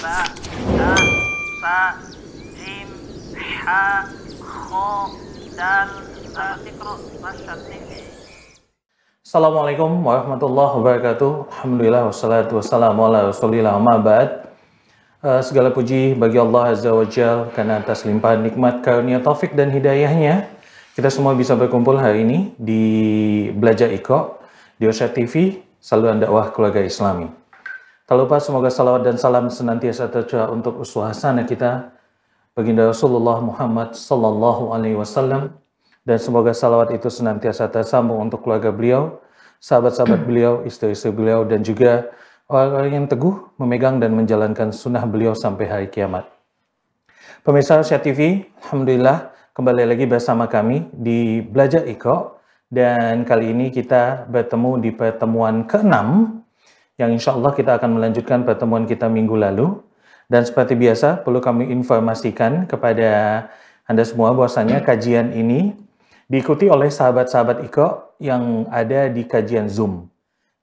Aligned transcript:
ba, 0.00 0.24
sa, 1.60 1.76
jim. 2.56 2.88
Assalamualaikum 9.20 10.00
warahmatullahi 10.00 10.72
wabarakatuh. 10.80 11.52
Alhamdulillah 11.52 12.08
wassalatu 12.08 12.56
wassalamu 12.56 13.12
ala 13.12 13.28
rasulillah 13.28 13.76
ba'd. 14.00 14.48
Uh, 15.20 15.44
segala 15.44 15.68
puji 15.68 16.16
bagi 16.16 16.40
Allah 16.40 16.72
Azza 16.72 16.96
wa 16.96 17.04
Jal 17.04 17.52
karena 17.52 17.84
atas 17.84 18.08
limpahan 18.08 18.40
nikmat 18.40 18.80
karunia 18.80 19.20
taufik 19.20 19.52
dan 19.52 19.68
hidayahnya 19.68 20.48
kita 20.96 21.12
semua 21.12 21.36
bisa 21.36 21.52
berkumpul 21.52 22.00
hari 22.00 22.24
ini 22.24 22.56
di 22.56 22.84
Belajar 23.52 23.92
Iko 23.92 24.40
di 24.80 24.88
Osha 24.88 25.12
TV 25.12 25.60
saluran 25.76 26.24
dakwah 26.24 26.48
keluarga 26.48 26.80
Islami. 26.80 27.39
Tak 28.10 28.18
lupa 28.18 28.42
semoga 28.42 28.74
salawat 28.74 29.06
dan 29.06 29.14
salam 29.14 29.46
senantiasa 29.46 30.10
tercurah 30.10 30.50
untuk 30.50 30.82
uswah 30.82 31.14
hasanah 31.14 31.46
kita. 31.46 31.94
Baginda 32.58 32.90
Rasulullah 32.90 33.38
Muhammad 33.38 33.94
sallallahu 33.94 34.74
alaihi 34.74 34.98
wasallam. 34.98 35.54
Dan 36.02 36.18
semoga 36.18 36.50
salawat 36.50 36.90
itu 36.90 37.06
senantiasa 37.06 37.70
tersambung 37.70 38.18
untuk 38.18 38.42
keluarga 38.42 38.74
beliau, 38.74 39.22
sahabat-sahabat 39.62 40.26
beliau, 40.26 40.66
istri-istri 40.66 41.14
beliau, 41.14 41.46
dan 41.46 41.62
juga 41.62 42.10
orang-orang 42.50 42.98
yang 42.98 43.06
teguh 43.06 43.46
memegang 43.62 44.02
dan 44.02 44.10
menjalankan 44.18 44.74
sunnah 44.74 45.06
beliau 45.06 45.30
sampai 45.38 45.70
hari 45.70 45.86
kiamat. 45.86 46.26
Pemirsa 47.46 47.78
Asia 47.78 48.02
TV, 48.02 48.42
Alhamdulillah 48.66 49.30
kembali 49.54 49.86
lagi 49.86 50.10
bersama 50.10 50.50
kami 50.50 50.82
di 50.90 51.46
Belajar 51.46 51.86
Iko 51.86 52.42
dan 52.74 53.22
kali 53.22 53.54
ini 53.54 53.70
kita 53.70 54.26
bertemu 54.26 54.82
di 54.82 54.90
pertemuan 54.90 55.62
ke-6 55.62 55.94
yang 57.00 57.16
insya 57.16 57.32
Allah 57.32 57.56
kita 57.56 57.80
akan 57.80 57.96
melanjutkan 57.96 58.44
pertemuan 58.44 58.84
kita 58.84 59.08
minggu 59.08 59.32
lalu 59.40 59.80
dan 60.28 60.44
seperti 60.44 60.76
biasa 60.76 61.24
perlu 61.24 61.40
kami 61.40 61.72
informasikan 61.72 62.68
kepada 62.68 63.48
anda 63.90 64.06
semua 64.06 64.30
bahwasanya 64.30 64.86
kajian 64.86 65.34
ini 65.34 65.74
diikuti 66.30 66.70
oleh 66.70 66.86
sahabat-sahabat 66.94 67.66
Iko 67.66 68.14
yang 68.22 68.70
ada 68.70 69.10
di 69.10 69.26
kajian 69.26 69.66
Zoom. 69.66 70.06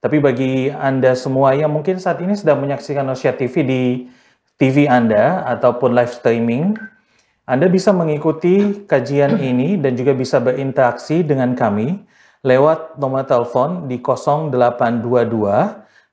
Tapi 0.00 0.16
bagi 0.16 0.72
Anda 0.72 1.12
semua 1.12 1.52
yang 1.52 1.68
mungkin 1.68 2.00
saat 2.00 2.24
ini 2.24 2.32
sedang 2.32 2.64
menyaksikan 2.64 3.04
Osia 3.12 3.36
TV 3.36 3.54
di 3.66 3.82
TV 4.56 4.88
Anda 4.88 5.44
ataupun 5.44 5.92
live 5.92 6.08
streaming, 6.08 6.72
Anda 7.44 7.68
bisa 7.68 7.92
mengikuti 7.92 8.88
kajian 8.88 9.36
ini 9.36 9.76
dan 9.76 9.92
juga 9.92 10.16
bisa 10.16 10.40
berinteraksi 10.40 11.20
dengan 11.20 11.52
kami 11.52 12.00
lewat 12.40 12.96
nomor 12.96 13.28
telepon 13.28 13.92
di 13.92 14.00
0822 14.00 15.04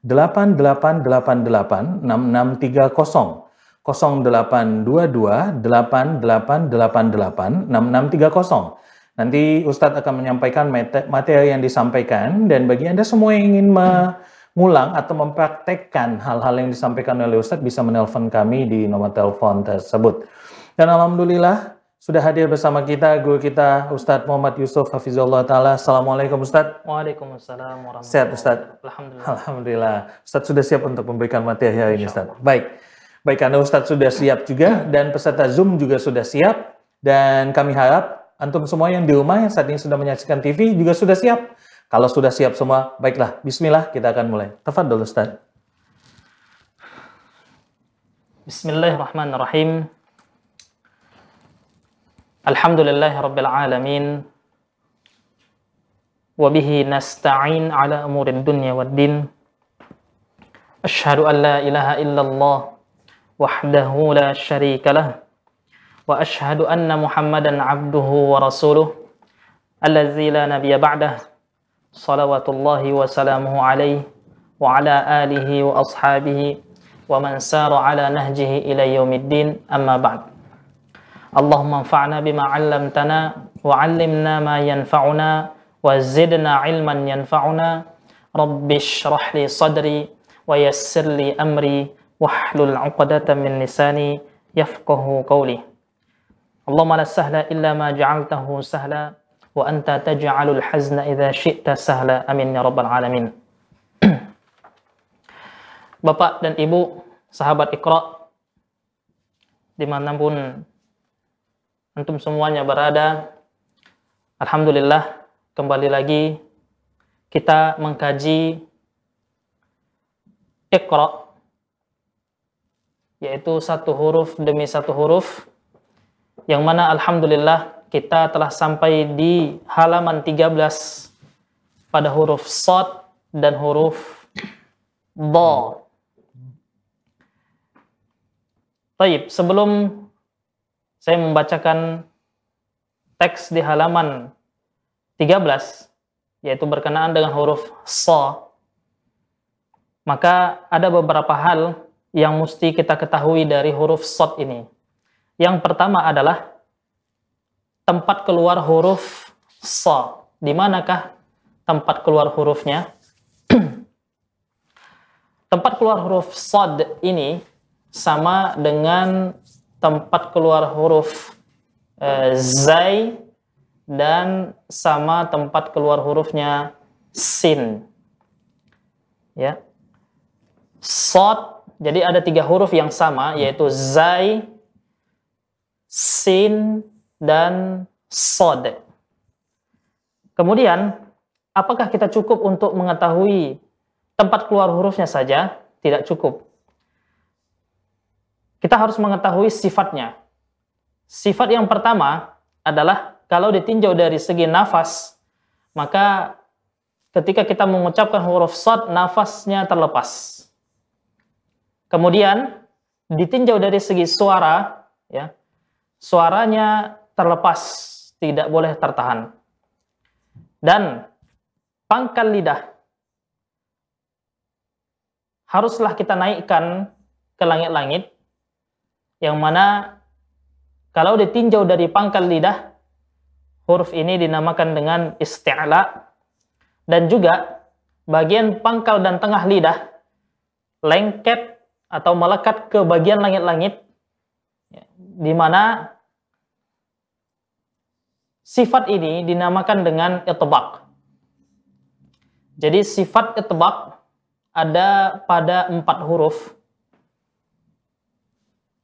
8888 0.06 2.06
6630 2.06 3.46
0822 3.86 5.62
8888 5.62 7.70
6630 7.70 8.82
Nanti 9.16 9.64
Ustadz 9.64 10.04
akan 10.04 10.20
menyampaikan 10.20 10.68
materi 11.08 11.48
yang 11.48 11.64
disampaikan 11.64 12.52
dan 12.52 12.68
bagi 12.68 12.84
Anda 12.84 13.08
semua 13.08 13.32
yang 13.32 13.56
ingin 13.56 13.72
mengulang 13.72 14.92
atau 14.92 15.16
mempraktekkan 15.16 16.20
hal-hal 16.20 16.60
yang 16.60 16.68
disampaikan 16.68 17.24
oleh 17.24 17.40
Ustadz 17.40 17.64
bisa 17.64 17.80
menelpon 17.80 18.28
kami 18.28 18.68
di 18.68 18.92
nomor 18.92 19.16
telepon 19.16 19.64
tersebut. 19.64 20.28
Dan 20.76 20.92
Alhamdulillah 20.92 21.80
sudah 22.00 22.22
hadir 22.22 22.46
bersama 22.46 22.84
kita 22.84 23.18
guru 23.24 23.40
kita 23.40 23.90
Ustadz 23.90 24.28
Muhammad 24.28 24.60
Yusuf 24.60 24.92
Hafizullah 24.92 25.48
Ta'ala. 25.48 25.80
Assalamualaikum 25.80 26.44
Ustadz. 26.44 26.84
Waalaikumsalam 26.86 27.82
warahmatullahi 27.82 28.12
Sehat 28.12 28.30
Ustadz? 28.30 28.84
Alhamdulillah. 28.84 29.26
Alhamdulillah. 29.26 29.98
Ustadz 30.22 30.48
sudah 30.52 30.64
siap 30.64 30.82
untuk 30.86 31.08
memberikan 31.08 31.42
materi 31.42 31.74
hari 31.80 31.98
ini 31.98 32.06
Ustadz. 32.06 32.38
Baik. 32.44 32.78
Baik, 33.26 33.42
karena 33.42 33.58
Ustadz 33.58 33.90
sudah 33.90 34.14
siap 34.14 34.46
juga 34.46 34.86
dan 34.86 35.10
peserta 35.10 35.50
Zoom 35.50 35.82
juga 35.82 35.98
sudah 35.98 36.22
siap 36.22 36.78
dan 37.02 37.50
kami 37.58 37.74
harap 37.74 38.36
antum 38.38 38.70
semua 38.70 38.94
yang 38.94 39.10
di 39.10 39.18
rumah 39.18 39.42
yang 39.42 39.50
saat 39.50 39.66
ini 39.66 39.82
sudah 39.82 39.98
menyaksikan 39.98 40.46
TV 40.46 40.78
juga 40.78 40.94
sudah 40.94 41.18
siap. 41.18 41.58
Kalau 41.90 42.06
sudah 42.06 42.30
siap 42.30 42.54
semua, 42.54 42.94
baiklah, 43.02 43.42
bismillah 43.42 43.90
kita 43.90 44.14
akan 44.14 44.26
mulai. 44.30 44.54
Tafadhol 44.62 45.02
Ustaz. 45.02 45.42
Bismillahirrahmanirrahim. 48.46 49.90
الحمد 52.46 52.80
لله 52.80 53.14
رب 53.22 53.38
العالمين 53.40 54.06
وبه 56.38 56.70
نستعين 56.90 57.72
على 57.72 57.96
أمور 58.06 58.28
الدنيا 58.28 58.74
والدين 58.74 59.26
أشهد 60.86 61.20
أن 61.26 61.36
لا 61.42 61.58
إله 61.60 61.88
إلا 62.06 62.22
الله 62.22 62.58
وحده 63.40 63.94
لا 64.14 64.30
شريك 64.34 64.86
له 64.88 65.16
وأشهد 66.08 66.62
أن 66.62 66.86
محمدا 67.02 67.64
عبده 67.64 68.10
ورسوله 68.32 68.88
الذي 69.86 70.30
لا 70.30 70.46
نبي 70.46 70.78
بعده 70.78 71.18
صلوات 71.98 72.46
الله 72.50 72.84
وسلامه 72.94 73.54
عليه 73.62 74.02
وعلى 74.60 74.96
آله 75.24 75.50
وأصحابه 75.64 76.58
ومن 77.10 77.40
سار 77.40 77.74
على 77.74 78.10
نهجه 78.10 78.58
إلى 78.70 78.94
يوم 78.96 79.14
الدين 79.14 79.48
أما 79.74 79.98
بعد 79.98 80.35
اللهم 81.36 81.74
انفعنا 81.84 82.18
بما 82.24 82.44
علمتنا 82.48 83.20
وعلمنا 83.68 84.34
ما 84.40 84.58
ينفعنا 84.64 85.30
وزدنا 85.84 86.52
علما 86.64 86.96
ينفعنا. 87.12 87.70
رب 88.36 88.72
اشرح 88.72 89.36
لي 89.36 89.48
صدري 89.48 90.00
ويسر 90.48 91.06
لي 91.20 91.36
أمري 91.36 91.80
واحلل 92.20 92.72
عقدة 92.78 93.28
من 93.36 93.60
لساني 93.64 94.20
يفقه 94.56 95.04
قولي. 95.28 95.60
اللهم 96.70 96.92
لا 97.00 97.04
سهل 97.04 97.36
إلا 97.52 97.72
ما 97.76 97.92
جعلته 97.92 98.48
سهلا 98.62 99.04
وأنت 99.56 99.90
تجعل 100.08 100.48
الحزن 100.50 101.00
إذا 101.00 101.32
شئت 101.32 101.68
سهلا. 101.76 102.32
أمين 102.32 102.56
يا 102.56 102.62
رب 102.64 102.80
العالمين. 102.80 103.26
Bapak 106.06 106.44
dan 106.44 106.56
Ibu, 106.56 107.04
sahabat 107.28 107.76
Iqra, 107.76 108.32
dimanapun 109.76 110.64
antum 111.96 112.20
semuanya 112.20 112.68
berada, 112.68 113.32
Alhamdulillah, 114.36 115.16
kembali 115.56 115.88
lagi 115.88 116.36
kita 117.32 117.80
mengkaji 117.80 118.60
Iqra, 120.68 121.32
yaitu 123.24 123.64
satu 123.64 123.96
huruf 123.96 124.36
demi 124.36 124.68
satu 124.68 124.92
huruf, 124.92 125.48
yang 126.52 126.68
mana 126.68 126.92
alhamdulillah 126.92 127.88
kita 127.88 128.28
telah 128.28 128.52
sampai 128.52 129.16
di 129.16 129.56
halaman 129.64 130.20
13 130.20 130.52
pada 131.96 132.12
huruf 132.12 132.44
sod 132.44 133.08
dan 133.32 133.56
huruf 133.56 134.28
do. 135.16 135.80
Taib, 139.00 139.32
sebelum 139.32 140.05
saya 141.06 141.22
membacakan 141.22 142.02
teks 143.22 143.54
di 143.54 143.62
halaman 143.62 144.34
13 145.22 145.38
yaitu 146.42 146.66
berkenaan 146.66 147.14
dengan 147.14 147.30
huruf 147.30 147.70
so 147.86 148.50
maka 150.02 150.66
ada 150.74 150.90
beberapa 150.90 151.34
hal 151.34 151.86
yang 152.16 152.42
mesti 152.42 152.72
kita 152.72 152.96
ketahui 152.96 153.44
dari 153.44 153.76
huruf 153.76 154.06
sod 154.06 154.40
ini. 154.40 154.64
Yang 155.36 155.66
pertama 155.66 156.06
adalah 156.06 156.54
tempat 157.84 158.24
keluar 158.24 158.62
huruf 158.64 159.36
sa. 159.60 160.24
Di 160.40 160.56
manakah 160.56 161.12
tempat 161.68 162.06
keluar 162.06 162.32
hurufnya? 162.32 162.94
tempat 165.52 165.74
keluar 165.76 166.00
huruf 166.06 166.32
sad 166.32 167.02
ini 167.02 167.42
sama 167.90 168.54
dengan 168.56 169.34
tempat 169.86 170.34
keluar 170.34 170.74
huruf 170.74 171.38
e, 172.02 172.34
zai 172.42 173.22
dan 173.86 174.58
sama 174.66 175.30
tempat 175.30 175.70
keluar 175.70 176.02
hurufnya 176.02 176.74
sin. 177.14 177.86
Ya. 179.38 179.62
Sad, 180.82 181.70
jadi 181.78 182.02
ada 182.02 182.26
tiga 182.26 182.42
huruf 182.42 182.74
yang 182.74 182.90
sama 182.90 183.38
yaitu 183.38 183.70
zai, 183.70 184.50
sin, 185.86 186.82
dan 187.22 187.86
sod. 188.10 188.80
Kemudian, 190.36 190.98
apakah 191.56 191.88
kita 191.88 192.12
cukup 192.12 192.44
untuk 192.44 192.76
mengetahui 192.76 193.62
tempat 194.20 194.52
keluar 194.52 194.70
hurufnya 194.74 195.08
saja? 195.08 195.62
Tidak 195.80 196.04
cukup. 196.10 196.45
Kita 198.66 198.82
harus 198.82 198.98
mengetahui 198.98 199.54
sifatnya. 199.54 200.18
Sifat 201.06 201.54
yang 201.54 201.70
pertama 201.70 202.34
adalah 202.66 203.22
kalau 203.30 203.54
ditinjau 203.54 203.94
dari 203.94 204.18
segi 204.18 204.50
nafas, 204.50 205.22
maka 205.78 206.34
ketika 207.14 207.46
kita 207.46 207.70
mengucapkan 207.70 208.26
huruf 208.26 208.58
sod, 208.58 208.90
nafasnya 208.90 209.70
terlepas. 209.70 210.42
Kemudian, 211.94 212.58
ditinjau 213.06 213.62
dari 213.62 213.78
segi 213.78 214.10
suara, 214.10 214.82
ya, 215.14 215.30
suaranya 216.02 216.98
terlepas, 217.14 217.62
tidak 218.18 218.50
boleh 218.50 218.74
tertahan. 218.82 219.30
Dan 220.58 221.06
pangkal 221.86 222.34
lidah 222.34 222.66
haruslah 225.54 225.94
kita 225.94 226.18
naikkan 226.18 226.90
ke 227.38 227.46
langit-langit, 227.46 228.15
yang 229.20 229.40
mana 229.40 229.98
kalau 230.96 231.20
ditinjau 231.20 231.68
dari 231.68 231.92
pangkal 231.92 232.24
lidah, 232.24 232.72
huruf 233.68 233.92
ini 233.92 234.16
dinamakan 234.16 234.72
dengan 234.72 235.00
isti'la, 235.20 236.08
dan 236.88 237.12
juga 237.12 237.66
bagian 238.08 238.64
pangkal 238.64 239.02
dan 239.02 239.20
tengah 239.20 239.44
lidah 239.44 239.78
lengket 240.86 241.60
atau 241.92 242.14
melekat 242.16 242.72
ke 242.72 242.80
bagian 242.86 243.20
langit-langit 243.20 243.82
ya, 244.72 244.86
di 244.96 245.34
mana 245.34 245.92
sifat 248.46 248.88
ini 248.88 249.26
dinamakan 249.26 249.84
dengan 249.84 250.12
itbaq. 250.24 250.86
Jadi 252.56 252.88
sifat 252.88 253.36
itbaq 253.36 254.00
ada 254.56 255.20
pada 255.28 255.68
empat 255.68 256.08
huruf. 256.08 256.55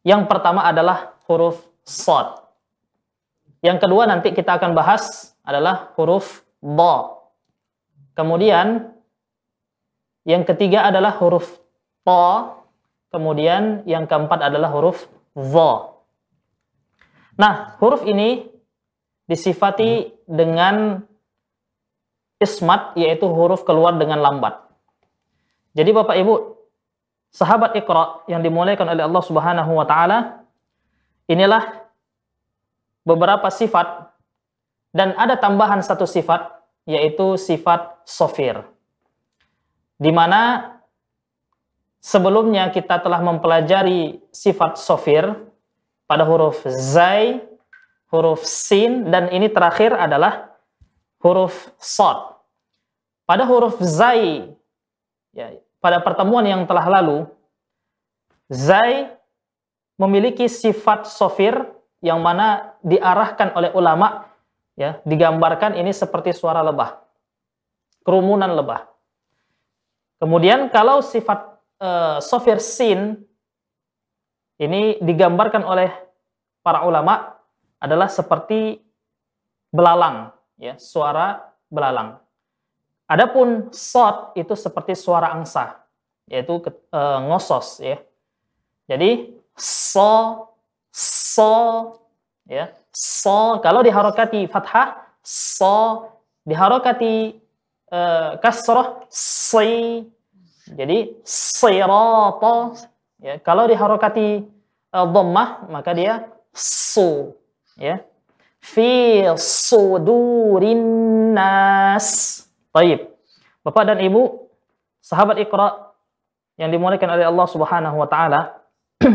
Yang 0.02 0.26
pertama 0.26 0.66
adalah 0.66 1.14
huruf 1.30 1.62
sod. 1.86 2.42
Yang 3.62 3.86
kedua 3.86 4.10
nanti 4.10 4.34
kita 4.34 4.58
akan 4.58 4.74
bahas 4.74 5.34
adalah 5.46 5.94
huruf 5.98 6.42
ba. 6.62 7.22
Kemudian 8.18 8.94
yang 10.26 10.46
ketiga 10.46 10.90
adalah 10.90 11.14
huruf 11.18 11.62
ta 12.02 12.62
Kemudian 13.12 13.84
yang 13.84 14.08
keempat 14.08 14.40
adalah 14.40 14.72
huruf 14.72 15.04
dha. 15.36 15.92
Nah, 17.36 17.76
huruf 17.84 18.08
ini 18.08 18.48
disifati 19.28 20.16
dengan 20.24 21.04
ismat 22.40 22.96
yaitu 22.96 23.28
huruf 23.28 23.68
keluar 23.68 24.00
dengan 24.00 24.24
lambat. 24.24 24.64
Jadi 25.76 25.92
Bapak 25.92 26.16
Ibu, 26.24 26.34
sahabat 27.32 27.74
Iqra 27.80 28.28
yang 28.28 28.44
dimuliakan 28.44 28.92
oleh 28.92 29.04
Allah 29.08 29.24
Subhanahu 29.24 29.72
wa 29.74 29.86
taala, 29.88 30.44
inilah 31.26 31.88
beberapa 33.08 33.48
sifat 33.50 34.12
dan 34.92 35.16
ada 35.16 35.40
tambahan 35.40 35.80
satu 35.80 36.06
sifat 36.06 36.52
yaitu 36.86 37.40
sifat 37.40 38.04
sofir. 38.06 38.62
Di 40.02 40.12
mana 40.12 40.72
Sebelumnya 42.02 42.74
kita 42.74 42.98
telah 42.98 43.22
mempelajari 43.22 44.18
sifat 44.34 44.82
sofir 44.82 45.30
pada 46.10 46.26
huruf 46.26 46.66
zai, 46.66 47.46
huruf 48.10 48.42
sin, 48.42 49.14
dan 49.14 49.30
ini 49.30 49.46
terakhir 49.54 49.94
adalah 49.94 50.50
huruf 51.22 51.70
sod. 51.78 52.42
Pada 53.30 53.46
huruf 53.46 53.78
zai, 53.86 54.50
ya, 55.30 55.54
pada 55.82 55.98
pertemuan 56.00 56.46
yang 56.46 56.64
telah 56.70 56.86
lalu, 57.02 57.26
zai 58.48 59.10
memiliki 59.98 60.46
sifat 60.46 61.10
sofir 61.10 61.58
yang 62.06 62.22
mana 62.22 62.78
diarahkan 62.86 63.58
oleh 63.58 63.74
ulama, 63.74 64.30
ya, 64.78 65.02
digambarkan 65.02 65.74
ini 65.74 65.90
seperti 65.90 66.38
suara 66.38 66.62
lebah, 66.62 67.02
kerumunan 68.06 68.54
lebah. 68.54 68.86
Kemudian 70.22 70.70
kalau 70.70 71.02
sifat 71.02 71.58
uh, 71.82 72.22
sofir 72.22 72.62
sin 72.62 73.26
ini 74.62 75.02
digambarkan 75.02 75.66
oleh 75.66 75.90
para 76.62 76.86
ulama 76.86 77.42
adalah 77.82 78.06
seperti 78.06 78.78
belalang, 79.74 80.30
ya, 80.62 80.78
suara 80.78 81.42
belalang. 81.74 82.21
Adapun 83.12 83.68
sod 83.76 84.32
itu 84.40 84.56
seperti 84.56 84.96
suara 84.96 85.36
angsa, 85.36 85.84
yaitu 86.32 86.64
uh, 86.96 87.20
ngosos, 87.28 87.84
ya. 87.84 88.00
Jadi 88.88 89.36
so, 89.60 90.48
so, 90.96 91.52
ya, 92.48 92.72
so. 92.96 93.60
Kalau 93.60 93.84
diharokati 93.84 94.48
fathah, 94.48 94.96
so, 95.20 96.08
diharokati 96.48 97.36
uh, 97.92 98.40
kasroh, 98.40 99.04
si, 99.12 100.08
jadi 100.72 101.12
sirata 101.28 102.80
ya 103.20 103.36
kalau 103.44 103.68
diharokati 103.68 104.48
uh, 104.96 105.08
dhammah 105.08 105.68
maka 105.68 105.92
dia 105.92 106.32
su 106.56 107.36
ya. 107.76 108.00
Fi 108.62 109.26
sudurin 109.42 110.86
nas. 111.34 112.46
Baik. 112.72 113.12
Bapak 113.68 113.84
dan 113.84 114.00
Ibu, 114.00 114.48
sahabat 115.04 115.44
Iqra 115.44 115.92
yang 116.56 116.72
dimuliakan 116.72 117.20
oleh 117.20 117.28
Allah 117.28 117.48
Subhanahu 117.52 118.00
wa 118.00 118.08
taala, 118.08 118.64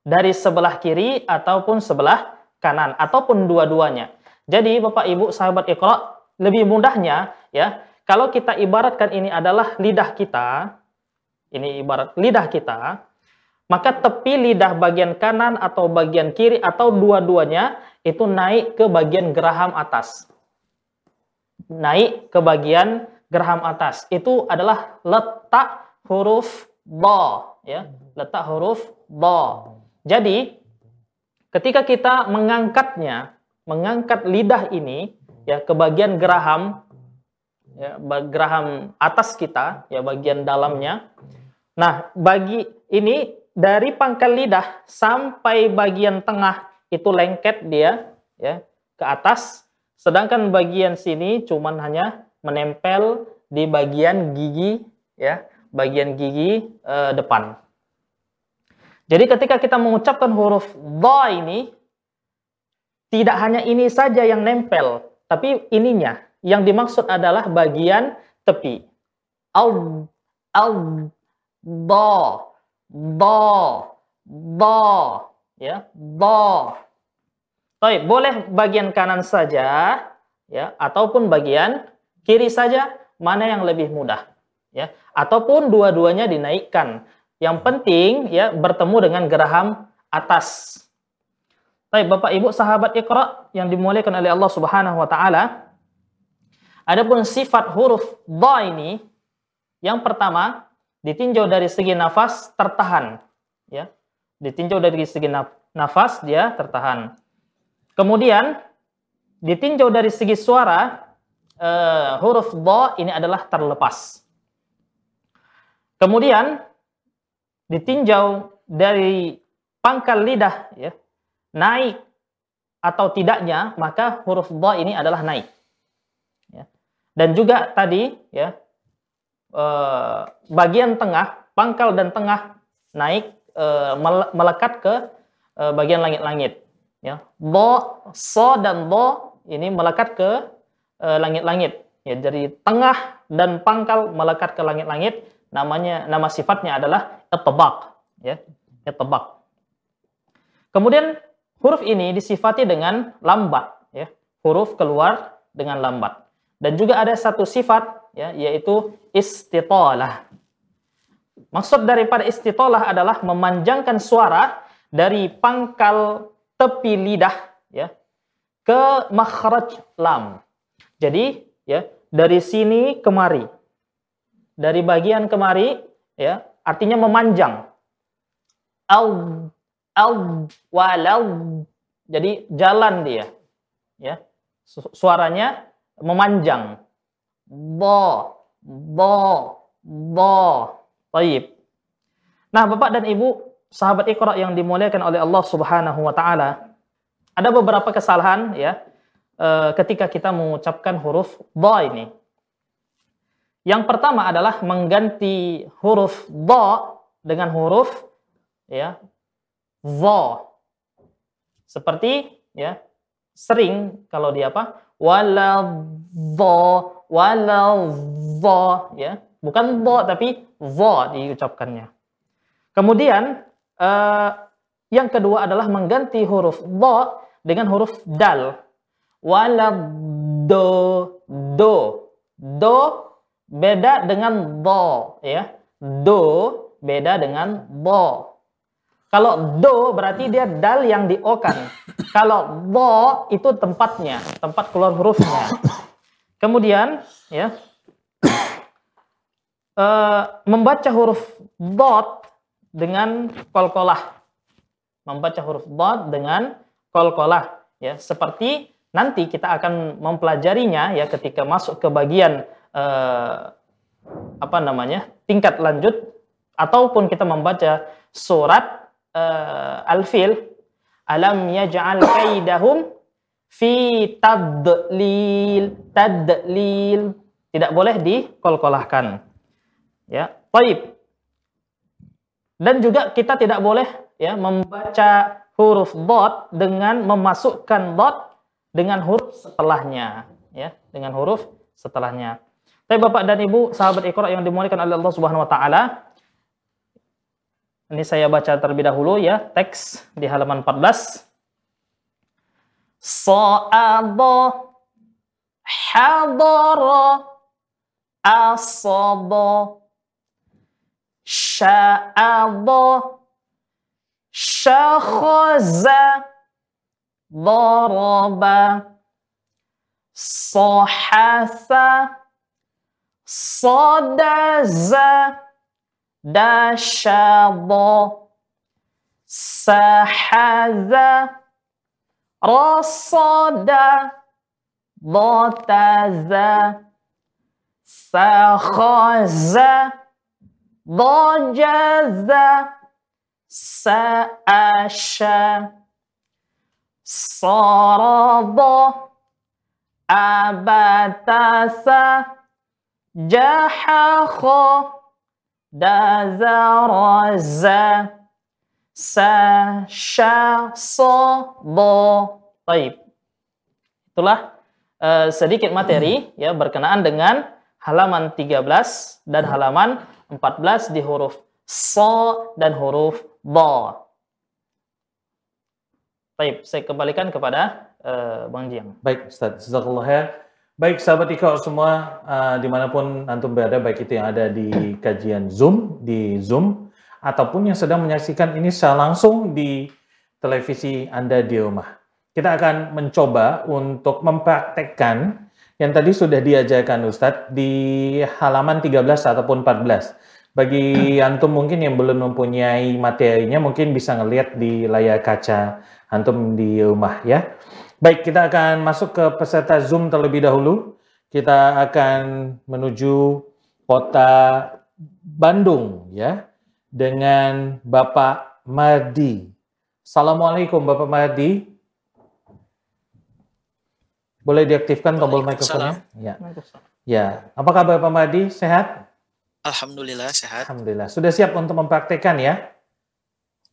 dari 0.01 0.33
sebelah 0.33 0.81
kiri 0.81 1.21
ataupun 1.21 1.77
sebelah 1.77 2.33
kanan 2.57 2.97
ataupun 2.97 3.45
dua-duanya. 3.45 4.09
Jadi 4.49 4.81
Bapak 4.81 5.05
Ibu 5.05 5.29
sahabat 5.29 5.69
Iqra 5.69 6.17
lebih 6.41 6.65
mudahnya 6.65 7.33
ya 7.53 7.85
kalau 8.05 8.29
kita 8.29 8.57
ibaratkan 8.57 9.09
ini 9.13 9.33
adalah 9.33 9.77
lidah 9.81 10.13
kita, 10.13 10.77
ini 11.49 11.81
ibarat 11.81 12.13
lidah 12.13 12.45
kita, 12.49 13.01
maka 13.65 13.97
tepi 13.97 14.37
lidah 14.37 14.77
bagian 14.77 15.17
kanan 15.17 15.57
atau 15.57 15.89
bagian 15.89 16.37
kiri 16.37 16.61
atau 16.61 16.93
dua-duanya 16.93 17.81
itu 18.05 18.29
naik 18.29 18.77
ke 18.77 18.85
bagian 18.85 19.33
geraham 19.33 19.73
atas. 19.73 20.29
Naik 21.65 22.29
ke 22.29 22.39
bagian 22.45 23.09
geraham 23.33 23.65
atas. 23.65 24.05
Itu 24.13 24.45
adalah 24.45 25.01
letak 25.01 25.97
huruf 26.05 26.69
ba, 26.85 27.57
ya. 27.65 27.89
Letak 28.13 28.45
huruf 28.45 28.85
ba. 29.09 29.73
Jadi 30.05 30.61
ketika 31.49 31.81
kita 31.81 32.29
mengangkatnya, 32.29 33.33
mengangkat 33.65 34.29
lidah 34.29 34.69
ini 34.69 35.17
ya 35.49 35.57
ke 35.65 35.73
bagian 35.73 36.21
geraham 36.21 36.85
ya, 37.73 37.97
geraham 38.29 38.93
atas 39.01 39.33
kita, 39.33 39.89
ya 39.89 40.05
bagian 40.05 40.45
dalamnya. 40.45 41.09
Nah, 41.73 42.13
bagi 42.13 42.63
ini 42.93 43.44
dari 43.55 43.95
pangkal 43.95 44.35
lidah 44.35 44.83
sampai 44.83 45.71
bagian 45.71 46.19
tengah 46.19 46.67
itu 46.91 47.07
lengket 47.07 47.63
dia 47.71 48.11
ya 48.35 48.59
ke 48.99 49.05
atas, 49.07 49.63
sedangkan 49.95 50.51
bagian 50.51 50.99
sini 50.99 51.47
cuman 51.47 51.79
hanya 51.79 52.27
menempel 52.43 53.31
di 53.47 53.63
bagian 53.63 54.35
gigi 54.35 54.83
ya, 55.15 55.47
bagian 55.71 56.19
gigi 56.19 56.67
eh, 56.67 57.11
depan. 57.15 57.55
Jadi 59.07 59.23
ketika 59.31 59.55
kita 59.55 59.79
mengucapkan 59.79 60.29
huruf 60.35 60.67
dha 60.75 61.31
ini 61.31 61.71
tidak 63.07 63.37
hanya 63.39 63.61
ini 63.63 63.87
saja 63.87 64.27
yang 64.27 64.43
nempel, 64.43 64.99
tapi 65.31 65.63
ininya 65.71 66.19
yang 66.43 66.67
dimaksud 66.67 67.07
adalah 67.07 67.47
bagian 67.47 68.19
tepi. 68.43 68.83
Al 69.55 70.03
al 70.51 70.75
da 71.63 72.54
da 72.89 73.91
da 74.25 74.89
ya 75.59 75.85
da. 75.93 76.81
Baik, 77.79 78.07
boleh 78.09 78.33
bagian 78.49 78.89
kanan 78.95 79.21
saja 79.21 79.99
ya 80.49 80.65
ataupun 80.77 81.29
bagian 81.29 81.85
kiri 82.25 82.49
saja 82.49 82.93
mana 83.21 83.45
yang 83.45 83.61
lebih 83.65 83.93
mudah 83.93 84.25
ya 84.73 84.93
ataupun 85.13 85.69
dua-duanya 85.69 86.25
dinaikkan. 86.29 87.05
Yang 87.35 87.57
penting 87.67 88.11
ya 88.31 88.55
bertemu 88.55 89.11
dengan 89.11 89.23
geraham 89.27 89.91
atas. 90.07 90.79
Baik, 91.91 92.07
Bapak 92.07 92.31
Ibu 92.31 92.47
sahabat 92.55 92.95
Iqra 92.95 93.51
yang 93.51 93.67
dimuliakan 93.67 94.23
oleh 94.23 94.31
Allah 94.31 94.51
Subhanahu 94.51 95.03
wa 95.03 95.07
taala, 95.07 95.65
Adapun 96.85 97.25
sifat 97.25 97.73
huruf 97.73 98.05
dha 98.29 98.69
ini 98.69 99.01
yang 99.81 100.05
pertama 100.05 100.69
ditinjau 101.05 101.45
dari 101.45 101.69
segi 101.69 101.93
nafas 101.93 102.49
tertahan 102.57 103.21
ya. 103.69 103.85
Ditinjau 104.41 104.81
dari 104.81 105.05
segi 105.05 105.29
nafas 105.77 106.25
dia 106.25 106.51
tertahan. 106.57 107.13
Kemudian 107.93 108.57
ditinjau 109.39 109.93
dari 109.93 110.09
segi 110.09 110.33
suara 110.33 111.05
uh, 111.61 112.17
huruf 112.19 112.51
dha 112.57 112.97
ini 112.97 113.13
adalah 113.13 113.45
terlepas. 113.45 114.25
Kemudian 116.01 116.59
ditinjau 117.69 118.57
dari 118.65 119.37
pangkal 119.79 120.25
lidah 120.25 120.73
ya 120.75 120.91
naik 121.55 122.01
atau 122.83 123.13
tidaknya 123.13 123.77
maka 123.77 124.25
huruf 124.25 124.49
dha 124.49 124.71
ini 124.81 124.97
adalah 124.97 125.21
naik. 125.21 125.47
Dan 127.15 127.31
juga 127.31 127.71
tadi 127.71 128.11
ya 128.35 128.51
eh, 129.55 130.21
bagian 130.51 130.99
tengah, 130.99 131.47
pangkal 131.55 131.95
dan 131.95 132.11
tengah 132.11 132.59
naik 132.91 133.31
eh, 133.55 133.93
melekat 134.35 134.83
ke 134.83 134.93
eh, 135.55 135.71
bagian 135.71 136.03
langit-langit. 136.03 136.61
Ya, 136.99 137.21
do, 137.37 138.01
so 138.17 138.57
dan 138.59 138.89
do 138.89 139.37
ini 139.45 139.69
melekat 139.69 140.17
ke 140.17 140.29
langit-langit. 140.97 141.85
Ya, 142.01 142.17
dari 142.17 142.49
tengah 142.65 143.21
dan 143.29 143.61
pangkal 143.61 144.09
melekat 144.09 144.57
ke 144.57 144.61
langit-langit, 144.65 145.21
namanya 145.53 146.09
nama 146.09 146.33
sifatnya 146.33 146.81
adalah 146.81 147.21
etebak. 147.29 147.93
Ya, 148.25 148.41
etebak. 148.89 149.37
Kemudian 150.73 151.21
huruf 151.61 151.85
ini 151.85 152.09
disifati 152.09 152.65
dengan 152.65 153.13
lambat. 153.21 153.69
Ya, 153.93 154.09
huruf 154.41 154.73
keluar 154.81 155.37
dengan 155.53 155.77
lambat. 155.77 156.25
Dan 156.57 156.73
juga 156.75 156.97
ada 156.97 157.13
satu 157.13 157.45
sifat 157.45 158.05
ya 158.15 158.31
yaitu 158.31 158.95
istitalah. 159.15 160.27
Maksud 161.55 161.87
daripada 161.87 162.27
istitalah 162.27 162.91
adalah 162.91 163.23
memanjangkan 163.23 163.95
suara 163.95 164.59
dari 164.91 165.31
pangkal 165.31 166.27
tepi 166.59 166.99
lidah 166.99 167.35
ya 167.71 167.95
ke 168.67 169.07
makhraj 169.15 169.79
lam. 169.95 170.43
Jadi 170.99 171.47
ya 171.63 171.87
dari 172.11 172.43
sini 172.43 172.99
kemari. 172.99 173.47
Dari 174.55 174.83
bagian 174.83 175.31
kemari 175.31 175.79
ya 176.19 176.43
artinya 176.67 176.99
memanjang. 176.99 177.71
Al 178.91 179.07
al 179.95 180.15
jadi 182.05 182.31
jalan 182.51 182.95
dia 183.07 183.25
ya 183.95 184.19
suaranya 184.91 185.71
memanjang. 186.03 186.83
Bo, 187.45 188.34
bo, 188.65 189.61
bo. 189.85 190.41
Baik. 191.13 191.53
Nah, 192.49 192.65
Bapak 192.65 192.97
dan 192.97 193.05
Ibu, 193.05 193.45
sahabat 193.69 194.09
Iqra 194.09 194.33
yang 194.35 194.57
dimuliakan 194.57 195.05
oleh 195.05 195.21
Allah 195.21 195.43
Subhanahu 195.45 196.01
wa 196.01 196.11
taala, 196.11 196.73
ada 197.37 197.49
beberapa 197.53 197.93
kesalahan 197.93 198.57
ya 198.57 198.81
eh, 199.37 199.71
ketika 199.77 200.09
kita 200.09 200.33
mengucapkan 200.33 200.97
huruf 200.97 201.37
bo 201.53 201.77
ini. 201.79 202.09
Yang 203.65 203.89
pertama 203.89 204.29
adalah 204.29 204.61
mengganti 204.61 205.65
huruf 205.81 206.29
do 206.29 206.65
dengan 207.25 207.49
huruf 207.53 207.89
ya. 208.69 208.97
Seperti 211.65 212.33
ya 212.57 212.81
sering 213.35 214.07
kalau 214.09 214.33
di 214.33 214.41
apa? 214.41 214.81
waladha 214.95 216.94
waladha 217.09 218.63
ya. 218.97 219.21
Bukan 219.41 219.85
dha 219.85 219.97
tapi 220.09 220.45
dha 220.57 220.95
diucapkannya. 221.13 221.85
Kemudian 222.75 223.45
uh, 223.77 224.29
yang 224.89 225.07
kedua 225.09 225.45
adalah 225.45 225.69
mengganti 225.69 226.25
huruf 226.25 226.61
dha 226.65 226.97
dengan 227.45 227.69
huruf 227.69 227.93
dal. 228.05 228.61
Waladdo 229.21 230.69
do 231.29 231.77
do. 232.37 232.79
Beda 233.45 234.09
dengan 234.09 234.65
dha 234.65 234.85
ya. 235.21 235.43
Do 235.79 236.21
beda 236.81 237.21
dengan 237.21 237.69
dha 237.69 238.35
kalau 239.15 239.63
do 239.63 239.95
berarti 239.95 240.27
dia 240.27 240.43
dal 240.43 240.83
yang 240.83 241.07
diokan. 241.07 241.71
Kalau 242.11 242.67
do 242.67 242.91
itu 243.31 243.47
tempatnya, 243.55 244.19
tempat 244.43 244.75
keluar 244.75 244.91
hurufnya. 244.91 245.55
Kemudian 246.39 247.01
ya 247.31 247.55
uh, 249.79 250.23
membaca 250.51 250.89
huruf 250.91 251.21
dot 251.57 252.27
dengan 252.71 253.31
kolkolah. 253.55 254.19
Membaca 255.07 255.41
huruf 255.43 255.65
dot 255.67 256.11
dengan 256.11 256.59
kolkolah. 256.91 257.63
Ya, 257.83 257.99
seperti 257.99 258.71
nanti 258.95 259.27
kita 259.27 259.59
akan 259.59 259.99
mempelajarinya 259.99 260.95
ya 260.95 261.05
ketika 261.11 261.43
masuk 261.43 261.83
ke 261.83 261.91
bagian 261.91 262.47
uh, 262.71 263.51
apa 264.39 264.57
namanya 264.63 265.11
tingkat 265.27 265.59
lanjut 265.59 266.15
ataupun 266.55 267.11
kita 267.11 267.27
membaca 267.27 267.83
surat 268.15 268.87
uh, 269.11 269.83
Al-Fil 269.83 270.55
alam 271.03 271.51
yaj'al 271.51 271.99
kaidahum 271.99 272.94
fi 273.55 273.73
tadlil 274.19 275.71
tadlil. 275.95 277.15
Tidak 277.55 277.71
boleh 277.71 277.95
dikolkolahkan. 278.03 279.23
Ya 280.11 280.35
baik 280.55 280.95
dan 282.55 282.79
juga 282.79 283.11
kita 283.11 283.35
tidak 283.35 283.59
boleh 283.59 283.83
ya 284.15 284.39
membaca 284.39 285.43
huruf 285.59 285.91
dot 285.91 286.47
dengan 286.55 287.03
memasukkan 287.03 287.99
dot 287.99 288.39
dengan 288.71 289.03
huruf 289.03 289.35
setelahnya 289.35 290.27
ya 290.55 290.71
dengan 290.95 291.11
huruf 291.11 291.43
setelahnya. 291.75 292.39
Tapi 292.87 293.01
Bapak 293.01 293.27
dan 293.27 293.41
Ibu 293.43 293.75
sahabat 293.75 294.07
Iqra 294.07 294.31
yang 294.31 294.45
dimuliakan 294.45 294.87
oleh 294.87 294.95
Allah 294.95 295.13
Subhanahu 295.15 295.43
wa 295.43 295.49
taala 295.49 295.81
ini 297.91 298.07
saya 298.07 298.31
baca 298.31 298.55
terlebih 298.55 298.87
dahulu 298.87 299.19
ya 299.19 299.51
teks 299.51 300.07
di 300.15 300.25
halaman 300.25 300.63
14 300.63 301.34
Sa'adha 303.05 304.65
hadara 305.61 307.21
asada 308.25 309.77
sya'adha 311.21 312.85
syakhaza 314.33 316.01
daraba 317.29 318.81
رصد 332.47 333.69
ضاد 335.05 335.71
ذا 336.29 336.81
سخز 337.83 339.57
ضجز 340.89 342.31
سأش 343.47 345.23
صرض 347.03 348.59
أبتس 350.09 351.89
جحخ 353.15 354.45
دزرز 355.73 357.65
Abatasa 358.95 359.91
jahakha 359.91 360.71
dazaraza 360.71 360.71
sasyasada 360.71 362.39
Taib. 362.65 362.93
Itulah 364.15 364.55
uh, 365.03 365.27
sedikit 365.29 365.69
materi 365.75 366.31
ya 366.39 366.55
berkenaan 366.55 367.03
dengan 367.03 367.45
halaman 367.83 368.33
13 368.33 368.63
dan 369.27 369.43
halaman 369.45 370.01
14 370.31 370.95
di 370.95 371.03
huruf 371.03 371.37
so 371.67 372.55
dan 372.57 372.73
huruf 372.73 373.21
ba. 373.43 374.01
Baik, 376.39 376.65
saya 376.65 376.81
kembalikan 376.83 377.29
kepada 377.29 377.91
uh, 378.01 378.49
Bang 378.49 378.71
Jiang. 378.73 378.97
Baik, 378.99 379.31
Ustaz. 379.31 379.67
Jazakallah 379.67 380.03
khair. 380.03 380.25
Baik 380.75 380.99
sahabat 380.99 381.31
Ika 381.31 381.55
semua, 381.63 382.19
uh, 382.27 382.55
di 382.59 382.67
mana 382.67 382.91
pun 382.91 383.23
antum 383.31 383.55
berada, 383.55 383.79
baik 383.79 384.03
itu 384.03 384.19
yang 384.19 384.27
ada 384.27 384.51
di 384.51 384.99
kajian 384.99 385.47
Zoom, 385.47 386.03
di 386.03 386.35
Zoom, 386.43 386.84
ataupun 387.25 387.73
yang 387.73 387.77
sedang 387.77 388.05
menyaksikan 388.05 388.53
ini 388.53 388.69
secara 388.69 389.09
langsung 389.09 389.57
di 389.57 389.89
televisi 390.37 391.09
Anda 391.09 391.41
di 391.41 391.57
rumah. 391.57 391.97
Kita 392.29 392.53
akan 392.53 392.93
mencoba 392.93 393.65
untuk 393.65 394.21
mempraktekkan 394.21 395.49
yang 395.81 395.89
tadi 395.89 396.13
sudah 396.13 396.37
diajarkan 396.37 397.09
Ustadz 397.09 397.49
di 397.49 398.21
halaman 398.21 398.77
13 398.77 399.01
ataupun 399.25 399.65
14. 399.65 400.53
Bagi 400.55 401.19
antum 401.19 401.51
mungkin 401.51 401.83
yang 401.83 401.99
belum 401.99 402.31
mempunyai 402.31 402.95
materinya, 402.95 403.59
mungkin 403.59 403.91
bisa 403.91 404.15
ngelihat 404.15 404.55
di 404.55 404.87
layar 404.87 405.19
kaca 405.19 405.83
antum 406.13 406.55
di 406.55 406.79
rumah 406.79 407.19
ya. 407.27 407.57
Baik, 407.99 408.23
kita 408.23 408.47
akan 408.47 408.85
masuk 408.85 409.11
ke 409.17 409.25
peserta 409.35 409.81
Zoom 409.83 410.07
terlebih 410.07 410.45
dahulu. 410.45 410.95
Kita 411.27 411.83
akan 411.89 412.55
menuju 412.69 413.43
kota 413.83 414.31
Bandung 415.27 416.07
ya 416.15 416.54
dengan 416.95 417.83
Bapak 417.83 418.63
Mardi. 418.63 419.51
Assalamualaikum 419.99 420.79
Bapak 420.79 421.11
Mardi. 421.11 421.67
Boleh 424.39 424.63
diaktifkan 424.63 425.19
tombol 425.19 425.43
mikrofonnya? 425.43 426.07
Ya. 426.15 426.39
Ya. 427.03 427.25
Apa 427.51 427.75
kabar 427.75 427.99
Bapak 427.99 428.13
Mardi? 428.15 428.47
Sehat? 428.47 429.11
Alhamdulillah 429.67 430.31
sehat. 430.31 430.71
Alhamdulillah. 430.71 431.11
Sudah 431.11 431.35
siap 431.35 431.51
untuk 431.51 431.75
mempraktekkan 431.75 432.39
ya? 432.39 432.71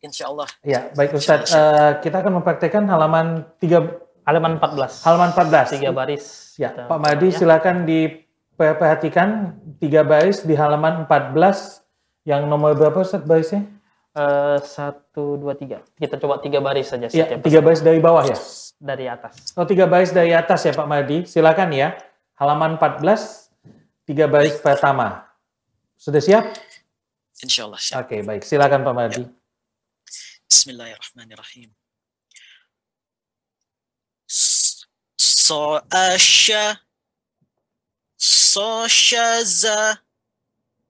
Insya 0.03 0.27
Allah. 0.27 0.49
Ya, 0.59 0.91
baik 0.91 1.15
Ustaz. 1.15 1.47
Uh, 1.55 2.03
kita 2.03 2.19
akan 2.19 2.43
mempraktekkan 2.43 2.83
halaman 2.91 3.47
3 3.63 4.03
Halaman 4.23 4.55
14. 4.59 5.03
Halaman 5.03 5.29
14. 5.35 5.75
Tiga 5.79 5.91
baris. 5.91 6.55
Ya, 6.55 6.71
Pak 6.71 6.99
Madi 6.99 7.27
ya. 7.27 7.43
silakan 7.43 7.83
diperhatikan 7.83 9.59
tiga 9.83 10.07
baris 10.07 10.47
di 10.47 10.55
halaman 10.55 11.03
14 11.07 11.82
yang 12.23 12.47
nomor 12.47 12.75
berapa 12.75 13.03
Ustaz 13.03 13.23
barisnya? 13.23 13.67
Uh, 14.13 14.61
satu, 14.61 15.41
dua, 15.41 15.57
tiga. 15.57 15.81
Kita 15.97 16.21
coba 16.21 16.37
tiga 16.37 16.61
baris 16.61 16.91
saja. 16.91 17.09
Ya, 17.09 17.37
tiga 17.41 17.59
baris 17.59 17.81
dari 17.81 17.97
bawah 17.97 18.23
ya? 18.27 18.37
Dari 18.77 19.09
atas. 19.09 19.57
Oh, 19.57 19.65
tiga 19.65 19.89
baris 19.89 20.13
dari 20.13 20.35
atas 20.35 20.63
ya 20.63 20.73
Pak 20.75 20.85
Madi. 20.85 21.25
Silakan 21.25 21.73
ya. 21.73 21.97
Halaman 22.37 22.77
14, 22.77 23.49
tiga 24.05 24.29
baris 24.29 24.57
pertama. 24.61 25.25
Sudah 25.97 26.21
siap? 26.21 26.45
Insya 27.41 27.65
Allah 27.65 27.81
siap. 27.81 28.05
Oke, 28.05 28.21
baik. 28.21 28.45
Silakan 28.45 28.85
Pak 28.85 28.93
Madi. 28.93 29.23
Ya. 29.25 29.29
Bismillahirrahmanirrahim. 30.45 31.73
so 35.43 35.81
asha 35.91 36.79
so 38.15 38.87
shaza 38.87 39.99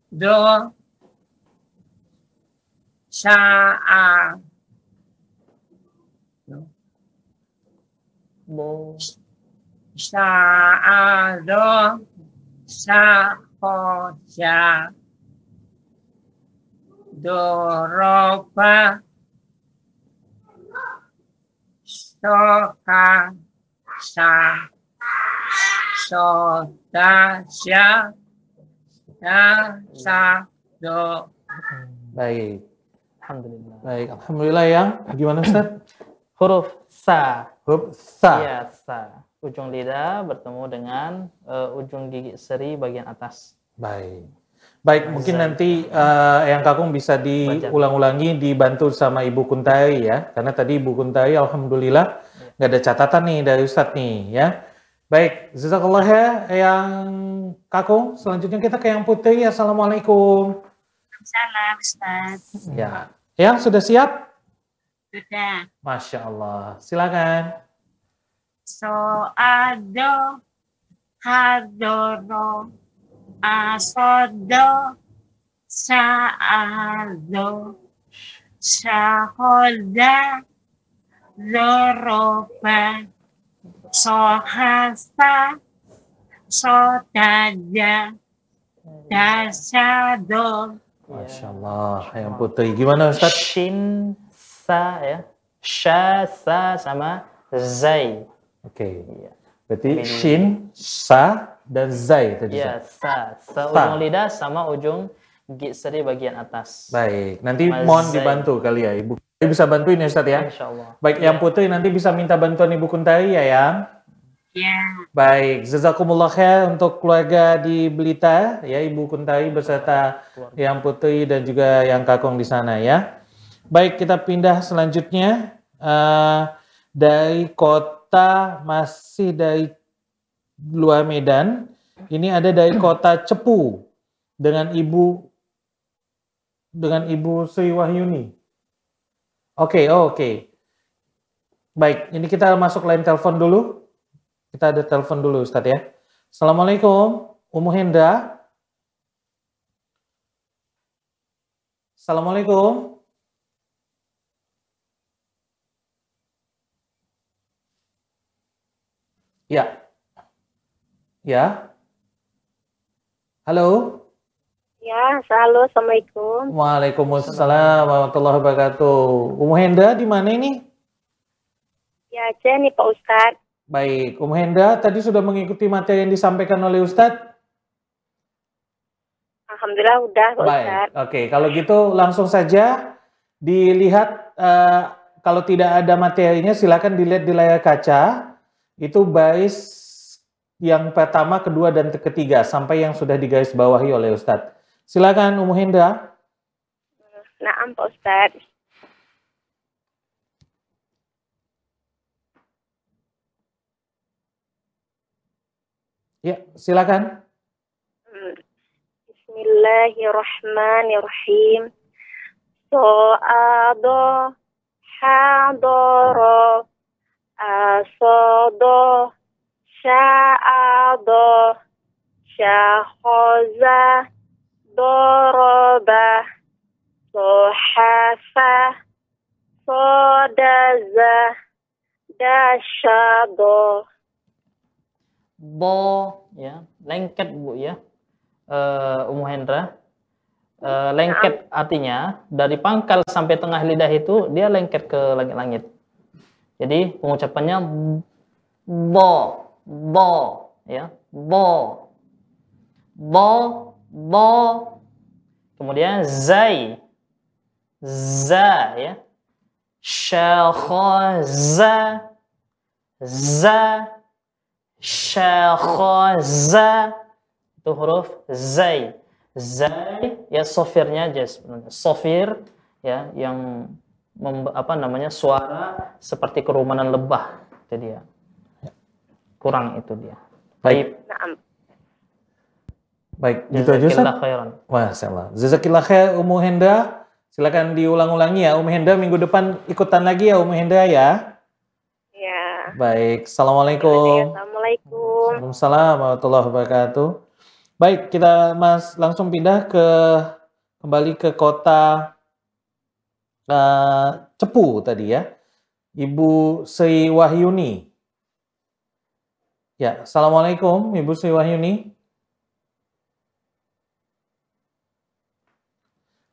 Do. 0.09 0.73
Sa. 3.12 3.37
A. 3.85 4.40
Bo. 8.49 8.97
Sa. 9.95 10.27
A. 10.81 11.37
Do. 11.45 12.09
Sa. 12.65 13.37
Ho. 13.61 14.17
Sa. 14.25 14.89
Doroba 17.19 19.03
Soka 21.83 23.35
Sa 23.99 24.31
Soda 26.07 27.43
Sya 27.51 28.15
Da 29.19 29.43
Sa 29.99 30.47
Do 30.79 31.27
Baik. 32.15 32.63
Alhamdulillah. 33.19 33.77
Baik. 33.83 34.09
Alhamdulillah 34.15 34.65
yang. 34.71 34.89
Gimana 35.19 35.43
Ustaz? 35.43 35.67
Huruf 36.38 36.70
sa. 36.87 37.51
Huruf 37.66 37.98
sa. 37.98 38.33
Iya, 38.38 38.59
sa. 38.70 39.27
Ujung 39.42 39.74
lidah 39.74 40.22
bertemu 40.22 40.62
dengan 40.70 41.11
eh, 41.46 41.79
ujung 41.79 42.14
gigi 42.14 42.38
seri 42.38 42.79
bagian 42.79 43.11
atas. 43.11 43.59
Baik. 43.74 44.31
Baik, 44.87 45.11
mungkin 45.11 45.35
nanti 45.42 45.90
eh, 45.90 46.40
yang 46.46 46.62
kakung 46.62 46.94
bisa 46.94 47.18
diulang-ulangi 47.18 48.38
dibantu 48.38 48.94
sama 48.94 49.27
Ibu 49.27 49.51
Kuntai 49.51 50.07
ya. 50.07 50.31
Karena 50.31 50.55
tadi 50.55 50.79
Ibu 50.79 50.94
Kuntai 50.94 51.35
alhamdulillah 51.35 52.22
nggak 52.55 52.70
ada 52.70 52.81
catatan 52.87 53.22
nih 53.27 53.40
dari 53.42 53.62
Ustadz 53.66 53.94
nih 53.98 54.16
ya. 54.31 54.62
Baik, 55.11 55.59
jazakallah 55.59 56.07
ya 56.07 56.27
yang 56.55 56.87
kakung. 57.66 58.14
Selanjutnya 58.14 58.62
kita 58.62 58.79
ke 58.79 58.94
yang 58.94 59.03
putih. 59.03 59.42
Assalamualaikum. 59.51 60.62
Salam 61.18 61.74
Ustaz. 61.83 62.70
Ya. 62.79 63.11
Yang 63.35 63.66
sudah 63.66 63.83
siap? 63.83 64.28
Sudah. 65.19 65.67
Masya 65.83 66.19
Allah. 66.23 66.79
Silakan. 66.79 67.59
So 68.63 68.87
ado 69.35 70.39
hadoro 71.27 72.71
asodo 73.43 74.95
saado 75.67 77.51
sahoda 78.63 80.47
zoroba 81.35 83.11
sohasa 83.91 85.59
sodada 86.47 88.15
dasado 89.11 90.79
Masya 91.09 91.49
Allah. 91.57 92.05
Yang 92.13 92.35
putih. 92.37 92.69
Gimana 92.77 93.09
Ustaz? 93.09 93.33
Shin, 93.33 94.13
sa 94.69 95.01
ya. 95.01 95.19
Sha, 95.65 96.29
sa 96.29 96.77
sama 96.77 97.25
zai. 97.49 98.29
Oke. 98.61 99.01
Iya. 99.01 99.33
Berarti 99.65 99.91
shin, 100.05 100.69
sa, 100.77 101.57
dan 101.65 101.89
zai 101.89 102.37
tadi. 102.37 102.61
Iya, 102.61 102.85
Ustaz. 102.85 103.49
sa. 103.49 103.49
Sa 103.49 103.63
Sa. 103.65 103.73
ujung 103.73 103.97
lidah 103.97 104.29
sama 104.29 104.69
ujung 104.69 105.09
gigi 105.49 105.73
seri 105.73 106.05
bagian 106.05 106.37
atas. 106.37 106.93
Baik. 106.93 107.41
Nanti 107.41 107.73
Mas 107.73 107.89
mohon 107.89 108.13
Zai. 108.13 108.21
dibantu 108.21 108.61
kali 108.61 108.85
ya 108.85 108.93
Ibu. 108.93 109.17
Kuntai 109.17 109.49
Bisa 109.49 109.65
bantuin 109.65 109.97
ya 110.05 110.09
Ustaz 110.13 110.29
ya? 110.29 110.41
Insya 110.45 110.69
Allah. 110.69 110.89
Baik, 111.01 111.17
yang 111.25 111.37
putih 111.41 111.65
nanti 111.65 111.89
bisa 111.89 112.13
minta 112.13 112.37
bantuan 112.37 112.69
Ibu 112.69 112.87
Kuntai 112.93 113.33
ya 113.33 113.45
yang. 113.49 113.67
ya 114.53 114.77
Baik, 115.17 115.65
jazakumullah 115.65 116.29
khair 116.29 116.69
untuk 116.69 117.01
keluarga 117.01 117.57
di 117.57 117.89
Belita 117.89 118.61
ya 118.69 118.85
Ibu 118.85 119.09
Kuntai 119.09 119.49
beserta 119.49 120.21
yang 120.53 120.85
putih 120.85 121.25
dan 121.25 121.41
juga 121.49 121.89
yang 121.89 122.05
kakung 122.05 122.37
di 122.37 122.45
sana 122.45 122.77
ya. 122.77 123.18
Baik, 123.69 124.01
kita 124.01 124.17
pindah 124.17 124.65
selanjutnya 124.65 125.61
eh, 125.77 126.43
dari 126.89 127.53
kota 127.53 128.65
masih 128.65 129.37
dari 129.37 129.69
luar 130.57 131.05
Medan. 131.05 131.69
Ini 132.09 132.33
ada 132.33 132.49
dari 132.49 132.73
kota 132.81 133.21
Cepu 133.29 133.85
dengan 134.41 134.73
Ibu 134.73 135.21
dengan 136.73 137.13
Ibu 137.13 137.45
Sri 137.45 137.69
Wahyuni. 137.69 138.33
Oke, 139.61 139.85
oh, 139.93 140.17
oke. 140.17 140.49
Baik, 141.77 142.09
ini 142.17 142.25
kita 142.25 142.57
masuk 142.57 142.89
line 142.89 143.05
telepon 143.05 143.37
dulu. 143.37 143.85
Kita 144.49 144.73
ada 144.73 144.81
telepon 144.81 145.21
dulu 145.21 145.45
Ustadz 145.45 145.69
ya. 145.69 145.79
Assalamualaikum, 146.33 147.37
Umu 147.53 147.69
Hendra. 147.69 148.41
Assalamualaikum. 151.93 152.98
Ya. 159.49 159.81
Ya. 161.25 161.73
Halo. 163.49 163.97
Ya, 164.85 165.25
halo, 165.25 165.65
Assalamualaikum. 165.65 166.53
Waalaikumsalam 166.53 167.89
warahmatullahi 167.89 168.37
wabarakatuh. 168.45 169.01
Umu 169.41 169.57
Hendra 169.57 169.97
di 169.97 170.05
mana 170.05 170.37
ini? 170.37 170.61
Ya, 172.13 172.29
aja 172.29 172.61
nih 172.61 172.77
Pak 172.77 172.87
Ustadz. 172.93 173.41
Baik, 173.65 174.21
Umu 174.21 174.37
Hendra 174.37 174.77
tadi 174.77 175.01
sudah 175.01 175.25
mengikuti 175.25 175.65
materi 175.65 176.05
yang 176.05 176.13
disampaikan 176.13 176.61
oleh 176.61 176.85
Ustadz? 176.85 177.17
Alhamdulillah 179.49 179.99
udah 180.13 180.29
Pak 180.37 180.45
Baik, 180.45 180.61
Ustadz. 180.61 180.93
oke. 181.09 181.21
Kalau 181.33 181.49
gitu 181.57 181.79
langsung 181.97 182.29
saja 182.29 182.97
dilihat 183.41 184.37
eh, 184.37 184.83
kalau 185.25 185.41
tidak 185.41 185.73
ada 185.73 185.97
materinya 185.97 186.53
silakan 186.53 187.01
dilihat 187.01 187.25
di 187.25 187.33
layar 187.33 187.65
kaca. 187.65 188.28
Itu 188.79 189.03
baris 189.03 189.75
yang 190.62 190.95
pertama, 190.95 191.43
kedua, 191.43 191.75
dan 191.75 191.91
ketiga 191.91 192.47
sampai 192.47 192.87
yang 192.87 192.95
sudah 192.95 193.19
digaris 193.19 193.51
bawahi 193.51 193.91
oleh 193.91 194.14
Ustadz. 194.14 194.55
Silakan 194.87 195.43
Umu 195.43 195.51
Hendra. 195.51 196.14
Naam 197.43 197.75
Pak 197.75 197.91
Ustadz. 197.91 198.38
Ya, 206.23 206.38
silakan. 206.59 207.23
Bismillahirrahmanirrahim. 209.07 211.71
So'ado, 212.69 214.35
hadoro, 214.99 216.67
asodo, 217.38 219.14
sya'ado, 219.81 221.55
syakhoza, 222.35 224.11
doroba, 224.74 226.27
sohafa, 227.14 228.83
sodaza, 229.62 231.18
dasyado. 232.18 233.87
Bo 235.38 236.27
ya, 236.35 236.66
lengket 236.83 237.31
Bu 237.31 237.55
ya. 237.55 237.79
Eh 238.51 239.03
Umu 239.07 239.31
Hendra. 239.31 239.79
Eh, 240.59 240.90
lengket 240.90 241.46
artinya 241.55 242.18
dari 242.27 242.59
pangkal 242.59 243.07
sampai 243.07 243.38
tengah 243.38 243.62
lidah 243.62 243.87
itu 243.94 244.27
dia 244.35 244.51
lengket 244.51 244.90
ke 244.90 244.98
langit-langit. 245.14 245.78
Jadi 246.59 246.99
pengucapannya 246.99 247.57
bo, 248.66 249.14
bo, 249.62 250.11
ya, 250.66 250.90
bo, 251.14 251.49
bo, 252.99 253.31
bo. 253.88 254.31
Kemudian 255.55 256.03
zai, 256.03 256.83
za 257.83 258.75
ya. 258.75 258.99
Syakhaza 259.79 261.77
za 263.01 263.87
syakhaza 264.83 266.71
itu 267.59 267.71
huruf 267.71 268.11
zai. 268.27 268.99
Zai 269.38 270.18
ya 270.35 270.42
sofirnya 270.42 271.07
aja 271.07 271.23
sebenarnya. 271.31 271.71
Sofir 271.71 272.42
ya 272.83 273.14
yang 273.14 273.71
apa 274.55 274.75
namanya 274.75 275.11
suara 275.15 275.95
seperti 276.03 276.43
kerumanan 276.43 276.91
lebah 276.91 277.47
itu 277.69 277.77
dia. 277.79 278.01
Kurang 279.39 279.79
itu 279.79 279.95
dia. 279.95 280.19
Baik. 280.59 280.99
Baik, 283.19 283.51
gitu 283.51 283.71
aja 283.75 283.87
Ustaz. 283.91 284.07
Allah. 285.11 285.27
Jazakillah 285.35 285.83
khair 285.83 286.15
Umu 286.19 286.39
Henda. 286.39 287.07
Silakan 287.31 287.75
diulang-ulangi 287.79 288.47
ya. 288.47 288.59
Umu 288.59 288.71
Henda 288.71 288.95
minggu 288.99 289.19
depan 289.19 289.59
ikutan 289.71 290.03
lagi 290.03 290.31
ya 290.31 290.39
Umu 290.39 290.55
Henda 290.55 290.87
ya. 290.87 291.39
Ya. 292.15 292.43
Baik. 292.75 293.27
Assalamualaikum. 293.31 294.35
Assalamualaikum. 294.35 294.99
Waalaikumsalam 295.39 295.95
warahmatullahi 296.03 296.45
wabarakatuh. 296.51 297.09
Baik, 297.79 298.11
kita 298.11 298.59
Mas 298.59 298.99
langsung 298.99 299.31
pindah 299.31 299.71
ke 299.71 299.87
kembali 300.83 301.15
ke 301.15 301.31
kota 301.35 302.15
eh, 303.49 304.09
Cepu 304.39 304.85
tadi 304.85 305.13
ya. 305.17 305.25
Ibu 305.99 306.63
Sri 306.69 307.11
Wahyuni. 307.11 307.89
Ya, 309.79 310.03
Assalamualaikum 310.05 310.95
Ibu 310.95 311.13
Sri 311.17 311.33
Wahyuni. 311.35 311.91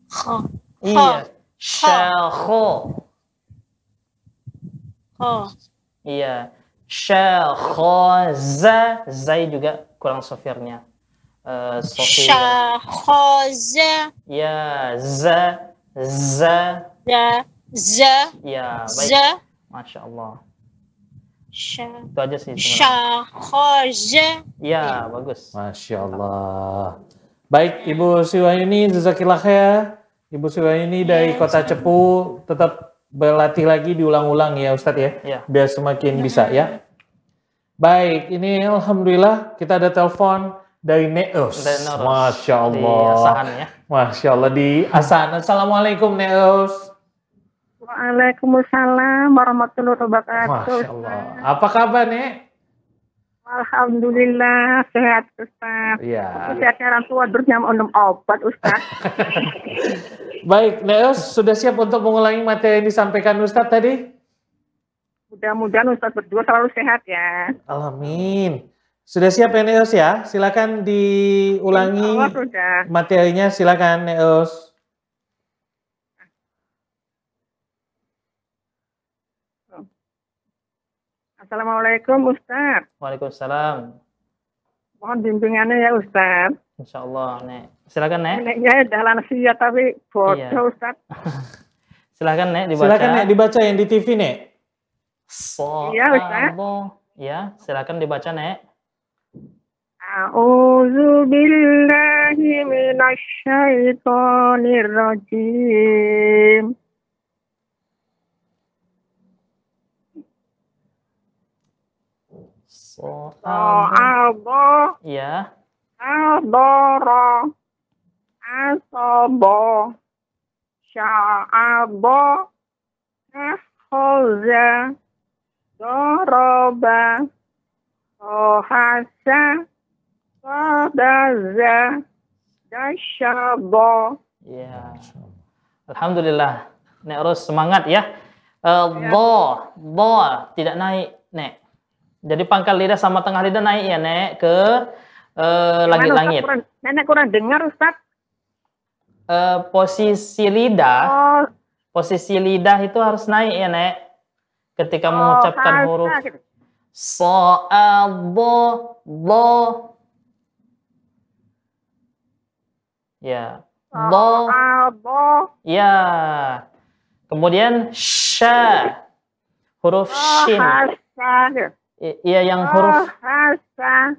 kha 0.08 0.46
Iya. 0.80 1.28
Syakho. 1.60 2.96
kha 5.20 5.52
Iya. 6.08 6.56
Syakhoza. 6.88 8.80
Zai 9.12 9.52
juga 9.52 9.84
kurang 10.00 10.24
sofirnya. 10.24 10.88
Eh, 11.44 11.84
sofir. 11.84 12.32
syakhaza 12.32 14.16
Ya, 14.24 14.96
za, 14.96 15.74
za. 16.00 16.88
Da 17.10 17.42
za 17.74 18.16
Ya, 18.46 18.86
baik. 18.86 19.10
za 19.10 19.26
Masya 19.74 20.00
Allah. 20.06 20.34
sya 21.50 21.86
Itu 22.06 22.20
aja 22.22 22.38
sih 22.38 22.54
syakhaza 22.54 24.46
Ya, 24.62 25.10
bagus. 25.10 25.50
Masya 25.52 26.06
Allah. 26.06 27.02
Baik, 27.50 27.90
Ibu 27.90 28.22
Siwa 28.22 28.54
ini 28.54 28.86
Jazakillah 28.94 29.42
khair. 29.42 29.98
Ibu 30.30 30.46
Siwa 30.46 30.78
ini 30.78 31.02
dari 31.02 31.34
kota 31.34 31.66
Cepu 31.66 32.38
tetap 32.46 32.94
berlatih 33.10 33.66
lagi 33.66 33.98
diulang-ulang 33.98 34.54
ya 34.62 34.78
Ustadz 34.78 35.02
ya. 35.02 35.12
Ya. 35.26 35.40
Biar 35.50 35.66
semakin 35.66 36.22
bisa 36.22 36.46
ya. 36.54 36.86
Baik, 37.82 38.30
ini 38.30 38.62
Alhamdulillah 38.62 39.58
kita 39.58 39.82
ada 39.82 39.90
telepon 39.90 40.54
dari 40.78 41.10
Neus. 41.10 41.66
Dari. 41.66 41.82
Masya 41.98 42.56
Di 42.70 42.78
Allah. 42.78 43.10
Asahan 43.18 43.48
ya. 43.58 43.68
Masya 43.90 44.30
Allah 44.30 44.52
di 44.54 44.70
Asan. 44.94 45.28
Assalamualaikum 45.34 46.14
Neus. 46.14 46.94
Waalaikumsalam 47.90 49.34
warahmatullahi 49.34 49.98
wabarakatuh. 49.98 50.78
Masya 50.86 50.94
Allah. 50.94 51.20
Apa 51.42 51.68
kabar 51.74 52.06
Nek? 52.06 52.54
Alhamdulillah 53.50 54.86
sehat 54.94 55.26
Ustaz. 55.42 55.98
Iya. 56.06 56.54
Sehat 56.62 56.78
orang 56.86 57.10
tua 57.10 57.26
terus 57.26 57.50
minum 57.50 57.90
obat 57.98 58.46
Ustaz. 58.46 58.78
Baik, 60.54 60.86
Neus 60.86 61.34
sudah 61.34 61.58
siap 61.58 61.82
untuk 61.82 62.06
mengulangi 62.06 62.46
materi 62.46 62.78
yang 62.78 62.86
disampaikan 62.86 63.42
Ustadz 63.42 63.74
tadi? 63.74 64.06
Mudah-mudahan 65.34 65.90
Ustaz 65.90 66.14
berdua 66.14 66.46
selalu 66.46 66.70
sehat 66.78 67.02
ya. 67.10 67.58
Alamin. 67.66 68.70
Sudah 69.02 69.34
siap 69.34 69.50
ya 69.50 69.66
Neus 69.66 69.90
ya? 69.98 70.30
Silakan 70.30 70.86
diulangi 70.86 72.22
Allah 72.22 72.86
materinya. 72.86 73.50
Silakan 73.50 74.14
Neus. 74.14 74.69
Assalamualaikum 81.50 82.30
Ustaz. 82.30 82.86
Waalaikumsalam. 83.02 83.98
Mohon 85.02 85.18
bimbingannya 85.26 85.82
ya 85.82 85.98
Ustaz. 85.98 86.54
Insya 86.78 87.02
Allah, 87.02 87.42
Nek. 87.42 87.74
Silakan, 87.90 88.22
Nek. 88.22 88.46
Neneknya 88.46 88.86
dah 88.86 89.02
lansia 89.02 89.58
tapi 89.58 89.98
bodoh 90.14 90.38
Iya. 90.38 90.62
Ustaz. 90.62 90.94
Silakan, 92.22 92.54
Nek, 92.54 92.70
dibaca. 92.70 92.86
Silakan 92.86 93.10
Nek 93.18 93.26
dibaca 93.26 93.66
yang 93.66 93.82
di 93.82 93.86
TV 93.90 94.14
Nek. 94.14 94.62
Iya, 95.90 96.06
Ustaz. 96.22 96.54
Ya, 97.18 97.58
silakan 97.58 97.98
dibaca, 97.98 98.30
Nek. 98.30 98.62
A'udzu 100.06 101.26
billahi 101.34 102.62
minasyaitonir 102.62 104.86
rajim. 104.86 106.78
So'abo. 113.00 113.96
Allah 113.96 115.00
Ya. 115.08 115.56
Adoro 115.96 117.56
Asobo 118.44 119.96
Sya'abo 120.92 122.52
Akhoza 123.32 125.00
Doroba 125.80 127.24
Ohasa 128.20 129.64
Sodaza 130.44 132.04
Dasyabo 132.68 134.20
Ya. 134.44 134.92
Alhamdulillah. 135.88 136.68
Nek 137.08 137.20
Ros 137.24 137.48
semangat 137.48 137.88
ya. 137.88 138.12
Eh, 138.60 138.88
do, 139.08 139.32
do 139.80 140.14
tidak 140.60 140.76
naik, 140.76 141.16
Nek. 141.32 141.59
Jadi 142.20 142.44
pangkal 142.44 142.76
lidah 142.76 143.00
sama 143.00 143.24
tengah 143.24 143.42
lidah 143.48 143.64
naik 143.64 143.86
ya, 143.88 143.98
Nek, 143.98 144.30
ke 144.44 144.56
eh, 145.40 145.84
langit-langit. 145.88 146.44
Kurang, 146.44 146.62
nenek 146.84 147.06
kurang 147.08 147.28
dengar 147.32 147.64
Ustaz 147.64 147.96
Eh, 149.30 149.58
posisi 149.70 150.50
lidah, 150.50 151.02
Oh, 151.06 151.44
posisi 151.94 152.34
lidah 152.34 152.82
itu 152.82 152.98
harus 152.98 153.30
naik 153.30 153.54
ya, 153.54 153.70
Nek. 153.70 153.94
Ketika 154.74 155.14
oh, 155.14 155.14
mengucapkan 155.14 155.74
hasa 155.76 155.86
huruf 155.86 156.10
so, 156.90 157.70
bo, 158.34 158.58
bo. 159.06 159.48
Ya. 163.22 163.62
Do, 163.94 164.50
Abo 164.50 165.54
ya. 165.62 165.94
Kemudian 167.30 167.94
sya. 167.94 168.98
Huruf 169.86 170.10
shin. 170.10 170.58
Ohasa 170.58 171.54
I- 171.54 171.79
Iya 172.00 172.42
yang 172.48 172.64
huruf 172.72 173.12
Ohasa 173.12 174.16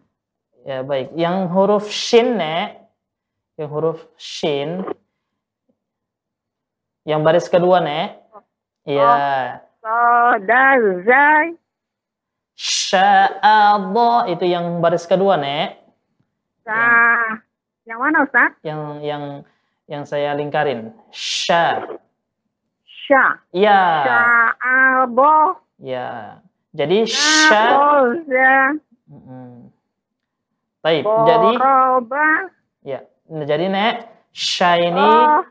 ya 0.64 0.84
baik. 0.84 1.16
Yang 1.16 1.36
huruf 1.52 1.86
shin, 1.88 2.36
Nek. 2.36 2.84
Yang 3.56 3.70
huruf 3.70 3.98
shin. 4.16 4.84
Yang 7.04 7.20
baris 7.24 7.46
kedua, 7.48 7.80
Nek. 7.80 8.20
Iya. 8.84 9.64
Soda 9.80 10.64
zai. 11.04 11.56
Sya'adha 12.60 14.28
itu 14.28 14.44
yang 14.44 14.84
baris 14.84 15.08
kedua, 15.08 15.40
Nek. 15.40 15.80
Sa. 16.64 16.84
Yang 17.88 17.98
mana 17.98 18.16
Ustaz? 18.22 18.50
Yang 18.60 18.80
yang 19.02 19.24
yang 19.88 20.02
saya 20.04 20.36
lingkarin. 20.36 20.92
Sya. 21.10 21.88
Sya. 22.84 23.40
Ya. 23.50 23.82
Sya'abo. 24.04 25.58
Ya. 25.80 26.38
Jadi 26.70 26.98
sya. 27.06 27.64
Nakoza. 27.74 28.54
Mm-mm. 29.10 29.70
Baik, 30.80 31.04
jadi 31.04 31.50
ya. 32.88 33.00
Nah, 33.30 33.46
Jadi, 33.46 33.64
Nek, 33.68 33.94
sya 34.32 34.80
ini 34.80 34.96
Oh. 34.98 35.44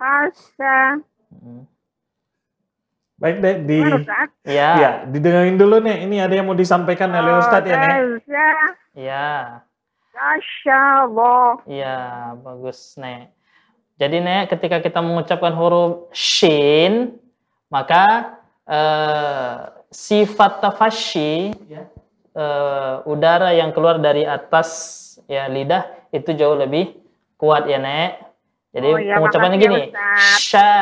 Mm. 1.29 1.63
Baik, 3.19 3.35
Dek, 3.43 3.57
di 3.67 3.79
ya. 4.47 4.69
ya, 4.79 4.91
didengarin 5.05 5.59
dulu 5.59 5.83
nih. 5.83 6.07
Ini 6.07 6.23
ada 6.23 6.33
yang 6.33 6.47
mau 6.47 6.55
disampaikan 6.55 7.11
oleh 7.11 7.39
Ustadz 7.39 7.67
ya, 7.67 7.77
Nek. 7.77 7.99
Ya. 8.95 9.29
Tasyabo. 10.15 11.63
Iya, 11.67 12.33
bagus, 12.39 12.95
Nek. 12.95 13.31
Jadi, 13.99 14.23
Nek, 14.23 14.55
ketika 14.55 14.79
kita 14.79 15.03
mengucapkan 15.03 15.51
huruf 15.53 16.09
shin, 16.15 17.19
maka 17.67 18.33
eh, 18.65 19.78
sifat 19.89 20.61
tafashi, 20.61 21.53
ya, 21.65 21.85
eh, 22.33 22.95
udara 23.05 23.51
yang 23.51 23.73
keluar 23.73 23.97
dari 23.97 24.23
atas 24.23 24.69
ya 25.25 25.45
lidah 25.45 25.83
itu 26.09 26.33
jauh 26.33 26.55
lebih 26.55 26.93
kuat 27.35 27.65
ya, 27.65 27.77
Nek. 27.77 28.11
Jadi 28.69 28.87
Oh, 28.87 29.01
iya, 29.01 29.15
pengucapannya 29.17 29.57
ya, 29.57 29.63
gini, 29.65 29.79
Ustaz. 29.89 30.37
sya, 30.37 30.73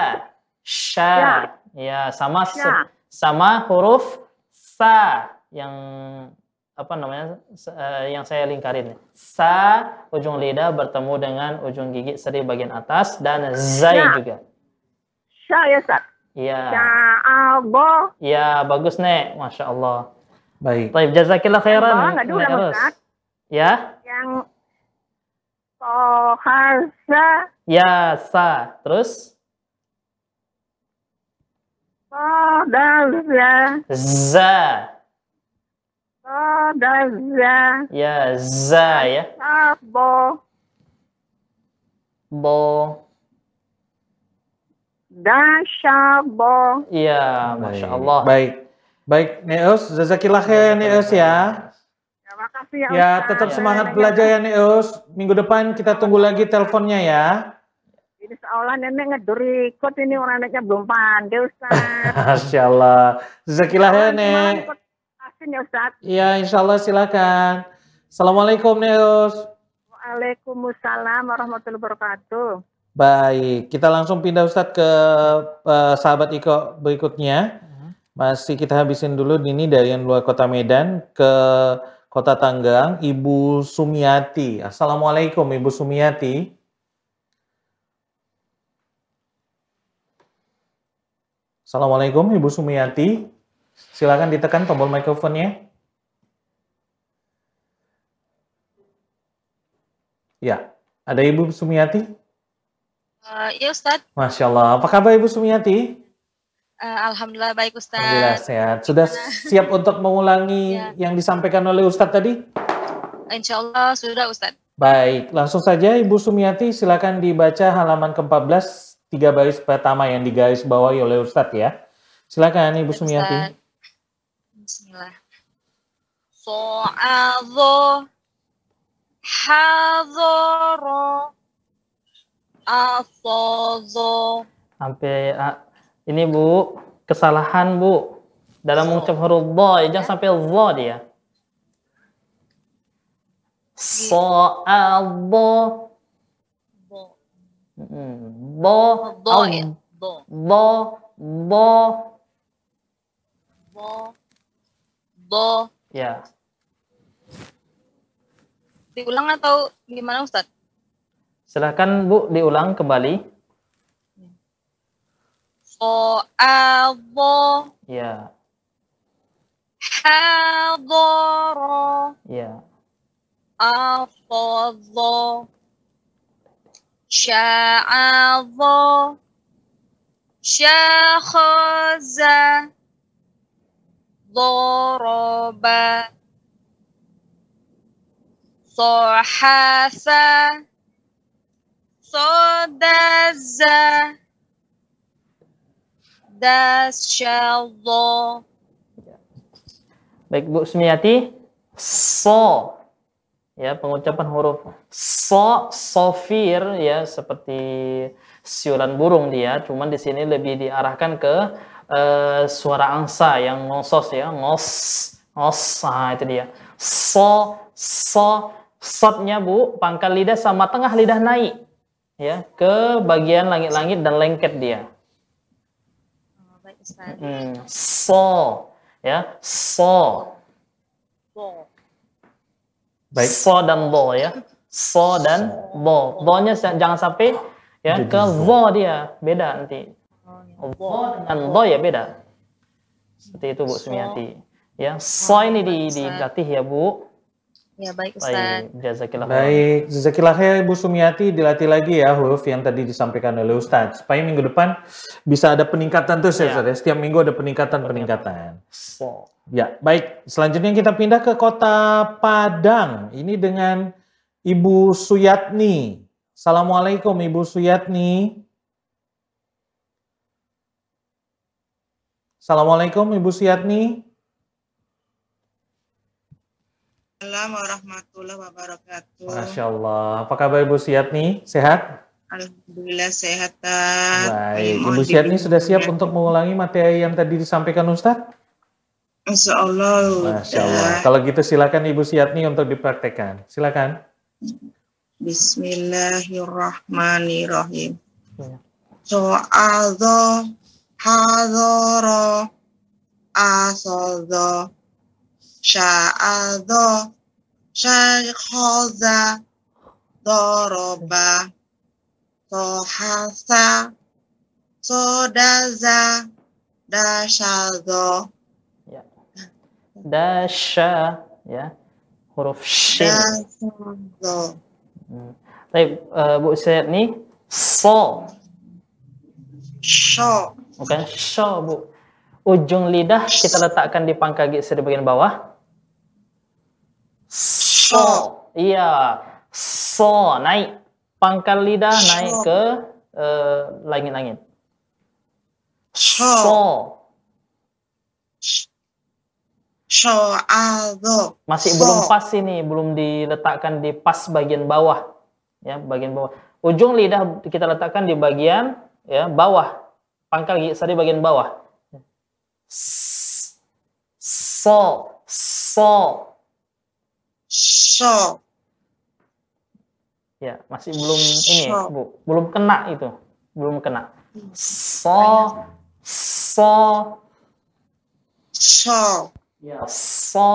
sya, 0.60 1.12
Sya. 1.16 1.36
ya 1.74 1.99
sama 2.12 2.43
Sya. 2.43 2.91
sama 3.08 3.64
huruf 3.72 4.20
sa 4.51 5.24
yang 5.49 5.72
apa 6.76 6.93
namanya 6.93 7.39
eh, 7.49 8.12
yang 8.12 8.22
saya 8.22 8.43
lingkarin 8.45 8.93
sa 9.16 9.82
ujung 10.12 10.38
lidah 10.38 10.70
bertemu 10.70 11.14
dengan 11.18 11.51
ujung 11.64 11.89
gigi 11.89 12.20
seri 12.20 12.43
bagian 12.43 12.70
atas 12.70 13.18
dan 13.18 13.55
zai 13.55 13.97
Ya. 13.97 14.14
juga 14.14 14.36
Sya 15.47 15.60
ya 15.72 15.80
Ustaz. 15.80 16.03
Iya 16.38 16.61
Sya'abo. 16.69 18.13
iya 18.21 18.61
bagus 18.63 19.01
nek 19.01 19.33
masya 19.35 19.73
Allah 19.73 20.13
Baik. 20.57 20.89
Baik, 20.89 21.13
jazakillah 21.13 21.61
khairan 21.61 21.85
Bawah 21.93 22.11
nggak 22.17 22.25
diulang, 22.25 22.49
Nek 22.49 22.57
Ros. 22.57 22.73
Ustaz? 22.73 22.93
ya 23.49 23.71
Yang 24.01 24.29
Sohasa. 25.77 27.27
ya 27.69 27.93
sa 28.17 28.49
terus 28.81 29.38
Sodaza. 32.09 33.53
za 33.93 34.57
Sodaza. 36.25 37.57
ya 37.93 38.17
za 38.38 38.89
ya 39.05 39.23
Sabo. 39.38 40.41
bo 42.33 43.07
Dasyabo. 45.18 46.86
iya 46.88 47.55
masya 47.55 47.88
Baik. 47.88 47.97
Allah 47.97 48.20
Baik. 48.24 48.51
Baik, 49.03 49.30
Neus, 49.41 49.88
jazakillah 49.89 50.43
khair 50.43 50.76
Neus 50.76 51.07
ya. 51.09 51.72
Terima 52.22 52.47
kasih 52.51 52.78
ya 52.78 52.89
Ya, 52.91 53.11
Ustaz. 53.15 53.28
tetap 53.32 53.49
semangat 53.49 53.95
belajar 53.95 54.26
ya 54.28 54.38
Neus. 54.38 54.91
Minggu 55.09 55.32
depan 55.34 55.72
kita 55.72 55.95
tunggu 55.95 56.20
lagi 56.20 56.43
teleponnya 56.43 56.99
ya. 56.99 57.26
Ini 58.20 58.36
seolah 58.36 58.76
nenek 58.76 59.15
ngeduri 59.15 59.72
ikut 59.72 59.93
ini 59.95 60.13
orang 60.13 60.43
anaknya 60.43 60.59
belum 60.59 60.84
pandai 60.84 61.39
Ustaz. 61.39 61.72
Masya 62.28 62.61
Allah. 62.68 63.03
Jazakillah 63.43 63.89
khair 63.89 64.11
Semoga 64.11 64.20
Nek. 64.20 64.55
ya 65.47 65.59
Ustaz. 65.63 65.91
Ya, 66.03 66.28
insya 66.36 66.57
Allah 66.59 66.78
silakan. 66.78 67.53
Assalamualaikum 68.11 68.76
Neus. 68.76 69.34
Waalaikumsalam 69.88 71.24
warahmatullahi 71.26 71.80
wabarakatuh. 71.80 72.59
Baik, 72.97 73.69
kita 73.69 73.93
langsung 73.93 74.25
pindah 74.25 74.49
Ustadz 74.49 74.73
ke 74.73 74.89
eh, 75.69 75.95
sahabat 76.01 76.33
Iko 76.33 76.81
berikutnya. 76.81 77.61
Masih 78.17 78.57
kita 78.57 78.73
habisin 78.73 79.13
dulu 79.13 79.37
ini 79.45 79.69
dari 79.69 79.93
yang 79.93 80.01
luar 80.01 80.25
kota 80.25 80.49
Medan 80.49 81.05
ke 81.13 81.31
kota 82.09 82.33
Tanggerang, 82.41 82.97
Ibu 83.05 83.61
Sumiati. 83.61 84.65
Assalamualaikum 84.65 85.45
Ibu 85.45 85.69
Sumiati. 85.69 86.57
Assalamualaikum 91.69 92.33
Ibu 92.33 92.49
Sumiati. 92.49 93.29
Silakan 93.93 94.33
ditekan 94.33 94.65
tombol 94.65 94.89
mikrofonnya. 94.89 95.69
Ya, 100.41 100.73
ada 101.05 101.21
Ibu 101.21 101.53
Sumiati? 101.53 102.16
Eh, 103.28 103.59
ya 103.59 103.75
Ustadz, 103.75 104.07
Masya 104.15 104.47
Allah. 104.47 104.80
Apa 104.80 104.88
kabar 104.88 105.11
Ibu 105.11 105.28
Sumiati? 105.28 105.99
Eh, 106.78 106.99
Alhamdulillah 107.03 107.51
baik 107.51 107.75
Ustadz. 107.75 107.99
Alhamdulillah 107.99 108.39
sehat. 108.39 108.78
Sudah 108.88 109.07
siap 109.43 109.67
untuk 109.67 109.99
mengulangi 109.99 110.73
Ya. 110.80 110.95
yang 110.95 111.11
disampaikan 111.11 111.59
oleh 111.67 111.84
Ustadz 111.84 112.15
tadi? 112.15 112.39
Insya 113.28 113.59
Allah 113.59 113.91
sudah 113.99 114.32
Ustadz. 114.32 114.55
Baik, 114.78 115.34
langsung 115.34 115.59
saja 115.59 115.97
Ibu 115.97 116.15
Sumiati 116.15 116.69
silakan 116.69 117.17
dibaca 117.17 117.65
halaman 117.67 118.13
ke-14, 118.13 118.61
tiga 119.09 119.34
baris 119.34 119.57
pertama 119.57 120.05
yang 120.05 120.21
digaris 120.21 120.61
bawahi 120.61 121.01
oleh 121.01 121.17
Ustadz 121.19 121.51
ya. 121.51 121.75
Silakan 122.30 122.78
Ibu 122.80 122.93
Sumiati. 122.93 123.28
Ustadz. 123.28 123.57
Bismillah. 124.55 125.15
So'adho 126.32 128.05
hadhoro 129.19 131.36
afadho 132.68 134.43
sampai 134.76 135.32
ah, 135.39 135.63
ini 136.03 136.28
Bu 136.28 136.76
kesalahan 137.07 137.80
Bu 137.80 138.20
dalam 138.59 138.91
mengucap 138.91 139.15
huruf 139.15 139.47
dha 139.55 139.72
ya, 139.88 139.88
jangan 139.95 140.07
sampai 140.11 140.28
dha 140.28 140.68
dia 140.76 140.97
So'adho 143.78 145.45
Bo. 146.89 147.01
Mm, 147.78 148.57
Bo 148.57 148.78
Bo. 149.22 149.38
Bo. 149.97 150.11
Bo 150.26 150.65
Bo 151.45 151.70
Bo. 153.70 153.89
Bo. 155.30 155.47
Ya 155.93 156.26
Diulang 158.97 159.30
atau 159.38 159.70
gimana 159.86 160.26
Ustadz? 160.26 160.57
Silahkan 161.58 162.05
Bu 162.05 162.30
diulang 162.30 162.78
kembali. 162.78 163.18
So 165.66 166.22
abo. 166.38 167.74
Ya. 167.89 168.30
Hadoro. 169.82 170.53
Ya. 172.30 172.62
Afadho. 173.58 175.49
Sya'adho. 177.10 179.18
Syakhaza. 180.45 181.89
Doroba. 184.30 186.14
Sohafa 188.70 190.66
sodaza 192.18 193.78
dasyallah. 196.34 198.41
Baik 200.28 200.45
Bu 200.49 200.65
Sumiati, 200.65 201.30
so. 201.78 202.74
Ya 203.57 203.74
pengucapan 203.74 204.30
huruf 204.30 204.70
so 204.93 205.74
sofir 205.74 206.61
ya 206.78 207.09
seperti 207.09 207.57
siulan 208.45 209.01
burung 209.01 209.34
dia, 209.34 209.65
cuman 209.65 209.89
di 209.89 209.97
sini 209.97 210.30
lebih 210.30 210.61
diarahkan 210.61 211.18
ke 211.18 211.36
uh, 211.89 212.45
suara 212.45 212.93
angsa 212.93 213.41
yang 213.41 213.65
ngosos 213.65 214.13
ya 214.13 214.30
ngos 214.30 214.65
ngos. 215.34 215.82
Ah, 215.89 216.13
itu 216.13 216.30
dia. 216.30 216.53
So 216.78 217.57
so 217.74 218.53
sotnya 218.78 219.41
bu 219.41 219.82
pangkal 219.82 220.13
lidah 220.13 220.38
sama 220.38 220.70
tengah 220.70 220.93
lidah 220.93 221.18
naik 221.18 221.66
ya 222.18 222.43
ke 222.57 223.01
bagian 223.05 223.49
langit-langit 223.49 224.01
dan 224.01 224.18
lengket 224.18 224.53
dia. 224.57 224.80
Oh, 226.41 226.57
baik 226.65 226.78
Ustaz. 226.82 227.13
Hmm, 227.22 227.53
so 227.70 228.26
ya, 229.05 229.38
so. 229.41 230.34
Baik. 233.07 233.30
So 233.32 233.63
dan 233.63 233.89
do 233.89 234.13
ya. 234.13 234.30
So 234.68 235.18
dan 235.24 235.72
do. 235.74 236.22
Do-nya 236.28 236.53
sa- 236.59 236.76
jangan 236.76 236.99
sampai 236.99 237.34
ya 237.82 238.03
Jadi 238.03 238.11
ke 238.11 238.22
zo 238.43 238.61
dia. 238.76 239.15
Beda 239.24 239.63
nanti. 239.63 239.88
Oh, 240.28 240.43
ya. 240.43 240.55
Do 240.76 240.91
dengan 241.24 241.38
do 241.55 241.61
ya 241.63 241.78
beda. 241.80 242.03
Seperti 243.18 243.45
itu 243.55 243.61
Bu 243.63 243.76
So. 243.80 243.89
Sumiati. 243.89 244.28
Ya, 244.78 245.01
so 245.01 245.41
ini 245.41 245.65
di, 245.65 245.89
dilatih 245.89 246.45
ya 246.45 246.61
Bu. 246.61 247.07
Ya, 247.78 247.93
baik 247.93 248.17
Ustaz. 248.17 248.34
Baik, 248.34 248.82
jazakillah. 248.82 249.28
Baik, 249.30 249.82
jazakillah 249.93 250.34
khair 250.34 250.65
Ibu 250.65 250.73
Sumiati 250.73 251.30
dilatih 251.30 251.69
lagi 251.69 252.01
ya 252.01 252.09
huruf 252.17 252.41
yang 252.49 252.65
tadi 252.65 252.82
disampaikan 252.82 253.38
oleh 253.38 253.53
Ustadz 253.53 254.01
supaya 254.01 254.25
minggu 254.25 254.49
depan 254.49 254.82
bisa 255.21 255.53
ada 255.53 255.61
peningkatan 255.61 256.17
terus 256.17 256.41
ya, 256.41 256.49
Ya. 256.49 256.57
Ustadz 256.57 256.69
ya. 256.73 256.75
Setiap 256.82 256.97
minggu 256.97 257.21
ada 257.21 257.38
peningkatan-peningkatan. 257.38 258.65
Ya, 259.53 259.78
baik. 259.86 260.25
Selanjutnya 260.25 260.73
kita 260.73 260.89
pindah 260.97 261.21
ke 261.21 261.38
kota 261.38 262.17
Padang. 262.17 263.13
Ini 263.13 263.38
dengan 263.38 263.93
Ibu 264.41 264.97
Suyatni. 264.97 266.01
Assalamualaikum 266.34 267.13
Ibu 267.13 267.45
Suyatni. 267.45 268.41
Assalamualaikum 272.41 273.05
Ibu 273.13 273.30
Suyatni. 273.30 274.07
Assalamualaikum 277.18 277.65
warahmatullahi 277.65 278.45
wabarakatuh. 278.45 279.26
Masya 279.26 279.65
Allah. 279.65 280.22
Apa 280.22 280.38
kabar 280.38 280.61
Ibu 280.61 280.78
Suyatni? 280.78 281.41
Sehat? 281.49 282.05
Alhamdulillah 282.30 283.09
sehat. 283.09 283.57
Baik. 283.57 284.86
Ibu 284.86 285.01
dibimbing 285.01 285.41
sudah 285.41 285.57
siap 285.57 285.89
untuk 285.89 286.13
mengulangi 286.13 286.53
materi 286.53 287.01
yang 287.01 287.18
tadi 287.18 287.41
disampaikan 287.41 287.89
Ustadz? 287.89 288.38
Insya 289.26 289.57
Allah. 289.57 290.45
Masya 290.45 290.61
Allah. 290.61 291.01
Kalau 291.01 291.18
gitu 291.26 291.41
silakan 291.41 291.89
Ibu 291.89 292.05
Suyatni 292.05 292.45
untuk 292.45 292.70
dipraktekkan. 292.70 293.49
Silakan. 293.49 293.97
Bismillahirrahmanirrahim. 295.18 297.97
Ya. 298.38 298.61
So'adho, 299.01 300.53
hadoro, 301.01 302.53
asodho, 303.34 304.70
sya'adho, 305.68 307.11
syaikhoza, 307.76 309.43
doroba, 310.24 311.51
sohasa, 312.47 313.91
sodaza, 314.80 316.32
dasyadho, 316.88 318.32
Dasya 319.97 321.20
ya. 321.49 321.74
Huruf 322.38 322.61
shin. 322.61 323.09
dasyadho. 323.09 324.61
Hmm. 325.09 325.34
Baik, 325.74 325.99
eh, 325.99 326.38
Bu 326.39 326.55
Suyatni, 326.55 327.03
so 327.51 328.24
Sho, 329.84 330.55
bukan 330.80 331.07
sho 331.07 331.49
Bu. 331.63 331.76
Ujung 332.47 332.91
lidah 332.91 333.28
kita 333.28 333.59
letakkan 333.59 334.07
di 334.07 334.15
pangkal 334.15 334.47
gigi 334.47 334.72
bagian 334.80 335.03
bawah. 335.03 335.46
So. 337.30 338.03
Iya. 338.57 339.21
So 339.51 340.39
naik. 340.41 340.80
Pangkal 341.17 341.65
lidah 341.65 341.93
naik 341.93 342.34
So. 342.34 342.43
ke 342.45 342.59
eh, 343.17 343.61
langit-langit. 343.88 344.38
So. 345.91 346.30
So. 346.43 346.57
Sho'adho. 349.88 351.39
Masih 351.47 351.71
So. 351.73 351.80
belum 351.80 351.97
pas 352.11 352.28
ini, 352.36 352.59
belum 352.59 352.93
diletakkan 352.93 353.80
di 353.80 353.95
pas 353.95 354.19
bagian 354.28 354.67
bawah. 354.67 355.15
Ya, 355.63 355.80
bagian 355.80 356.11
bawah. 356.13 356.36
Ujung 356.61 356.99
lidah 356.99 357.41
kita 357.47 357.65
letakkan 357.65 358.03
di 358.03 358.13
bagian 358.13 358.75
ya 359.07 359.32
bawah. 359.32 359.80
Pangkal 360.28 360.59
gigi 360.59 360.75
sari 360.75 360.93
bagian 360.93 361.23
bawah. 361.23 361.63
So, 364.19 364.80
so. 365.25 365.91
So. 367.47 368.43
Ya, 370.37 370.61
masih 370.69 370.93
belum 370.93 371.17
ini. 371.17 371.71
Bu. 371.89 372.01
Belum 372.27 372.45
kena 372.53 372.93
itu. 372.93 373.09
Belum 373.57 373.81
kena. 373.81 374.13
So, 374.53 375.57
so, 376.05 376.73
So. 378.53 379.33
ya, 379.63 379.81
so. 379.89 380.49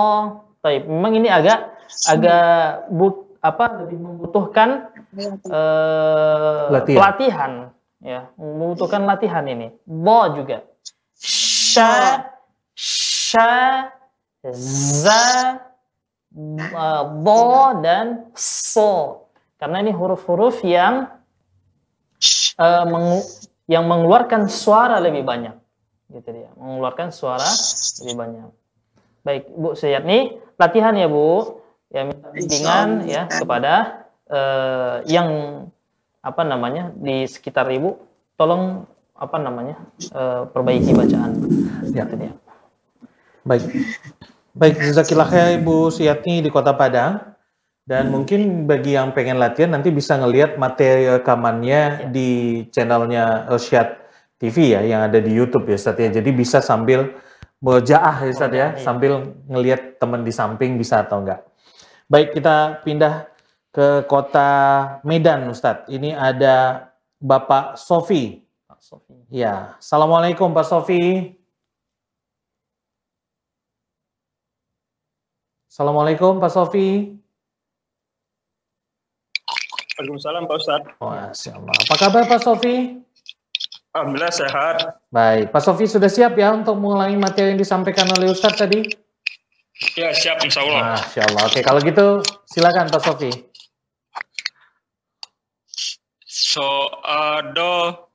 Baik, 0.63 0.87
memang 0.87 1.11
ini 1.19 1.27
agak 1.27 1.75
agak 2.07 2.87
but 2.95 3.23
apa 3.43 3.83
lebih 3.83 3.99
membutuhkan 3.99 4.87
eh, 5.19 6.65
Latihan. 6.71 6.95
pelatihan 6.95 7.51
ya 7.99 8.31
membutuhkan 8.39 9.03
latihan 9.03 9.43
ini 9.43 9.75
bo 9.83 10.31
juga 10.31 10.63
sha 11.19 12.23
sha 12.71 13.91
za 14.47 15.23
bo 17.21 17.77
dan 17.85 18.33
so. 18.33 19.23
Karena 19.61 19.79
ini 19.79 19.93
huruf-huruf 19.93 20.65
yang 20.65 21.07
eh, 22.57 22.85
mengu- 22.89 23.27
yang 23.69 23.85
mengeluarkan 23.87 24.49
suara 24.49 24.97
lebih 24.99 25.23
banyak. 25.23 25.55
Gitu 26.11 26.29
dia 26.29 26.49
mengeluarkan 26.59 27.13
suara 27.13 27.47
lebih 28.03 28.15
banyak. 28.17 28.49
Baik 29.23 29.43
Bu 29.55 29.77
Suyatni 29.77 30.35
latihan 30.59 30.93
ya 30.97 31.07
Bu. 31.07 31.61
Ya 31.93 32.09
minta 32.09 32.33
bimbingan 32.33 33.05
ya 33.05 33.29
kepada 33.29 34.03
eh, 34.25 35.05
yang 35.07 35.29
apa 36.25 36.41
namanya 36.41 36.89
di 36.97 37.29
sekitar 37.29 37.69
ibu. 37.69 38.01
Tolong 38.35 38.89
apa 39.13 39.37
namanya 39.37 39.77
eh, 40.01 40.43
perbaiki 40.49 40.91
bacaan. 40.97 41.31
Ya. 41.93 42.03
Itu 42.09 42.15
dia. 42.17 42.33
Baik. 43.45 43.63
Baik, 44.53 44.77
jazakillah 44.77 45.25
khair 45.25 45.57
Ibu 45.57 45.89
Suyatni 45.89 46.45
di 46.45 46.53
Kota 46.53 46.77
Padang. 46.77 47.33
Dan 47.89 48.13
mungkin 48.13 48.69
bagi 48.69 48.93
yang 48.93 49.09
pengen 49.09 49.41
latihan 49.41 49.73
nanti 49.73 49.89
bisa 49.89 50.13
ngelihat 50.15 50.61
materi 50.61 51.09
rekamannya 51.09 52.13
di 52.13 52.61
channelnya 52.69 53.49
Rosyad 53.49 53.97
TV 54.37 54.77
ya 54.77 54.85
yang 54.85 55.01
ada 55.09 55.17
di 55.17 55.33
YouTube 55.33 55.65
ya 55.67 55.75
Ustaz 55.75 55.97
ya. 55.97 56.07
Jadi 56.13 56.29
bisa 56.31 56.61
sambil 56.61 57.17
berjaah 57.59 58.23
ya 58.23 58.29
Ustaz 58.29 58.53
ya, 58.53 58.67
sambil 58.77 59.35
ngelihat 59.49 59.97
teman 59.97 60.21
di 60.21 60.29
samping 60.29 60.77
bisa 60.77 61.01
atau 61.01 61.25
enggak. 61.25 61.41
Baik, 62.05 62.37
kita 62.37 62.85
pindah 62.85 63.25
ke 63.73 64.05
kota 64.05 64.49
Medan 65.01 65.49
Ustadz. 65.49 65.89
Ini 65.89 66.13
ada 66.13 66.87
Bapak 67.17 67.73
Sofi. 67.81 68.45
Pak 68.69 68.79
Sofi. 68.85 69.17
Ya, 69.33 69.75
Assalamualaikum 69.81 70.53
Pak 70.53 70.69
Sofi. 70.69 71.33
Assalamualaikum 75.73 76.37
Pak 76.37 76.53
Sofi. 76.53 77.17
Waalaikumsalam 79.97 80.45
Pak 80.45 80.57
Ustadz. 80.61 81.01
Masya 81.01 81.57
Allah. 81.57 81.73
Apa 81.73 81.95
kabar 81.97 82.29
Pak 82.29 82.45
Sofi? 82.45 83.01
Alhamdulillah 83.97 84.29
sehat. 84.29 85.01
Baik, 85.09 85.49
Pak 85.49 85.65
Sofi 85.65 85.89
sudah 85.89 86.13
siap 86.13 86.37
ya 86.37 86.53
untuk 86.53 86.77
mengulangi 86.77 87.17
materi 87.17 87.57
yang 87.57 87.57
disampaikan 87.57 88.05
oleh 88.13 88.29
Ustadz 88.29 88.61
tadi? 88.61 88.85
Ya 89.97 90.13
siap 90.13 90.45
Insya 90.45 90.61
Allah. 90.61 90.93
Masya 90.93 91.21
Allah. 91.33 91.41
Oke, 91.49 91.65
kalau 91.65 91.81
gitu 91.81 92.21
silakan 92.53 92.93
Pak 92.93 93.01
Sofi. 93.01 93.33
Soado 96.21 98.13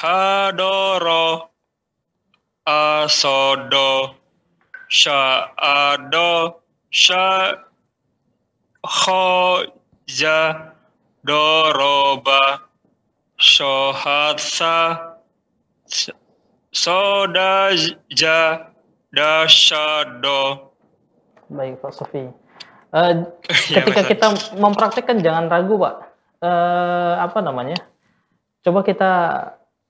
hadoro 0.00 1.52
asodo 2.64 4.16
syaado 4.88 6.59
sya 6.90 7.54
khoja 8.82 10.38
doroba 11.22 12.66
shohatsa 13.38 14.98
sodaja 16.74 18.38
dasyado 19.10 20.70
Baik 21.50 21.82
Pak 21.82 21.92
Sofi. 21.94 22.30
Ya, 23.70 23.86
ketika 23.86 24.02
kita 24.02 24.26
mempraktekkan 24.58 25.22
jangan 25.22 25.46
ragu 25.46 25.78
Pak. 25.78 25.94
Eh, 26.42 27.14
apa 27.22 27.38
namanya? 27.38 27.78
Coba 28.66 28.82
kita 28.82 29.10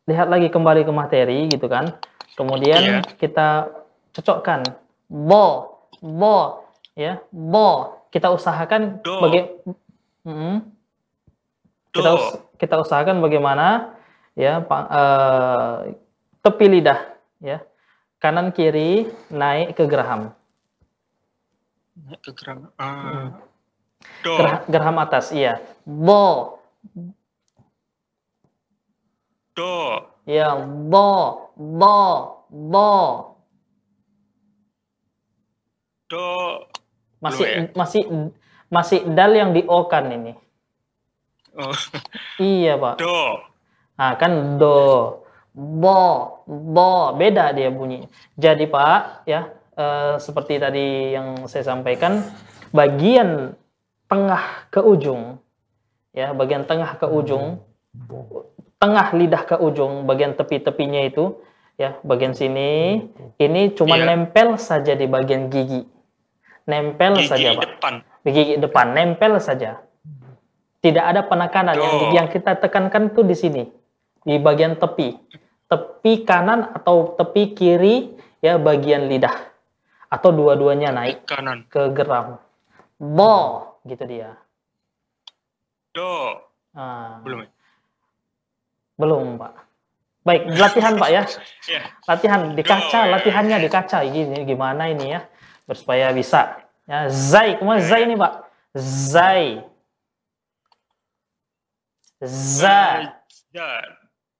lihat 0.04 0.28
lagi 0.28 0.52
kembali 0.52 0.84
ke 0.84 0.92
materi 0.92 1.48
gitu 1.48 1.64
kan. 1.64 1.96
Kemudian 2.36 3.00
Iya. 3.00 3.00
kita 3.16 3.72
cocokkan 4.12 4.68
bo, 5.08 5.80
bo, 6.04 6.60
ya, 6.94 7.22
bo. 7.30 7.96
Kita 8.10 8.34
usahakan 8.34 8.98
Do. 9.06 9.22
baga- 9.22 9.54
Mm-mm. 10.26 10.66
kita 11.94 12.10
us- 12.10 12.38
kita 12.58 12.74
usahakan 12.82 13.22
bagaimana 13.22 13.94
ya 14.34 14.58
eh, 14.66 15.76
tepi 16.42 16.66
lidah 16.66 17.00
ya. 17.38 17.62
Kanan 18.18 18.50
kiri 18.50 19.08
naik 19.30 19.78
ke 19.78 19.86
geraham. 19.86 20.34
Ke 22.20 22.30
gerang 22.34 22.68
ah. 22.76 23.38
do. 24.26 24.34
Gerah- 24.36 24.64
geraham 24.66 24.98
atas 24.98 25.30
iya. 25.30 25.62
Bo 25.86 26.58
do. 29.54 30.04
Ya 30.26 30.58
bo 30.66 31.48
bo 31.54 31.98
bo 32.50 32.92
Do. 36.10 36.66
Masih 37.20 37.44
ya? 37.46 37.56
masih 37.76 38.02
masih 38.72 39.00
dal 39.12 39.32
yang 39.36 39.52
diokan 39.52 40.08
ini. 40.10 40.32
Oh. 41.54 41.76
Iya, 42.40 42.78
Pak. 42.78 42.96
Do. 43.02 43.44
Nah, 44.00 44.16
kan 44.16 44.56
do, 44.56 45.20
bo, 45.52 46.00
bo, 46.48 47.12
beda 47.18 47.52
dia 47.52 47.68
bunyi. 47.68 48.08
Jadi 48.38 48.64
Pak, 48.64 49.28
ya 49.28 49.52
eh, 49.76 50.14
seperti 50.16 50.56
tadi 50.56 51.12
yang 51.12 51.44
saya 51.50 51.68
sampaikan, 51.68 52.24
bagian 52.72 53.52
tengah 54.08 54.70
ke 54.72 54.80
ujung, 54.80 55.36
ya 56.16 56.32
bagian 56.32 56.64
tengah 56.64 56.96
ke 56.96 57.06
ujung, 57.06 57.60
tengah 58.80 59.12
lidah 59.12 59.44
ke 59.44 59.56
ujung, 59.60 60.08
bagian 60.08 60.32
tepi-tepinya 60.32 61.04
itu, 61.04 61.36
ya 61.76 62.00
bagian 62.02 62.32
sini, 62.32 63.04
ini 63.36 63.62
cuma 63.76 64.00
Iya. 64.00 64.06
nempel 64.16 64.56
saja 64.56 64.96
di 64.96 65.04
bagian 65.04 65.52
gigi, 65.52 65.84
nempel 66.70 67.18
Gigi 67.18 67.26
saja 67.26 67.48
Pak, 67.52 67.62
depan. 67.66 67.94
di 68.22 68.30
gigi 68.30 68.54
depan, 68.56 68.86
nempel 68.94 69.36
saja. 69.36 69.82
Tidak 70.80 71.02
ada 71.02 71.20
penekanan 71.22 71.74
yang 71.74 71.94
Oh. 71.98 72.12
yang 72.14 72.26
kita 72.26 72.56
tekankan 72.56 73.10
tuh 73.10 73.20
di 73.22 73.34
sini, 73.34 73.66
di 74.22 74.38
bagian 74.38 74.78
tepi, 74.78 75.12
tepi 75.66 76.12
kanan 76.22 76.72
atau 76.72 77.12
tepi 77.12 77.52
kiri, 77.52 77.96
ya 78.38 78.56
bagian 78.56 79.04
lidah, 79.04 79.34
atau 80.08 80.30
dua-duanya 80.30 80.88
naik 80.90 81.26
Kanan. 81.26 81.66
ke 81.66 81.90
geram. 81.90 82.40
Bo, 82.96 83.36
gitu 83.82 84.04
dia. 84.04 84.38
Do. 85.90 86.38
Ah, 86.70 87.18
Belum. 87.20 87.42
ya? 87.42 87.48
belum 88.94 89.36
Pak. 89.36 89.52
Baik, 90.20 90.42
latihan 90.54 90.94
Pak 90.94 91.10
ya. 91.10 91.22
Ya. 91.72 91.82
Latihan 92.04 92.52
di 92.52 92.62
kaca, 92.62 93.08
latihannya 93.08 93.56
di 93.58 93.68
kaca. 93.68 94.04
Gini 94.04 94.44
gimana 94.44 94.86
ini 94.86 95.06
ya? 95.10 95.20
Supaya 95.68 96.12
bisa. 96.12 96.60
Ya, 96.84 97.06
zai, 97.08 97.54
ke 97.54 97.62
mana 97.62 97.78
zai 97.78 98.02
ini 98.04 98.18
Pak? 98.18 98.32
Zai. 98.74 99.62
Za. 102.20 102.80
Za. 103.48 103.74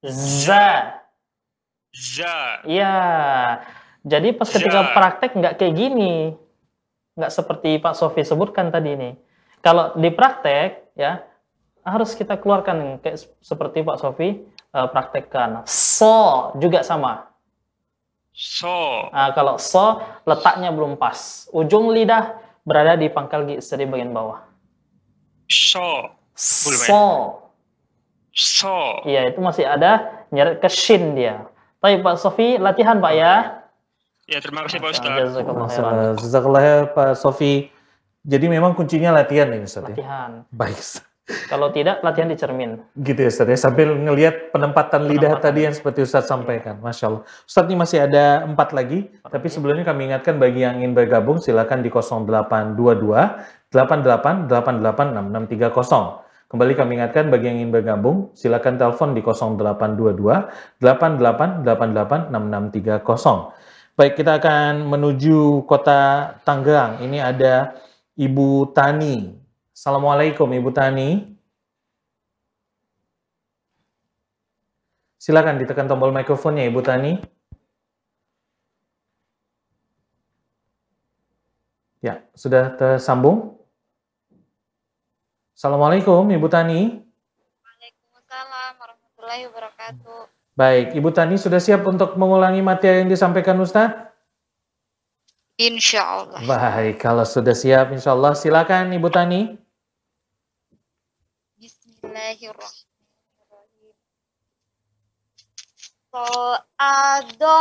Za. 0.05 0.69
Iya. 2.65 2.97
Jadi 4.05 4.29
pas 4.33 4.49
ketika 4.49 4.81
praktek 4.97 5.31
nggak 5.37 5.55
kayak 5.57 5.75
gini. 5.77 6.35
Nggak 7.17 7.33
seperti 7.33 7.71
Pak 7.79 7.95
Sofi 7.97 8.23
sebutkan 8.25 8.69
tadi 8.73 8.97
nih. 8.97 9.15
Kalau 9.61 9.93
di 9.97 10.09
praktek 10.11 10.93
ya 10.97 11.21
harus 11.85 12.13
kita 12.17 12.37
keluarkan 12.37 13.01
kayak 13.01 13.17
se- 13.17 13.33
seperti 13.41 13.81
Pak 13.85 13.99
Sofi 14.01 14.41
eh, 14.47 14.89
praktekkan. 14.93 15.65
So 15.65 16.51
juga 16.61 16.85
sama. 16.85 17.30
So. 18.41 19.13
Nah, 19.13 19.37
kalau 19.37 19.61
so 19.61 20.01
letaknya 20.25 20.73
belum 20.73 20.97
pas. 20.97 21.45
Ujung 21.53 21.93
lidah 21.93 22.41
berada 22.65 22.97
di 22.97 23.13
pangkal 23.13 23.45
gigi 23.45 23.61
bagian 23.85 24.17
bawah. 24.17 24.41
So. 25.53 26.17
So. 26.33 27.37
So. 28.33 29.05
Iya, 29.05 29.29
itu 29.29 29.45
masih 29.45 29.69
ada 29.69 30.25
nyeret 30.33 30.65
ke 30.65 30.73
shin 30.73 31.13
dia. 31.13 31.45
Baik 31.85 32.01
Pak 32.01 32.17
Sofi, 32.17 32.57
latihan 32.57 32.97
Pak 32.97 33.13
ya. 33.13 33.61
Ya, 34.25 34.41
terima 34.41 34.65
kasih 34.65 34.81
Pak 34.81 34.89
Ustaz. 34.89 35.37
Jazakallah 36.25 36.63
ya 36.65 36.77
Pak 36.89 37.21
Sofi. 37.21 37.69
Jadi 38.25 38.47
memang 38.49 38.73
kuncinya 38.73 39.13
latihan 39.13 39.53
ini 39.53 39.69
Ustaz 39.69 39.85
ya? 39.85 39.93
Latihan. 39.93 40.49
Baik. 40.49 40.81
Kalau 41.49 41.71
tidak, 41.71 42.03
latihan 42.03 42.29
di 42.31 42.37
cermin. 42.39 42.83
Gitu 42.99 43.21
ya 43.23 43.31
Ustaz 43.31 43.47
ya, 43.47 43.59
sambil 43.59 43.95
ngelihat 43.95 44.51
penempatan 44.55 45.07
lidah 45.07 45.39
Penempatan. 45.39 45.45
tadi 45.45 45.61
yang 45.67 45.75
seperti 45.75 46.03
Ustaz 46.03 46.27
sampaikan. 46.27 46.79
Masya 46.83 47.05
Allah. 47.11 47.23
Ustaz 47.47 47.65
ini 47.71 47.77
masih 47.79 47.99
ada 48.05 48.45
empat 48.45 48.75
lagi, 48.75 49.09
tapi 49.27 49.47
sebelumnya 49.49 49.87
kami 49.87 50.11
ingatkan 50.11 50.37
bagi 50.37 50.67
yang 50.67 50.83
ingin 50.83 50.93
bergabung 50.93 51.39
silakan 51.39 51.81
di 51.81 51.91
0822 51.91 53.71
88 53.71 54.51
88 54.51 55.15
6630. 55.17 56.29
Kembali 56.51 56.75
kami 56.75 56.99
ingatkan 56.99 57.31
bagi 57.31 57.47
yang 57.47 57.63
ingin 57.63 57.71
bergabung 57.71 58.35
silakan 58.35 58.75
telepon 58.75 59.15
di 59.15 59.23
0822 59.23 60.83
88 60.83 61.63
88 61.63 62.35
6630. 62.35 63.55
Baik, 63.95 64.19
kita 64.19 64.43
akan 64.43 64.91
menuju 64.91 65.63
kota 65.71 66.35
Tangerang. 66.43 66.99
Ini 67.05 67.23
ada 67.23 67.79
Ibu 68.19 68.75
Tani. 68.75 69.40
Assalamualaikum 69.81 70.45
Ibu 70.45 70.77
Tani. 70.77 71.25
Silakan 75.17 75.57
ditekan 75.57 75.89
tombol 75.89 76.13
mikrofonnya 76.13 76.69
Ibu 76.69 76.85
Tani. 76.85 77.17
Ya, 82.05 82.21
sudah 82.37 82.77
tersambung. 82.77 83.57
Assalamualaikum 85.57 86.29
Ibu 86.29 86.49
Tani. 86.53 87.01
Waalaikumsalam 87.65 88.77
warahmatullahi 88.77 89.43
wabarakatuh. 89.49 90.21
Baik, 90.61 90.93
Ibu 90.93 91.09
Tani 91.09 91.41
sudah 91.41 91.57
siap 91.57 91.89
untuk 91.89 92.21
mengulangi 92.21 92.61
materi 92.61 93.01
yang 93.01 93.09
disampaikan 93.09 93.57
Ustadz? 93.57 94.13
Insya 95.57 96.05
Allah. 96.05 96.45
Baik, 96.45 97.01
kalau 97.01 97.25
sudah 97.25 97.57
siap 97.57 97.97
insya 97.97 98.13
Allah 98.13 98.37
silakan 98.37 98.93
Ibu 98.93 99.09
Tani. 99.09 99.70
Bismillahirrahmanirrahim. 101.61 103.93
So'ado 106.09 107.61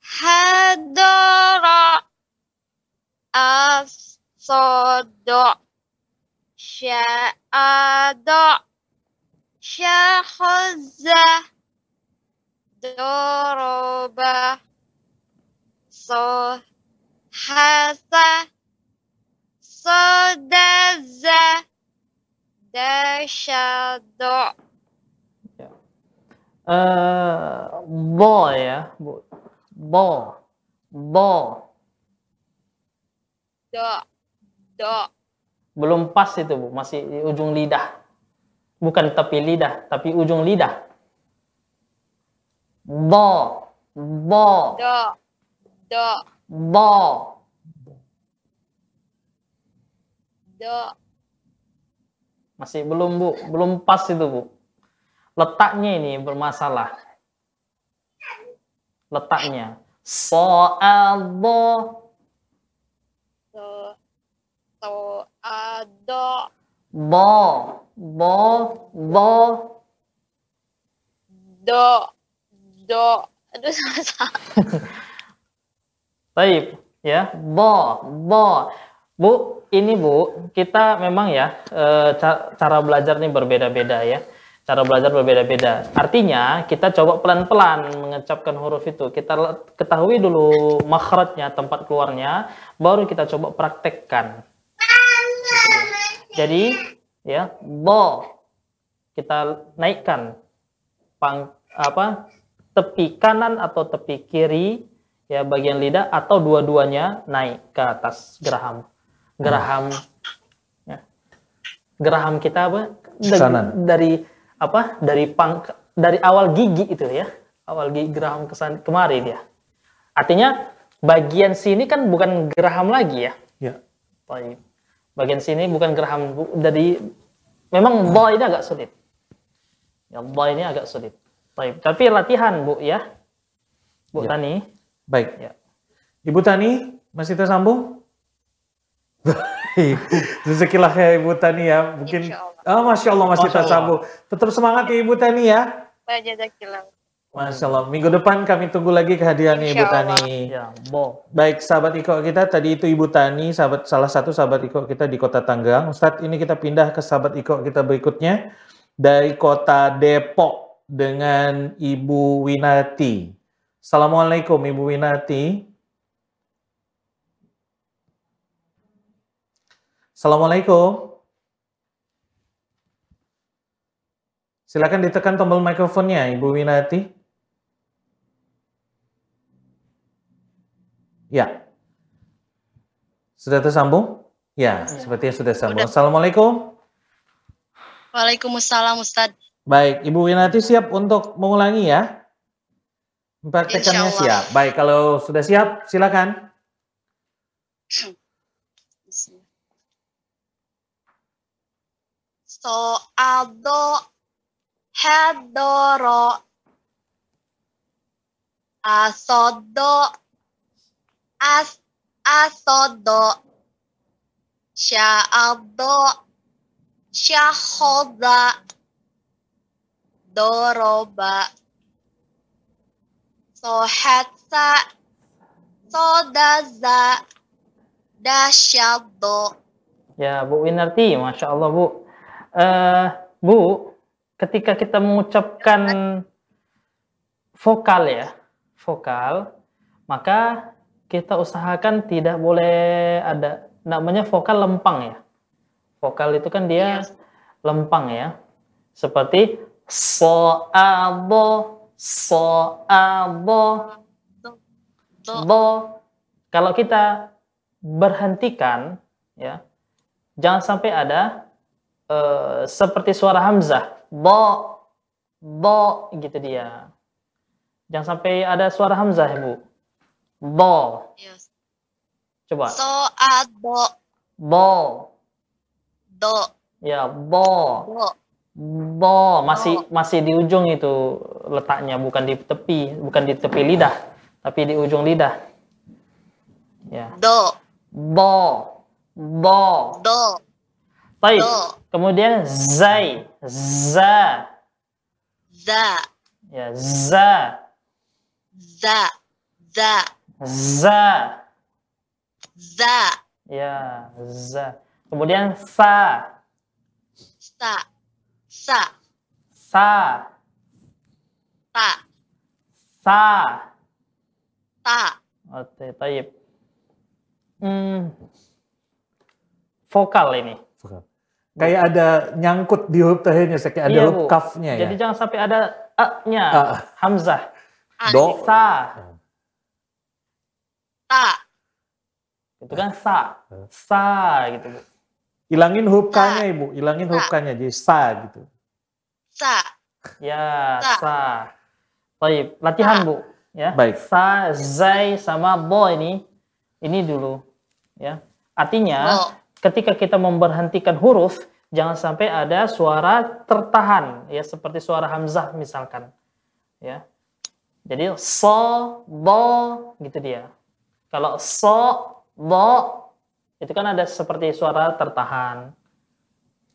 hadara 0.00 2.08
as-sodo 3.36 5.60
sya'ado 6.56 8.64
syahazah 9.60 11.52
doroba 12.80 14.56
so 15.92 16.56
hasa 17.28 18.48
sodaza 19.60 21.68
dasyado 22.72 24.54
Eh, 26.70 27.62
bo 28.14 28.46
ya, 28.54 28.94
Bu. 29.00 29.26
Bo. 29.74 30.38
Bo. 30.92 31.30
do 33.74 33.90
do 34.78 34.94
Belum 35.74 36.14
pas 36.14 36.30
itu, 36.38 36.54
Bu. 36.54 36.70
Masih 36.70 37.02
di 37.10 37.18
ujung 37.26 37.58
lidah. 37.58 37.98
Bukan 38.78 39.10
tepi 39.18 39.42
lidah, 39.42 39.90
tapi 39.90 40.14
ujung 40.14 40.46
lidah. 40.46 40.86
Bo. 42.86 43.66
Bo. 43.98 44.78
do 44.78 44.98
do 45.90 46.08
Bo. 46.46 46.90
do 50.60 50.76
Masih 52.60 52.84
belum, 52.84 53.16
Bu. 53.16 53.30
Belum 53.48 53.80
pas 53.80 54.04
itu, 54.04 54.20
Bu. 54.20 54.52
Letaknya 55.32 55.96
ini 55.96 56.20
bermasalah. 56.20 56.92
Letaknya. 59.08 59.80
Soal 60.04 61.24
bo. 61.40 61.60
so 63.50 63.96
so 64.80 64.92
ado 65.42 66.52
Bo. 66.92 67.32
Bo. 67.96 68.36
Bo. 68.92 69.30
do 71.60 71.88
do 72.88 73.08
aduh 73.54 73.72
sama 73.74 74.26
Baik, 76.36 76.78
ya. 77.02 77.34
Bo, 77.34 78.02
bo. 78.30 78.70
Bu, 79.20 79.60
ini 79.68 80.00
Bu, 80.00 80.48
kita 80.56 80.96
memang 80.96 81.28
ya 81.28 81.60
eh, 81.68 82.16
ca- 82.16 82.56
cara 82.56 82.80
belajar 82.80 83.20
ini 83.20 83.28
berbeda-beda 83.28 84.00
ya. 84.00 84.24
Cara 84.64 84.86
belajar 84.86 85.10
berbeda-beda. 85.10 85.92
Artinya, 85.98 86.62
kita 86.64 86.94
coba 86.94 87.18
pelan-pelan 87.18 87.90
mengucapkan 88.00 88.54
huruf 88.54 88.86
itu. 88.86 89.10
Kita 89.10 89.66
ketahui 89.74 90.22
dulu 90.22 90.78
makhrajnya, 90.86 91.50
tempat 91.50 91.90
keluarnya, 91.90 92.54
baru 92.78 93.02
kita 93.04 93.26
coba 93.34 93.50
praktekkan. 93.50 94.46
Jadi, 96.38 96.70
ya, 97.26 97.50
bo. 97.60 98.24
Kita 99.18 99.68
naikkan 99.74 100.38
pang 101.18 101.50
apa 101.74 102.30
tepi 102.72 103.18
kanan 103.20 103.58
atau 103.58 103.84
tepi 103.84 104.22
kiri 104.24 104.86
ya 105.26 105.44
bagian 105.44 105.78
lidah 105.78 106.08
atau 106.10 106.42
dua-duanya 106.42 107.22
naik 107.28 107.74
ke 107.76 107.82
atas 107.82 108.40
geraham 108.42 108.89
geraham 109.40 109.84
ya. 110.84 110.98
geraham 111.96 112.34
kita 112.38 112.68
apa 112.68 112.80
Da- 113.20 113.36
Kanan. 113.36 113.84
dari 113.84 114.20
apa 114.56 115.00
dari 115.00 115.24
pang 115.28 115.64
dari 115.96 116.16
awal 116.20 116.52
gigi 116.52 116.88
itu 116.88 117.04
ya 117.08 117.28
awal 117.64 117.92
gigi 117.92 118.12
geraham 118.12 118.48
kesan 118.48 118.80
kemari 118.84 119.24
dia 119.24 119.40
artinya 120.16 120.72
bagian 121.00 121.56
sini 121.56 121.88
kan 121.88 122.08
bukan 122.12 122.52
geraham 122.52 122.92
lagi 122.92 123.28
ya. 123.28 123.32
Ya. 123.60 123.74
Baik. 124.28 124.60
Bagian 125.16 125.40
sini 125.42 125.66
bukan 125.66 125.96
geraham. 125.96 126.36
Jadi 126.60 127.00
memang 127.72 128.12
dha 128.12 128.24
ini 128.36 128.44
agak 128.44 128.62
sulit. 128.64 128.90
Ya, 130.12 130.20
dha 130.20 130.44
ini 130.52 130.62
agak 130.64 130.86
sulit. 130.86 131.16
Baik. 131.56 131.82
Tapi 131.82 132.08
latihan 132.08 132.62
Bu 132.64 132.78
ya. 132.80 133.04
Bu 134.12 134.24
Ya. 134.24 134.36
Tani. 134.36 134.64
Baik. 135.10 135.28
Ya. 135.40 135.52
Ibu 136.22 136.40
Tani, 136.44 137.00
masih 137.16 137.34
tersambung? 137.34 137.99
Baik. 139.76 139.96
Rezekilah 140.44 140.92
ya 140.92 141.08
Ibu 141.20 141.30
Tani 141.38 141.64
ya. 141.70 141.94
Mungkin 141.94 142.32
Ah, 142.60 142.84
Masya 142.84 143.16
Allah 143.16 143.26
masih 143.32 143.48
Masya 143.48 143.56
Allah. 143.56 143.64
tersambung. 143.64 144.00
Tetap 144.28 144.48
semangat 144.52 144.84
ya 144.92 144.96
Ibu 145.00 145.14
Tani 145.16 145.42
ya. 145.48 145.60
Jazakillah. 146.04 146.84
Masya 147.30 147.64
Allah. 147.70 147.84
Minggu 147.88 148.10
depan 148.10 148.42
kami 148.42 148.68
tunggu 148.68 148.90
lagi 148.90 149.14
kehadirannya 149.16 149.70
Ibu. 149.72 149.86
Tani. 149.86 150.50
Ya, 150.50 150.74
Bo. 150.90 151.24
Baik, 151.30 151.62
sahabat 151.62 151.94
Iko 151.96 152.18
kita 152.20 152.50
tadi 152.50 152.74
itu 152.76 152.84
Ibu 152.90 153.08
Tani, 153.08 153.54
sahabat 153.54 153.86
salah 153.86 154.10
satu 154.10 154.34
sahabat 154.34 154.66
Iko 154.66 154.84
kita 154.84 155.06
di 155.06 155.16
Kota 155.16 155.40
Tanggerang. 155.40 155.94
Ustadz, 155.94 156.20
ini 156.26 156.36
kita 156.36 156.58
pindah 156.58 156.90
ke 156.92 157.00
sahabat 157.00 157.38
Iko 157.38 157.62
kita 157.62 157.80
berikutnya 157.86 158.50
dari 158.98 159.38
Kota 159.38 159.94
Depok 159.94 160.82
dengan 160.90 161.72
Ibu 161.78 162.50
Winati. 162.50 163.30
Assalamualaikum 163.80 164.58
Ibu 164.60 164.90
Winati. 164.92 165.69
Assalamualaikum. 170.20 171.16
Silakan 174.68 175.00
ditekan 175.00 175.40
tombol 175.40 175.64
mikrofonnya 175.64 176.28
Ibu 176.36 176.60
Winati. 176.60 177.08
Ya. 181.32 181.64
Sudah 183.40 183.64
tersambung? 183.64 184.20
Ya, 184.60 184.84
sepertinya 184.84 185.40
sudah 185.40 185.54
sambung. 185.56 185.88
Assalamualaikum. 185.88 186.76
Waalaikumsalam 188.12 189.00
Ustaz. 189.00 189.32
Baik, 189.64 190.04
Ibu 190.04 190.20
Winati 190.28 190.60
siap 190.60 190.92
untuk 190.92 191.40
mengulangi 191.40 191.88
ya? 191.88 192.28
Allah. 194.04 194.20
siap. 194.20 194.44
Baik, 194.52 194.76
kalau 194.76 195.16
sudah 195.16 195.40
siap, 195.40 195.88
silakan. 195.88 196.52
So'ado 202.60 204.10
hadoro 204.92 206.44
asodo 208.84 210.12
as 211.40 211.80
asodo 212.24 213.40
sya'ado 214.76 215.96
syahoda 217.12 218.60
doroba 220.28 221.48
sohatsa 223.56 224.84
sodaza 225.88 227.24
dasyado 228.20 229.56
Ya, 230.20 230.44
Bu 230.44 230.68
Winarti, 230.68 231.16
Masya 231.16 231.48
Allah, 231.48 231.72
Bu. 231.72 231.99
Eh, 232.50 233.06
Bu, 233.40 233.90
ketika 234.36 234.76
kita 234.76 234.98
mengucapkan 235.00 235.82
vokal 237.56 238.02
ya, 238.10 238.28
vokal, 238.82 239.54
maka 240.04 240.72
kita 241.08 241.38
usahakan 241.38 242.04
tidak 242.04 242.36
boleh 242.36 243.18
ada 243.22 243.70
namanya 243.86 244.26
vokal 244.26 244.60
lempang 244.60 245.14
ya. 245.14 245.16
Vokal 246.02 246.36
itu 246.36 246.48
kan 246.52 246.68
dia 246.68 247.06
lempang 247.64 248.12
ya. 248.12 248.36
Seperti 248.92 249.56
so 249.88 250.68
abo 250.74 251.88
so 251.96 252.84
abo 252.88 253.94
do. 255.24 255.66
Kalau 256.50 256.74
kita 256.74 257.30
berhentikan 257.78 258.98
ya, 259.38 259.62
jangan 260.34 260.60
sampai 260.60 260.90
ada 260.90 261.49
eh, 262.10 262.60
seperti 262.66 263.14
suara 263.14 263.38
hamzah 263.38 264.00
do 264.10 264.42
do 265.40 266.10
gitu 266.18 266.36
dia. 266.42 266.90
Jangan 267.90 268.06
sampai 268.18 268.46
ada 268.46 268.70
suara 268.70 268.94
hamzah 268.94 269.26
ya, 269.30 269.38
Bu. 269.38 269.54
Do. 270.40 270.78
Coba. 272.50 272.66
so'ado 272.70 273.80
Do. 274.34 275.10
do 276.18 276.36
Ya, 276.82 277.06
do. 277.06 277.50
do 277.86 278.08
Do 278.60 279.46
masih 279.46 279.86
masih 279.88 280.26
di 280.26 280.34
ujung 280.34 280.66
itu 280.68 281.22
letaknya, 281.48 281.96
bukan 281.96 282.26
di 282.26 282.34
tepi, 282.34 282.98
bukan 282.98 283.22
di 283.24 283.34
tepi 283.38 283.62
lidah, 283.62 283.94
tapi 284.42 284.68
di 284.68 284.74
ujung 284.74 285.06
lidah. 285.06 285.38
Ya. 286.90 287.14
do 287.16 287.54
Do. 287.94 288.38
Do. 289.14 289.62
do 290.02 290.49
Baik. 291.20 291.44
Do. 291.44 291.76
Kemudian 291.92 292.48
zai, 292.48 293.28
za. 293.44 294.48
za 295.52 295.84
Ya, 296.48 296.72
za. 296.72 297.60
za 298.56 298.98
za 299.68 299.92
Za. 300.40 301.04
za 302.56 302.98
Ya, 303.52 304.08
za. 304.24 304.80
Kemudian 305.12 305.52
sa. 305.60 306.24
sa 307.36 307.84
sa 308.48 308.80
Sa. 309.52 310.32
ta 311.76 311.88
Sa. 313.04 313.22
ta 314.80 315.20
Oke, 315.50 315.92
taib. 315.98 316.32
Hmm. 317.60 318.14
Vokal 319.90 320.38
ini. 320.40 320.54
Kayak 321.60 321.80
ada 321.92 322.06
nyangkut 322.40 322.88
di 322.88 322.98
huruf 323.04 323.20
terakhirnya, 323.20 323.58
kayak 323.60 323.86
ada 323.86 323.92
Iya, 323.92 324.02
huruf 324.08 324.24
kafnya 324.26 324.72
ya. 324.74 324.80
Jadi 324.88 324.94
jangan 324.96 325.14
sampai 325.20 325.38
ada 325.44 325.58
a-nya, 325.94 326.44
Ah. 326.48 326.76
hamzah. 326.98 327.42
Do. 328.16 328.40
Sa. 328.48 328.96
ta 331.04 331.26
Itu 332.60 332.74
kan 332.76 332.90
sa. 332.96 333.44
Sa 333.68 334.04
gitu, 334.56 334.72
Bu. 334.72 334.80
Hilangin 335.50 335.84
huruf 335.90 336.08
K-nya 336.14 336.46
Ibu, 336.48 336.72
hilangin 336.72 337.08
huruf 337.10 337.26
K-nya 337.28 337.52
jadi 337.58 337.72
sa 337.74 338.14
gitu. 338.28 338.40
sa 339.34 339.60
Ya, 340.16 340.78
Sa. 340.80 340.94
sa. 340.96 341.16
Baik, 342.20 342.56
latihan, 342.60 343.04
Bu. 343.04 343.20
Ya. 343.52 343.74
Baik. 343.74 343.98
Sa, 343.98 344.54
zai 344.54 345.18
sama 345.18 345.58
bo 345.58 345.90
ini 345.90 346.22
ini 346.80 347.02
dulu, 347.04 347.42
ya. 347.98 348.22
Artinya 348.54 349.10
ketika 349.60 349.92
kita 349.94 350.16
memberhentikan 350.16 350.96
huruf 350.96 351.36
jangan 351.70 351.94
sampai 351.94 352.26
ada 352.26 352.66
suara 352.66 353.44
tertahan 353.46 354.26
ya 354.32 354.42
seperti 354.42 354.82
suara 354.82 355.06
hamzah 355.06 355.54
misalkan. 355.54 356.10
Ya. 356.80 357.04
Jadi 357.84 358.16
so, 358.16 359.04
do 359.08 359.46
gitu 360.00 360.18
dia. 360.20 360.48
Kalau 361.12 361.36
so, 361.40 362.20
do 362.36 362.70
itu 363.60 363.72
kan 363.76 363.92
ada 363.92 364.04
seperti 364.08 364.56
suara 364.56 364.96
tertahan. 364.96 365.72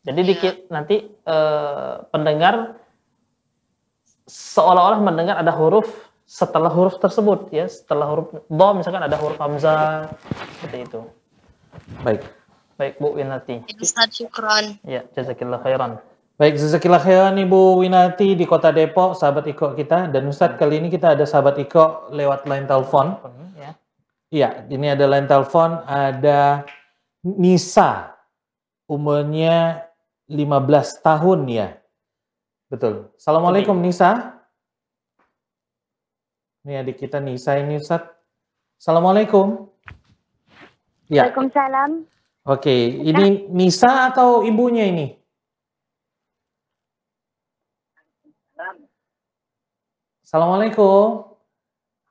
Jadi 0.06 0.22
dikit 0.22 0.56
nanti 0.70 1.02
eh, 1.10 1.94
pendengar 2.14 2.78
seolah-olah 4.30 5.02
mendengar 5.02 5.42
ada 5.42 5.50
huruf 5.54 5.90
setelah 6.26 6.74
huruf 6.74 6.98
tersebut 6.98 7.54
ya 7.54 7.70
setelah 7.70 8.10
huruf 8.10 8.34
do 8.50 8.68
misalkan 8.74 9.06
ada 9.06 9.14
huruf 9.14 9.38
hamzah 9.38 10.10
seperti 10.58 10.90
itu 10.90 11.02
Baik. 12.02 12.26
Baik 12.76 13.00
Bu 13.00 13.16
Winati 13.16 13.64
Ustaz 13.80 14.16
syukron 14.16 14.80
ya 14.84 15.04
jazakillah 15.16 15.60
khairan 15.64 16.00
Baik, 16.36 16.60
jazakillah 16.60 17.00
khairan 17.00 17.40
Ibu 17.40 17.80
Winati 17.80 18.36
di 18.36 18.44
Kota 18.44 18.68
Depok, 18.68 19.16
sahabat 19.16 19.48
Iko 19.48 19.72
kita. 19.72 20.12
Dan 20.12 20.28
Ustadz 20.28 20.60
kali 20.60 20.84
ini 20.84 20.92
kita 20.92 21.16
ada 21.16 21.24
sahabat 21.24 21.56
Iko 21.56 22.12
lewat 22.12 22.44
line 22.44 22.68
telepon. 22.68 23.16
ya 23.56 23.72
Iya, 24.28 24.68
ini 24.68 24.92
ada 24.92 25.08
line 25.08 25.32
telepon, 25.32 25.80
ada 25.88 26.68
Nisa. 27.24 28.20
Umurnya 28.84 29.88
15 30.28 31.00
tahun 31.00 31.40
ya. 31.48 31.80
Betul. 32.68 33.16
Assalamualaikum 33.16 33.80
Nisa. 33.80 34.36
Ini 36.68 36.84
adik 36.84 37.00
kita 37.00 37.24
Nisa 37.24 37.56
ini 37.64 37.80
Ustadz. 37.80 38.12
Assalamualaikum. 38.76 39.72
Ya, 41.08 41.32
Waalaikumsalam. 41.32 42.15
Oke. 42.46 42.76
Ini 43.02 43.50
Nisa 43.52 44.10
atau 44.14 44.46
ibunya 44.46 44.86
ini? 44.88 45.18
Assalamualaikum. 50.26 51.36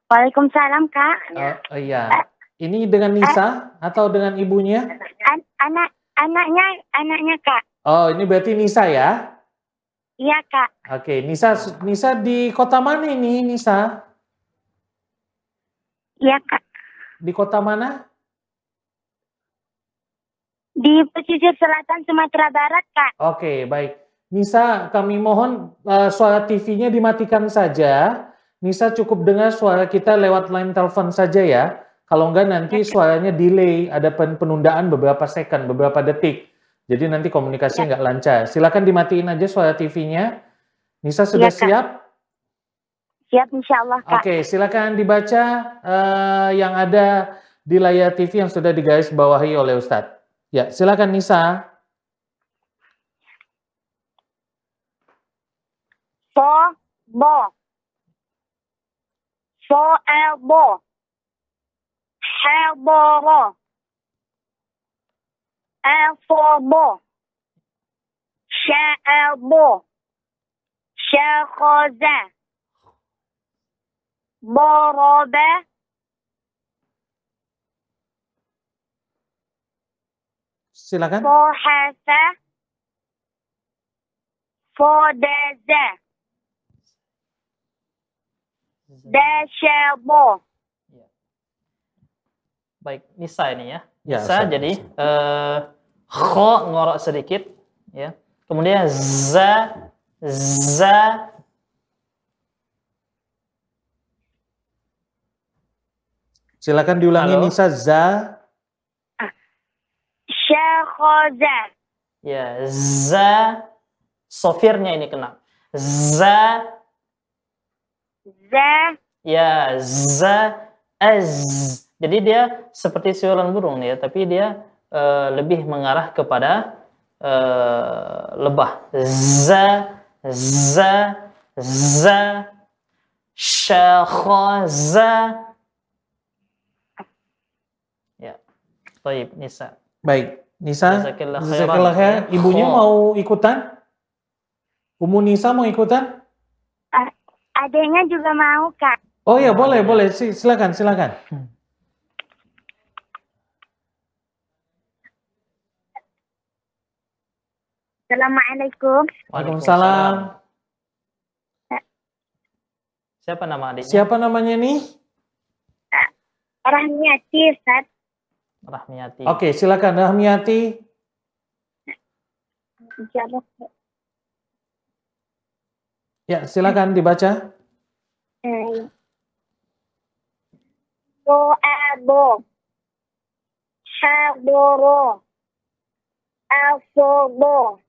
Waalaikumsalam 0.07 0.87
kak. 0.93 1.18
Oh, 1.35 1.55
oh 1.74 1.80
iya. 1.80 2.07
Ini 2.62 2.87
dengan 2.87 3.11
Nisa 3.11 3.74
atau 3.82 4.07
dengan 4.07 4.39
ibunya? 4.39 4.87
An- 5.26 5.49
anak 5.59 5.91
anaknya 6.14 6.66
anaknya 6.95 7.37
kak. 7.43 7.62
Oh, 7.82 8.14
ini 8.14 8.22
berarti 8.22 8.55
Nisa 8.55 8.87
ya? 8.87 9.35
Iya 10.14 10.39
kak. 10.47 10.70
Oke, 10.95 11.26
Nisa 11.26 11.59
Nisa 11.82 12.14
di 12.14 12.55
kota 12.55 12.78
mana 12.78 13.11
ini, 13.11 13.43
Nisa? 13.43 14.07
Iya 16.22 16.39
kak. 16.47 16.62
Di 17.18 17.32
kota 17.35 17.59
mana? 17.59 18.07
Di 20.85 21.01
pesisir 21.16 21.57
selatan 21.57 22.05
Sumatera 22.05 22.53
Barat 22.53 22.85
kak. 22.93 23.12
Oke, 23.16 23.64
baik. 23.64 23.97
Nisa, 24.28 24.93
kami 24.93 25.16
mohon 25.16 25.72
eh, 25.89 26.12
suara 26.12 26.45
TV-nya 26.45 26.93
dimatikan 26.93 27.49
saja. 27.49 28.28
Nisa 28.61 28.93
cukup 28.93 29.24
dengar 29.24 29.49
suara 29.49 29.89
kita 29.89 30.12
lewat 30.20 30.53
line 30.53 30.76
telepon 30.76 31.09
saja 31.09 31.41
ya. 31.41 31.64
Kalau 32.05 32.28
enggak 32.28 32.53
nanti 32.53 32.85
suaranya 32.85 33.32
delay, 33.32 33.89
ada 33.89 34.12
pen- 34.12 34.37
penundaan 34.37 34.93
beberapa 34.93 35.24
second, 35.24 35.64
beberapa 35.64 36.05
detik. 36.05 36.53
Jadi 36.85 37.09
nanti 37.09 37.32
komunikasi 37.32 37.89
nggak 37.89 38.03
lancar. 38.05 38.41
Silakan 38.45 38.85
dimatiin 38.85 39.32
aja 39.32 39.49
suara 39.49 39.72
TV-nya. 39.72 40.45
Nisa 41.01 41.24
sudah 41.24 41.49
Kak. 41.49 41.61
siap? 41.64 41.87
Siap 43.32 43.49
insya 43.57 43.76
Allah 43.82 44.01
kak. 44.05 44.20
Oke, 44.20 44.45
silakan 44.45 45.01
dibaca 45.01 45.43
eh, 45.80 46.51
yang 46.61 46.76
ada 46.76 47.41
di 47.64 47.80
layar 47.80 48.12
TV 48.12 48.45
yang 48.45 48.53
sudah 48.53 48.76
digaris 48.76 49.09
bawahi 49.09 49.57
oleh 49.57 49.80
Ustadz. 49.80 50.14
Ya, 50.55 50.70
silakan 50.70 51.11
Nisa. 51.11 51.66
So 56.30 56.46
bo. 57.11 57.50
So 59.66 59.80
elbo. 60.07 60.82
Helboro. 62.22 63.57
Elfobo. 65.84 67.02
Shelbo. 68.50 69.84
Shelkoza. 70.96 72.18
Borobe. 74.42 75.48
Silakan. 80.85 81.24
Fohasa. 81.24 82.22
Fodeze. 84.76 85.87
Deshebo. 89.09 90.45
Baik, 92.85 93.01
Nisa 93.16 93.49
ini 93.57 93.72
ya. 93.72 93.80
Ya, 94.05 94.20
Nisa 94.20 94.45
jadi 94.45 94.76
eh 94.76 95.59
kho 96.05 96.51
ngorok 96.68 97.01
sedikit 97.01 97.49
ya. 97.97 98.12
Kemudian 98.45 98.85
za 99.32 99.72
za 100.20 101.32
Silakan 106.61 107.01
diulangi 107.01 107.41
Halo. 107.41 107.45
Nisa 107.49 107.72
za 107.72 108.34
Shekhoza. 110.95 111.57
ya 112.22 112.66
za 112.70 113.62
sofirnya 114.30 114.95
ini 114.95 115.11
kena. 115.11 115.36
Za 115.74 116.62
Za. 118.24 118.95
ya 119.26 119.78
za 119.82 120.55
az. 121.03 121.30
Jadi 121.99 122.16
dia 122.22 122.42
seperti 122.72 123.11
siulan 123.14 123.51
burung 123.51 123.82
nih 123.82 123.95
ya, 123.95 123.97
tapi 123.99 124.26
dia 124.28 124.62
eh, 124.95 125.28
lebih 125.34 125.66
mengarah 125.66 126.14
kepada 126.14 126.78
eh, 127.18 128.22
lebah. 128.38 128.86
Za 129.45 129.99
za 130.30 130.95
za 131.59 132.47
syakhaza 133.34 135.12
Ya. 138.16 138.38
Baik, 139.05 139.36
Nisa. 139.36 139.76
Baik, 140.01 140.43
Nisa. 140.62 141.02
Jazakallah 141.02 141.92
khair. 141.94 142.30
Ibunya 142.30 142.66
Kho. 142.66 142.72
mau 142.72 142.94
ikutan? 143.14 143.74
Umu 145.02 145.18
Nisa 145.20 145.50
mau 145.50 145.66
ikutan? 145.66 146.22
Adanya 147.55 148.02
juga 148.11 148.34
mau 148.34 148.70
kak. 148.74 148.98
Oh 149.24 149.38
ya, 149.38 149.55
boleh, 149.55 149.80
boleh. 149.80 150.11
Si- 150.11 150.34
Silakan, 150.34 150.74
silakan. 150.74 151.14
Assalamualaikum. 158.05 159.09
Waalaikumsalam. 159.32 160.14
Siapa 163.24 163.48
nama 163.48 163.72
adiknya? 163.72 163.88
Siapa 163.88 164.20
namanya 164.20 164.55
nih? 164.61 164.84
Rahmiati 166.64 167.40
Ustaz. 167.57 167.84
Rahmiati. 168.65 169.25
Oke, 169.29 169.53
silakan 169.53 169.95
Rahmiati. 170.01 170.81
Insyaallah. 172.99 173.43
Ya, 176.25 176.49
silakan 176.49 176.97
dibaca. 176.97 177.53
Eh, 178.45 178.89
So'abo. 181.25 182.45
Hadoro. 184.05 185.25
Asobo. 186.53 187.81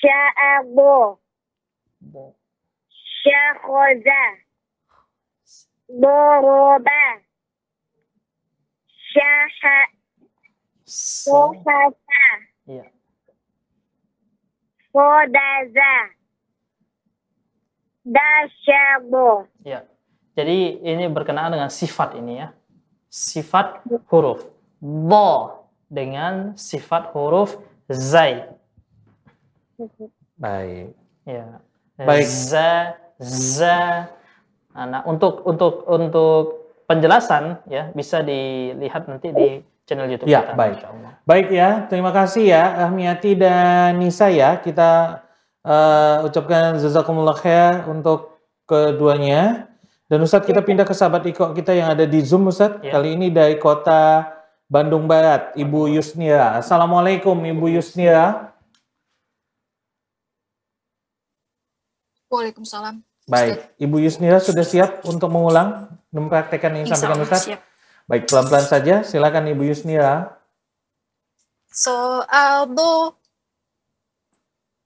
Sya'abo. 0.00 1.20
Syakhoza. 3.20 4.22
Doroba. 5.92 7.02
Syaha. 9.12 9.78
Sohasa. 10.88 12.24
Iya. 12.64 12.88
Sodaza. 14.92 15.94
Dasyabo. 18.02 19.46
Ya. 19.62 19.86
Jadi 20.32 20.80
ini 20.80 21.06
berkenaan 21.12 21.52
dengan 21.52 21.68
sifat 21.68 22.16
ini 22.16 22.40
ya. 22.40 22.56
Sifat 23.12 23.84
huruf. 24.08 24.48
Bo 24.80 25.60
dengan 25.92 26.56
sifat 26.56 27.12
huruf 27.12 27.60
zai. 27.92 28.48
Baik. 30.40 30.96
Ya. 31.28 31.60
Baik. 32.00 32.26
Za, 32.26 32.96
za. 33.20 34.08
Nah, 34.72 35.04
untuk 35.04 35.44
untuk 35.44 35.84
untuk 35.84 36.61
penjelasan 36.86 37.62
ya 37.66 37.90
bisa 37.92 38.20
dilihat 38.20 39.06
nanti 39.08 39.30
di 39.32 39.48
channel 39.86 40.06
YouTube 40.10 40.30
Ya, 40.30 40.46
kita. 40.46 40.54
baik. 40.54 40.78
Baik 41.26 41.48
ya, 41.50 41.86
terima 41.86 42.10
kasih 42.14 42.44
ya 42.50 42.86
Ahmiati 42.86 43.34
dan 43.34 43.98
Nisa 43.98 44.30
ya. 44.30 44.58
Kita 44.58 45.22
eh, 45.62 46.16
ucapkan 46.26 46.78
jazakumullah 46.78 47.34
khair 47.38 47.86
untuk 47.86 48.38
keduanya. 48.66 49.68
Dan 50.10 50.20
Ustadz 50.22 50.44
kita 50.44 50.60
pindah 50.60 50.84
ke 50.84 50.92
sahabat 50.92 51.24
Iko 51.24 51.56
kita 51.56 51.72
yang 51.72 51.88
ada 51.88 52.04
di 52.04 52.20
Zoom 52.20 52.50
Ustadz. 52.52 52.84
Ya. 52.84 52.92
Kali 52.94 53.16
ini 53.16 53.32
dari 53.32 53.56
kota 53.56 54.28
Bandung 54.68 55.04
Barat, 55.08 55.52
Ibu 55.56 55.88
Yusnira. 55.96 56.60
Assalamualaikum 56.60 57.36
Ibu 57.36 57.76
Yusnira. 57.76 58.52
Waalaikumsalam. 62.32 63.04
Baik, 63.28 63.70
Ibu 63.78 63.96
Yusnira 64.02 64.42
sudah 64.42 64.64
siap 64.66 65.04
untuk 65.06 65.30
mengulang 65.30 65.92
mempraktekkan 66.12 66.76
yang 66.76 66.84
disampaikan 66.84 67.18
Allah, 67.18 67.26
Ustadz? 67.26 67.46
siap. 67.48 67.60
Baik, 68.06 68.28
pelan-pelan 68.28 68.66
saja. 68.68 68.94
Silakan 69.00 69.48
Ibu 69.56 69.62
Yusnira. 69.72 70.36
So'aldo. 71.72 73.16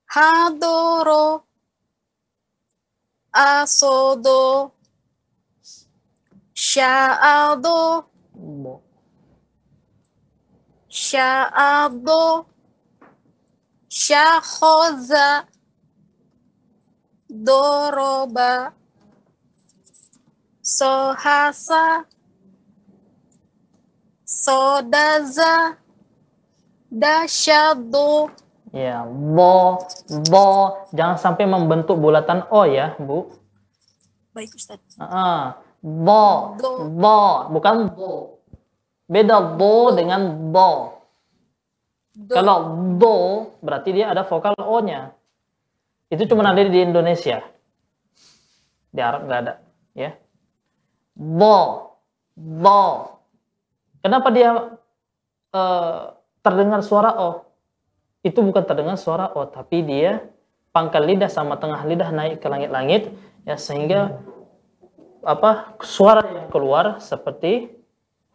Hadoro. 0.07 1.43
Asodo. 3.35 4.71
Sya'aldo. 6.55 8.07
Bo. 8.31 8.81
Sya'aldo. 10.87 12.47
Syakhoza. 13.91 15.43
Doroba. 17.27 18.76
Sohasa. 20.67 22.03
Sodaza. 24.27 25.79
Dasyadu. 26.91 28.27
Ya, 28.75 29.07
bo, 29.07 29.79
bo. 30.27 30.47
Jangan 30.91 31.15
sampai 31.15 31.47
membentuk 31.47 31.95
bulatan 31.95 32.43
o 32.51 32.67
ya, 32.67 32.99
Bu. 32.99 33.31
Baik 34.35 34.59
Ustaz. 34.59 34.83
Ah, 34.99 35.63
Do, 35.87 36.57
do, 36.99 37.21
bukan 37.53 37.93
do. 37.95 38.41
Beda 39.07 39.55
do 39.55 39.95
dengan 39.95 40.51
do. 40.51 40.99
Kalau 42.27 42.57
do 42.97 43.15
berarti 43.61 43.93
dia 43.93 44.11
ada 44.11 44.25
vokal 44.25 44.57
o-nya. 44.57 45.13
Itu 46.09 46.25
cuma 46.27 46.43
ada 46.49 46.59
di 46.59 46.81
Indonesia. 46.81 47.39
Di 48.89 48.99
Arab 48.99 49.29
nggak 49.29 49.39
ada, 49.45 49.53
ya. 49.93 50.17
Do, 51.17 51.57
do. 52.37 52.85
Kenapa 54.05 54.29
dia 54.29 54.77
eh, 55.49 56.01
terdengar 56.45 56.85
suara 56.85 57.17
o? 57.17 57.41
Itu 58.21 58.45
bukan 58.45 58.61
terdengar 58.61 59.01
suara 59.01 59.33
o, 59.33 59.49
tapi 59.49 59.81
dia 59.81 60.21
pangkal 60.69 61.09
lidah 61.09 61.25
sama 61.25 61.57
tengah 61.57 61.81
lidah 61.89 62.13
naik 62.13 62.37
ke 62.37 62.45
langit-langit, 62.45 63.09
ya 63.49 63.57
sehingga 63.57 64.21
apa 65.25 65.73
suara 65.81 66.21
yang 66.21 66.47
keluar 66.53 67.01
seperti 67.01 67.73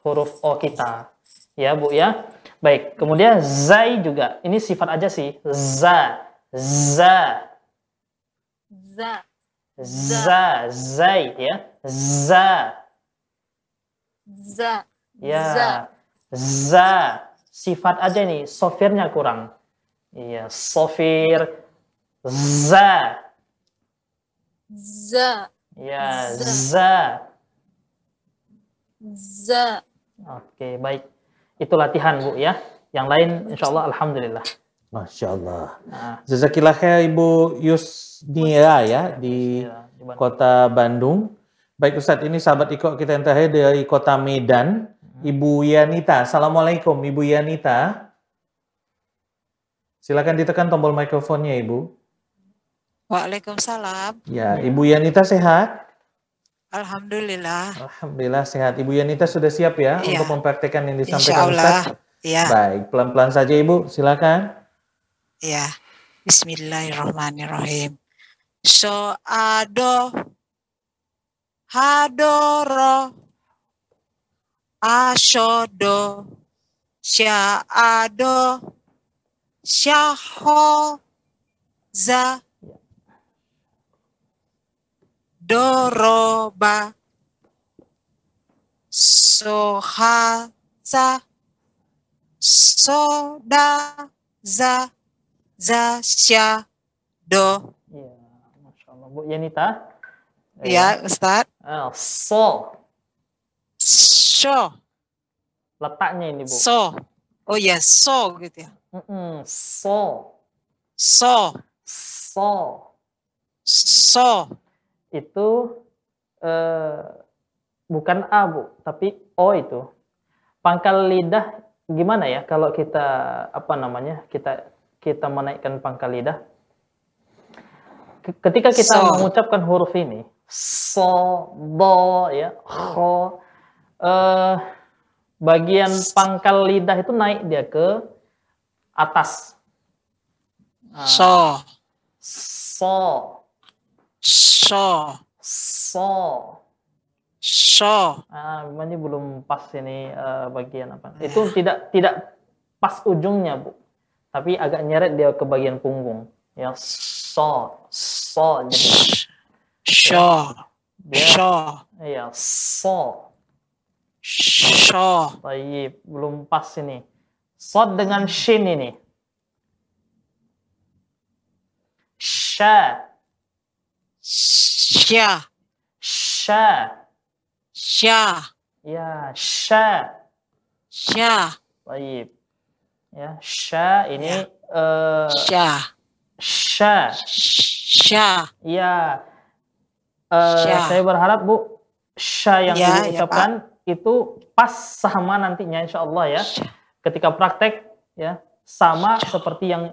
huruf 0.02 0.42
o 0.42 0.58
kita, 0.58 1.14
ya 1.54 1.78
bu 1.78 1.94
ya. 1.94 2.26
Baik, 2.62 2.94
kemudian 2.94 3.42
zai 3.42 3.98
juga. 4.02 4.38
Ini 4.42 4.58
sifat 4.62 4.98
aja 4.98 5.10
sih. 5.10 5.34
Za, 5.50 6.30
za, 6.54 7.46
Za. 8.70 9.26
za, 9.82 10.70
zai 10.70 11.34
ya. 11.38 11.71
Za, 11.82 12.78
Za. 14.26 14.86
ya. 15.18 15.42
Za. 15.54 15.70
Za. 16.70 16.92
Sifat 17.52 18.00
aja 18.00 18.22
nih, 18.24 18.46
sofirnya 18.48 19.10
kurang. 19.12 19.52
Iya, 20.14 20.46
sofir. 20.48 21.62
Za. 22.24 23.18
Za. 25.10 25.50
Ya, 25.76 26.30
Za. 26.32 26.46
za. 26.46 26.92
Za. 29.12 29.64
Oke, 30.22 30.78
baik. 30.78 31.02
Itu 31.58 31.74
latihan, 31.74 32.22
Bu 32.22 32.38
ya. 32.38 32.56
Yang 32.94 33.06
lain 33.08 33.30
insya 33.50 33.66
Allah 33.74 33.84
alhamdulillah. 33.90 34.44
Masya 34.92 35.26
Allah. 35.32 35.80
Nah, 35.88 36.20
Jazakillah 36.28 36.76
khair 36.76 37.08
Ibu 37.08 37.56
Yusnira 37.64 38.84
ya 38.84 39.16
di 39.16 39.64
kota 40.20 40.68
Bandung. 40.68 41.32
Baik 41.82 41.98
Ustadz, 41.98 42.22
ini 42.22 42.38
sahabat 42.38 42.70
ikut 42.70 42.94
kita 42.94 43.18
yang 43.18 43.26
terakhir 43.26 43.50
dari 43.50 43.82
kota 43.82 44.14
Medan. 44.14 44.86
Ibu 45.26 45.66
Yanita. 45.66 46.22
Assalamualaikum 46.22 46.94
Ibu 46.94 47.26
Yanita. 47.26 48.06
Silakan 49.98 50.38
ditekan 50.38 50.70
tombol 50.70 50.94
mikrofonnya 50.94 51.58
Ibu. 51.58 51.90
Waalaikumsalam. 53.10 54.22
Ya, 54.30 54.62
Ibu 54.62 54.94
Yanita 54.94 55.26
sehat? 55.26 55.90
Alhamdulillah. 56.70 57.74
Alhamdulillah 57.74 58.46
sehat. 58.46 58.78
Ibu 58.78 59.02
Yanita 59.02 59.26
sudah 59.26 59.50
siap 59.50 59.74
ya 59.82 59.98
Iya. 60.06 60.22
untuk 60.22 60.38
mempraktekkan 60.38 60.86
yang 60.86 61.02
Insya 61.02 61.18
disampaikan 61.18 61.50
Allah. 61.50 61.82
Ustadz? 61.82 62.22
Ya. 62.22 62.44
Baik, 62.46 62.94
pelan-pelan 62.94 63.30
saja 63.34 63.54
Ibu. 63.58 63.90
Silakan. 63.90 64.54
Ya. 65.42 65.66
Bismillahirrahmanirrahim. 66.22 67.98
So 68.62 69.18
ado 69.26 70.14
hadoro 71.72 73.16
ashodo 74.80 76.26
sya'ado 77.00 78.60
syaho 79.64 81.00
za 81.92 82.40
doroba 85.40 86.92
sohaza 88.92 90.44
soda 92.38 93.68
za 94.42 94.90
za 95.56 96.02
sya 96.02 96.66
do 97.26 97.72
Masya 98.60 98.88
Allah. 98.92 99.08
Bu 99.08 99.24
Yanita. 99.30 99.91
Ya 100.62 100.98
Ustaz 101.02 101.46
Ah, 101.62 101.90
so. 101.94 102.74
so 103.78 104.74
Letaknya 105.78 106.30
ini, 106.30 106.42
Bu. 106.42 106.54
so 106.54 106.94
oh 107.46 107.58
ya 107.58 107.78
so 107.78 108.38
gitu 108.38 108.66
ya 108.66 108.70
Mm-mm, 108.92 109.42
so. 109.46 110.30
so 110.94 111.56
So. 111.82 112.48
so 113.62 114.28
Itu 115.10 115.80
eh, 116.40 117.00
bukan 117.86 118.24
A, 118.28 118.48
Bu, 118.48 118.72
tapi 118.82 119.14
O 119.36 119.52
itu. 119.52 119.84
Pangkal 120.62 121.10
lidah 121.10 121.60
gimana 121.86 122.30
ya 122.30 122.42
kalau 122.42 122.70
kita 122.72 123.04
apa 123.50 123.74
namanya? 123.76 124.24
Kita 124.30 124.66
kita 124.98 125.26
menaikkan 125.26 125.82
pangkal 125.82 126.14
lidah. 126.14 126.38
Ke- 128.22 128.38
Ketika 128.38 128.70
kita 128.70 128.94
So. 128.96 129.18
mengucapkan 129.18 129.60
huruf 129.66 129.92
ini, 129.92 130.22
so, 130.52 131.08
do, 131.56 132.28
ya, 132.36 132.52
ho, 132.68 133.40
eh, 134.04 134.56
bagian 135.40 135.88
pangkal 136.12 136.68
lidah 136.68 137.00
itu 137.00 137.12
naik 137.16 137.40
dia 137.48 137.64
ke 137.64 138.04
atas. 138.92 139.56
Ah, 140.92 141.08
so 141.08 141.34
so, 142.20 142.96
so 144.60 144.86
so. 145.40 146.08
so 147.40 147.94
Ah, 148.30 148.68
ini 148.68 148.94
belum 148.94 149.48
pas 149.48 149.66
ini 149.74 150.12
eh, 150.12 150.46
bagian 150.52 151.00
apa? 151.00 151.16
Itu 151.18 151.48
tidak 151.50 151.90
tidak 151.90 152.36
pas 152.76 153.00
ujungnya, 153.08 153.56
Bu. 153.56 153.72
Tapi 154.30 154.54
agak 154.56 154.84
nyeret 154.84 155.12
dia 155.16 155.32
ke 155.32 155.44
bagian 155.48 155.80
punggung. 155.80 156.28
Ya, 156.52 156.76
so, 156.76 157.82
so. 157.88 158.68
Jadi, 158.68 159.31
so 159.86 160.54
dia, 161.02 161.26
so 161.34 161.50
Iya, 162.02 162.30
so. 162.34 163.30
so 164.22 165.38
Baik, 165.42 166.02
belum 166.02 166.46
pas 166.50 166.66
ini. 166.78 167.02
Sod 167.58 167.94
dengan 167.94 168.26
shin 168.26 168.66
ini. 168.66 168.90
Sha, 172.18 173.06
sya 174.22 175.46
sha. 175.98 176.90
sya 177.74 178.22
Ya, 178.82 179.30
sha. 179.34 180.10
sya 180.90 181.54
Baik. 181.86 182.30
Ya, 183.14 183.38
sha 183.42 184.06
ini 184.10 184.46
eh 184.46 185.28
sya 185.46 185.94
sha. 186.38 187.14
sya 187.14 188.50
Ya. 188.62 189.22
Sya. 190.32 190.88
saya 190.88 191.02
berharap 191.04 191.44
Bu 191.44 191.76
sha 192.16 192.64
yang 192.64 192.76
Ya, 192.80 193.04
ya, 193.04 193.20
ucapkan 193.24 193.68
itu 193.84 194.40
pas 194.56 194.72
sama 194.96 195.36
nantinya 195.36 195.84
insya 195.84 196.00
Allah 196.00 196.40
ya. 196.40 196.42
Ketika 197.04 197.34
praktek 197.34 197.84
ya 198.16 198.40
sama 198.64 199.20
seperti 199.20 199.68
yang 199.74 199.92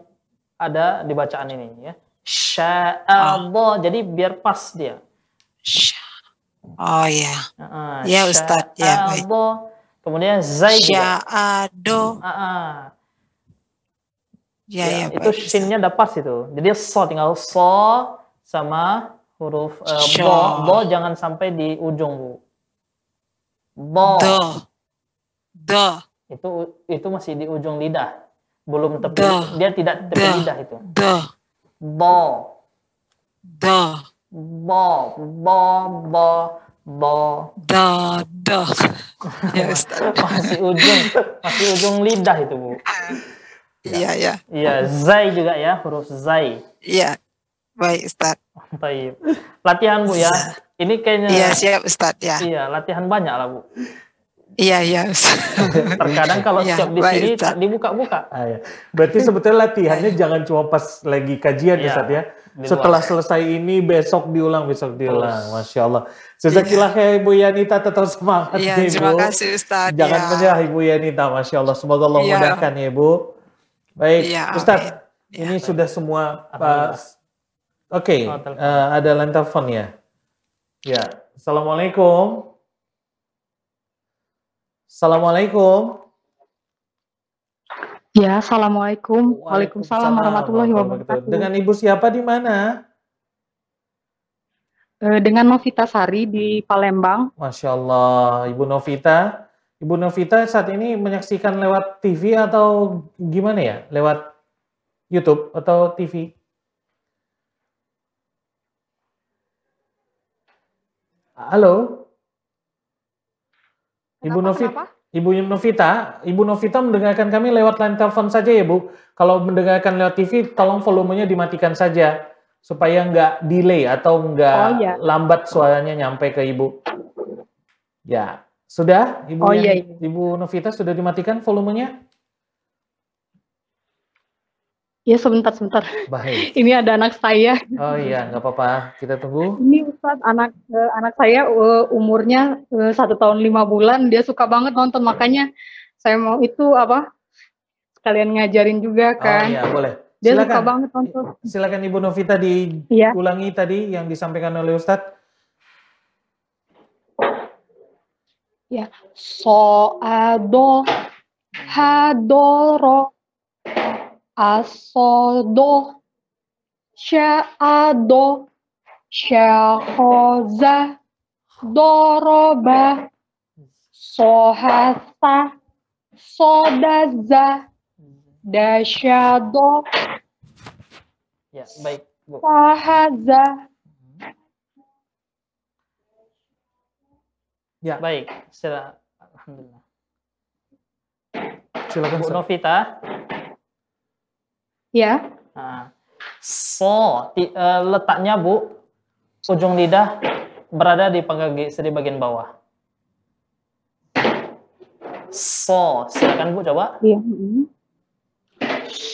ada 0.55 1.03
di 1.03 1.11
bacaan 1.11 1.51
ini 1.51 1.91
ya. 1.91 1.93
Sya 2.23 3.03
Allah. 3.03 3.83
Jadi 3.83 3.99
biar 4.05 4.39
pas 4.39 4.71
dia. 4.71 5.03
oh 6.79 7.07
ya 7.09 7.35
Heeh, 7.59 7.95
Ya, 8.07 8.21
sya 8.23 8.31
Ustadz. 8.31 8.79
Ya, 8.79 9.11
baik. 9.11 9.27
Allah. 9.27 9.51
Kemudian 9.99 10.39
zai 10.39 10.79
juga. 10.79 11.19
sya'ado 11.19 12.23
Heeh. 12.23 12.67
ya 14.69 14.85
Ya, 14.85 14.85
ya 14.87 15.05
itu 15.11 15.29
baik 15.33 15.49
shinnya 15.49 15.81
udah 15.81 15.91
pas 15.91 16.13
itu. 16.15 16.47
Jadi 16.55 16.67
so 16.77 17.01
tinggal 17.09 17.33
so 17.35 18.15
sama 18.45 19.17
huruf 19.39 19.79
Sya. 20.11 20.23
bo. 20.23 20.37
Bo 20.63 20.75
jangan 20.85 21.15
sampai 21.15 21.51
di 21.51 21.79
ujung 21.79 22.13
bu. 22.15 22.31
Bo 23.79 24.19
do 24.19 24.37
do 25.55 25.85
itu 26.29 26.49
itu 26.85 27.07
masih 27.09 27.33
di 27.33 27.45
ujung 27.49 27.81
lidah, 27.81 28.13
belum 28.63 29.01
tepi. 29.01 29.17
Do. 29.17 29.31
Dia 29.57 29.69
tidak 29.73 29.95
tepi 30.11 30.21
Do. 30.21 30.31
lidah 30.37 30.57
itu. 30.59 30.75
do 30.93 31.13
Bo 31.79 32.17
do 33.41 33.81
bo 34.29 34.85
bo 35.17 35.61
bo 36.05 36.29
bo. 36.85 37.17
do 37.65 37.87
do 38.45 38.61
ya 39.57 39.71
masih 40.13 40.59
ujung 40.61 40.99
masih 41.41 41.65
ujung 41.73 41.95
lidah 42.03 42.37
itu 42.37 42.53
bu. 42.53 42.71
iya 43.81 44.11
ya 44.13 44.33
Iya 44.51 44.85
zai 44.85 45.31
juga 45.31 45.55
ya 45.55 45.79
huruf 45.81 46.05
zai. 46.11 46.61
iya 46.83 47.15
baik 47.79 48.01
Ustaz 48.05 48.37
Baik. 48.75 49.15
Latihan 49.63 50.03
bu 50.03 50.13
ya. 50.13 50.29
Ini 50.75 50.99
kayaknya 50.99 51.29
iya 51.29 51.47
siap 51.51 51.81
Ustaz 51.81 52.15
ya 52.19 52.37
Iya, 52.37 52.67
latihan 52.67 53.03
banyak 53.03 53.33
lah, 53.33 53.47
Bu. 53.49 53.59
Iya, 54.55 54.83
iya. 54.83 55.03
Terkadang 55.95 56.39
kalau 56.41 56.61
Iya, 56.61 56.75
siap 56.75 56.89
di 56.91 56.99
baik, 56.99 57.15
sini 57.15 57.29
Ustaz. 57.33 57.43
tak 57.47 57.55
dibuka-buka. 57.57 58.19
Ah, 58.27 58.43
ya. 58.45 58.57
Berarti 58.91 59.17
sebetulnya 59.19 59.57
latihannya 59.65 60.11
jangan 60.13 60.41
cuma 60.43 60.67
pas 60.67 60.83
lagi 61.03 61.35
kajian 61.35 61.79
Iya, 61.79 61.87
Ustaz 61.89 62.07
ya. 62.09 62.21
Setelah 62.59 62.99
selesai 62.99 63.39
ini 63.39 63.79
besok 63.79 64.27
diulang, 64.29 64.67
besok 64.67 64.99
diulang. 64.99 65.31
Terus. 65.47 65.53
Masya 65.55 65.81
Allah. 65.81 66.03
Jazakillah 66.37 66.91
ya 66.91 67.09
Ibu 67.17 67.31
Yanita 67.33 67.79
tetap 67.79 68.03
semangat 68.05 68.59
Iya, 68.59 68.75
ya, 68.75 68.75
Ibu. 68.77 68.91
terima 68.91 69.13
kasih 69.17 69.47
Ustaz. 69.55 69.89
Jangan 69.95 70.19
ya. 70.19 70.27
menyerah 70.27 70.59
Ibu 70.61 70.79
Yanita, 70.81 71.23
Masya 71.29 71.55
Allah. 71.57 71.75
Semoga 71.75 72.03
Allah 72.05 72.21
Iya. 72.21 72.35
mudahkan 72.35 72.71
ya 72.75 72.85
Ibu. 72.87 73.09
Baik, 73.95 74.21
Iya, 74.27 74.43
Ustaz. 74.53 74.79
Iya, 75.31 75.45
Ini 75.45 75.57
sudah 75.57 75.87
semua. 75.87 76.49
Uh, 76.51 76.91
Oke, 77.89 78.29
Oh, 78.29 78.37
telepon. 78.37 78.61
uh, 78.61 78.87
ada 78.93 79.11
line 79.17 79.33
telepon 79.33 79.65
ya. 79.65 79.85
Ya, 80.85 81.03
Assalamualaikum. 81.33 82.53
Assalamualaikum. 84.85 86.05
Ya, 88.13 88.37
Assalamualaikum. 88.37 89.41
Waalaikumsalam 89.41 90.11
warahmatullahi 90.17 90.73
wabarakatuh. 90.73 91.29
Dengan 91.29 91.49
Ibu 91.53 91.71
siapa 91.73 92.09
di 92.13 92.21
mana? 92.21 92.85
Eh, 94.99 95.19
dengan 95.23 95.47
Novita 95.47 95.87
Sari 95.87 96.27
di 96.27 96.59
Palembang. 96.61 97.31
Masya 97.39 97.69
Allah, 97.73 98.49
Ibu 98.51 98.69
Novita. 98.69 99.47
Ibu 99.79 99.95
Novita 99.95 100.43
saat 100.45 100.67
ini 100.75 100.93
menyaksikan 100.99 101.55
lewat 101.55 102.03
TV 102.03 102.35
atau 102.35 103.01
gimana 103.15 103.59
ya? 103.63 103.77
Lewat 103.89 104.29
YouTube 105.07 105.55
atau 105.55 105.95
TV? 105.95 106.35
Halo? 111.39 112.03
Ibu 114.19 114.43
Novita, 114.43 114.91
Ibu 115.15 115.29
Novita, 115.47 115.91
Ibu 116.27 116.41
Novita 116.43 116.83
mendengarkan 116.83 117.31
kami 117.31 117.55
lewat 117.55 117.79
line 117.79 117.95
telepon 117.95 118.27
saja 118.27 118.51
ya 118.51 118.67
Bu. 118.67 118.91
Kalau 119.15 119.39
mendengarkan 119.39 119.95
lewat 119.95 120.19
TV, 120.19 120.51
tolong 120.51 120.83
volumenya 120.83 121.23
dimatikan 121.23 121.71
saja 121.71 122.27
supaya 122.59 123.07
nggak 123.07 123.47
delay 123.47 123.87
atau 123.87 124.19
nggak 124.19 124.59
Oh, 124.59 124.71
iya. 124.83 124.93
lambat 124.99 125.47
suaranya 125.47 125.95
nyampe 125.95 126.35
ke 126.35 126.43
Ibu. 126.43 126.83
Ya, 128.03 128.43
sudah 128.67 129.23
Ibu 129.31 129.39
Oh, 129.39 129.55
iya, 129.55 129.79
iya. 129.79 129.95
Ibu 129.95 130.35
Novita 130.35 130.75
sudah 130.75 130.91
dimatikan 130.91 131.39
volumenya? 131.39 132.03
Ya, 135.09 135.17
sebentar, 135.17 135.49
sebentar. 135.57 135.81
Baik. 136.05 136.53
Ini 136.61 136.85
ada 136.85 136.93
anak 136.93 137.17
saya. 137.17 137.57
Oh 137.81 137.97
iya, 137.97 138.29
nggak 138.29 138.45
apa-apa. 138.45 138.93
Kita 139.01 139.17
tunggu. 139.17 139.57
Ini 139.57 139.89
Ustadz, 139.89 140.21
anak 140.21 140.53
eh, 140.69 140.89
anak 140.93 141.17
saya 141.17 141.49
eh, 141.49 141.83
umurnya 141.89 142.61
eh, 142.69 142.93
satu 142.93 143.17
tahun 143.17 143.41
lima 143.41 143.65
bulan. 143.65 144.13
Dia 144.13 144.21
suka 144.21 144.45
banget 144.45 144.77
nonton, 144.77 145.01
makanya 145.01 145.49
saya 145.97 146.13
mau 146.13 146.37
itu 146.39 146.77
apa? 146.77 147.09
Sekalian 147.97 148.37
ngajarin 148.37 148.85
juga 148.85 149.17
Oh 149.17 149.19
kan. 149.19 149.49
iya, 149.49 149.65
boleh. 149.65 149.97
Dia 150.21 150.35
suka 150.37 150.45
Silakan. 150.45 150.63
banget 150.67 150.89
nonton. 150.93 151.23
Silakan 151.41 151.81
Ibu 151.81 151.97
Novita 151.97 152.35
Iya. 152.37 153.09
diulangi 153.09 153.49
tadi 153.49 153.79
yang 153.89 154.05
disampaikan 154.05 154.53
oleh 154.53 154.77
Ustadz. 154.77 155.17
Ya, 158.69 158.93
so 159.17 159.97
ado 159.97 160.85
hadoro 161.49 163.17
asodo 164.39 165.99
sya'ado 166.95 168.47
syakhoza 169.11 170.95
doroba 171.75 173.11
sohasa 173.91 175.59
sodaza 176.15 177.67
dasyado 178.39 179.83
Ya, 181.51 181.65
baik, 181.83 182.07
Bu. 182.29 182.39
sahaza 182.39 183.43
Ya. 187.79 187.95
Baik, 187.95 188.27
sila 188.51 188.99
alhamdulillah. 189.23 189.81
Silakan. 191.87 192.19
Bu. 192.19 192.27
Novita. 192.27 192.99
Ya 194.93 195.33
Nah, 195.55 195.91
so 196.39 197.27
ti- 197.35 197.51
eh, 197.51 197.81
letaknya 197.83 198.39
Bu 198.39 198.79
ujung 199.49 199.75
lidah 199.75 200.21
berada 200.71 201.09
di 201.11 201.19
pangkal 201.25 201.57
G 201.57 201.67
di 201.67 201.91
bagian 201.91 202.21
bawah. 202.21 202.55
So, 205.29 206.07
silakan 206.09 206.55
Bu 206.55 206.63
coba. 206.63 206.97
Iya. 207.03 207.19
mm. 207.19 207.65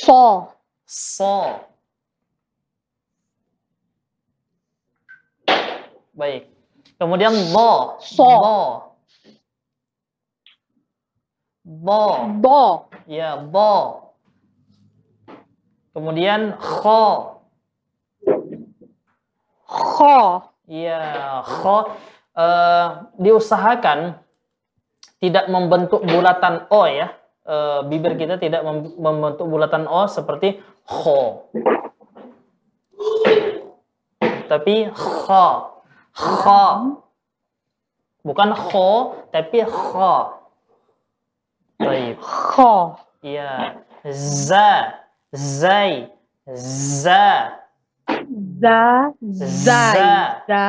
so 0.05 0.53
So. 0.85 1.65
Baik. 6.13 6.45
Kemudian 7.01 7.33
lo. 7.51 7.97
So. 7.99 8.23
Lo. 8.23 8.61
Bo. 11.65 12.01
do 12.37 12.61
Ya, 13.09 13.33
bo. 13.41 14.04
Kemudian 15.95 16.59
kho. 16.59 17.39
kho 19.63 20.19
Iya, 20.67 21.39
kho. 21.39 21.77
Eh, 22.35 22.87
diusahakan 23.15 24.19
tidak 25.23 25.47
membentuk 25.47 26.03
bulatan 26.03 26.67
O 26.67 26.83
ya. 26.83 27.15
Eh, 27.47 27.79
bibir 27.87 28.19
kita 28.19 28.35
tidak 28.35 28.67
mem- 28.67 28.99
membentuk 28.99 29.47
bulatan 29.47 29.87
O 29.87 30.03
seperti 30.11 30.59
kho. 30.83 31.47
Tapi 34.51 34.91
kho. 34.91 35.47
Kho. 36.11 36.65
Bukan 38.25 38.49
kho, 38.51 38.89
tapi 39.31 39.63
kho. 39.63 40.15
Baik. 41.79 42.19
kho 42.19 42.99
Iya. 43.23 43.79
Za. 44.11 45.04
Zai. 45.35 46.09
Za. 46.55 47.59
za 48.61 49.11
zai 49.19 49.51
Za. 49.65 49.83
za 50.47 50.65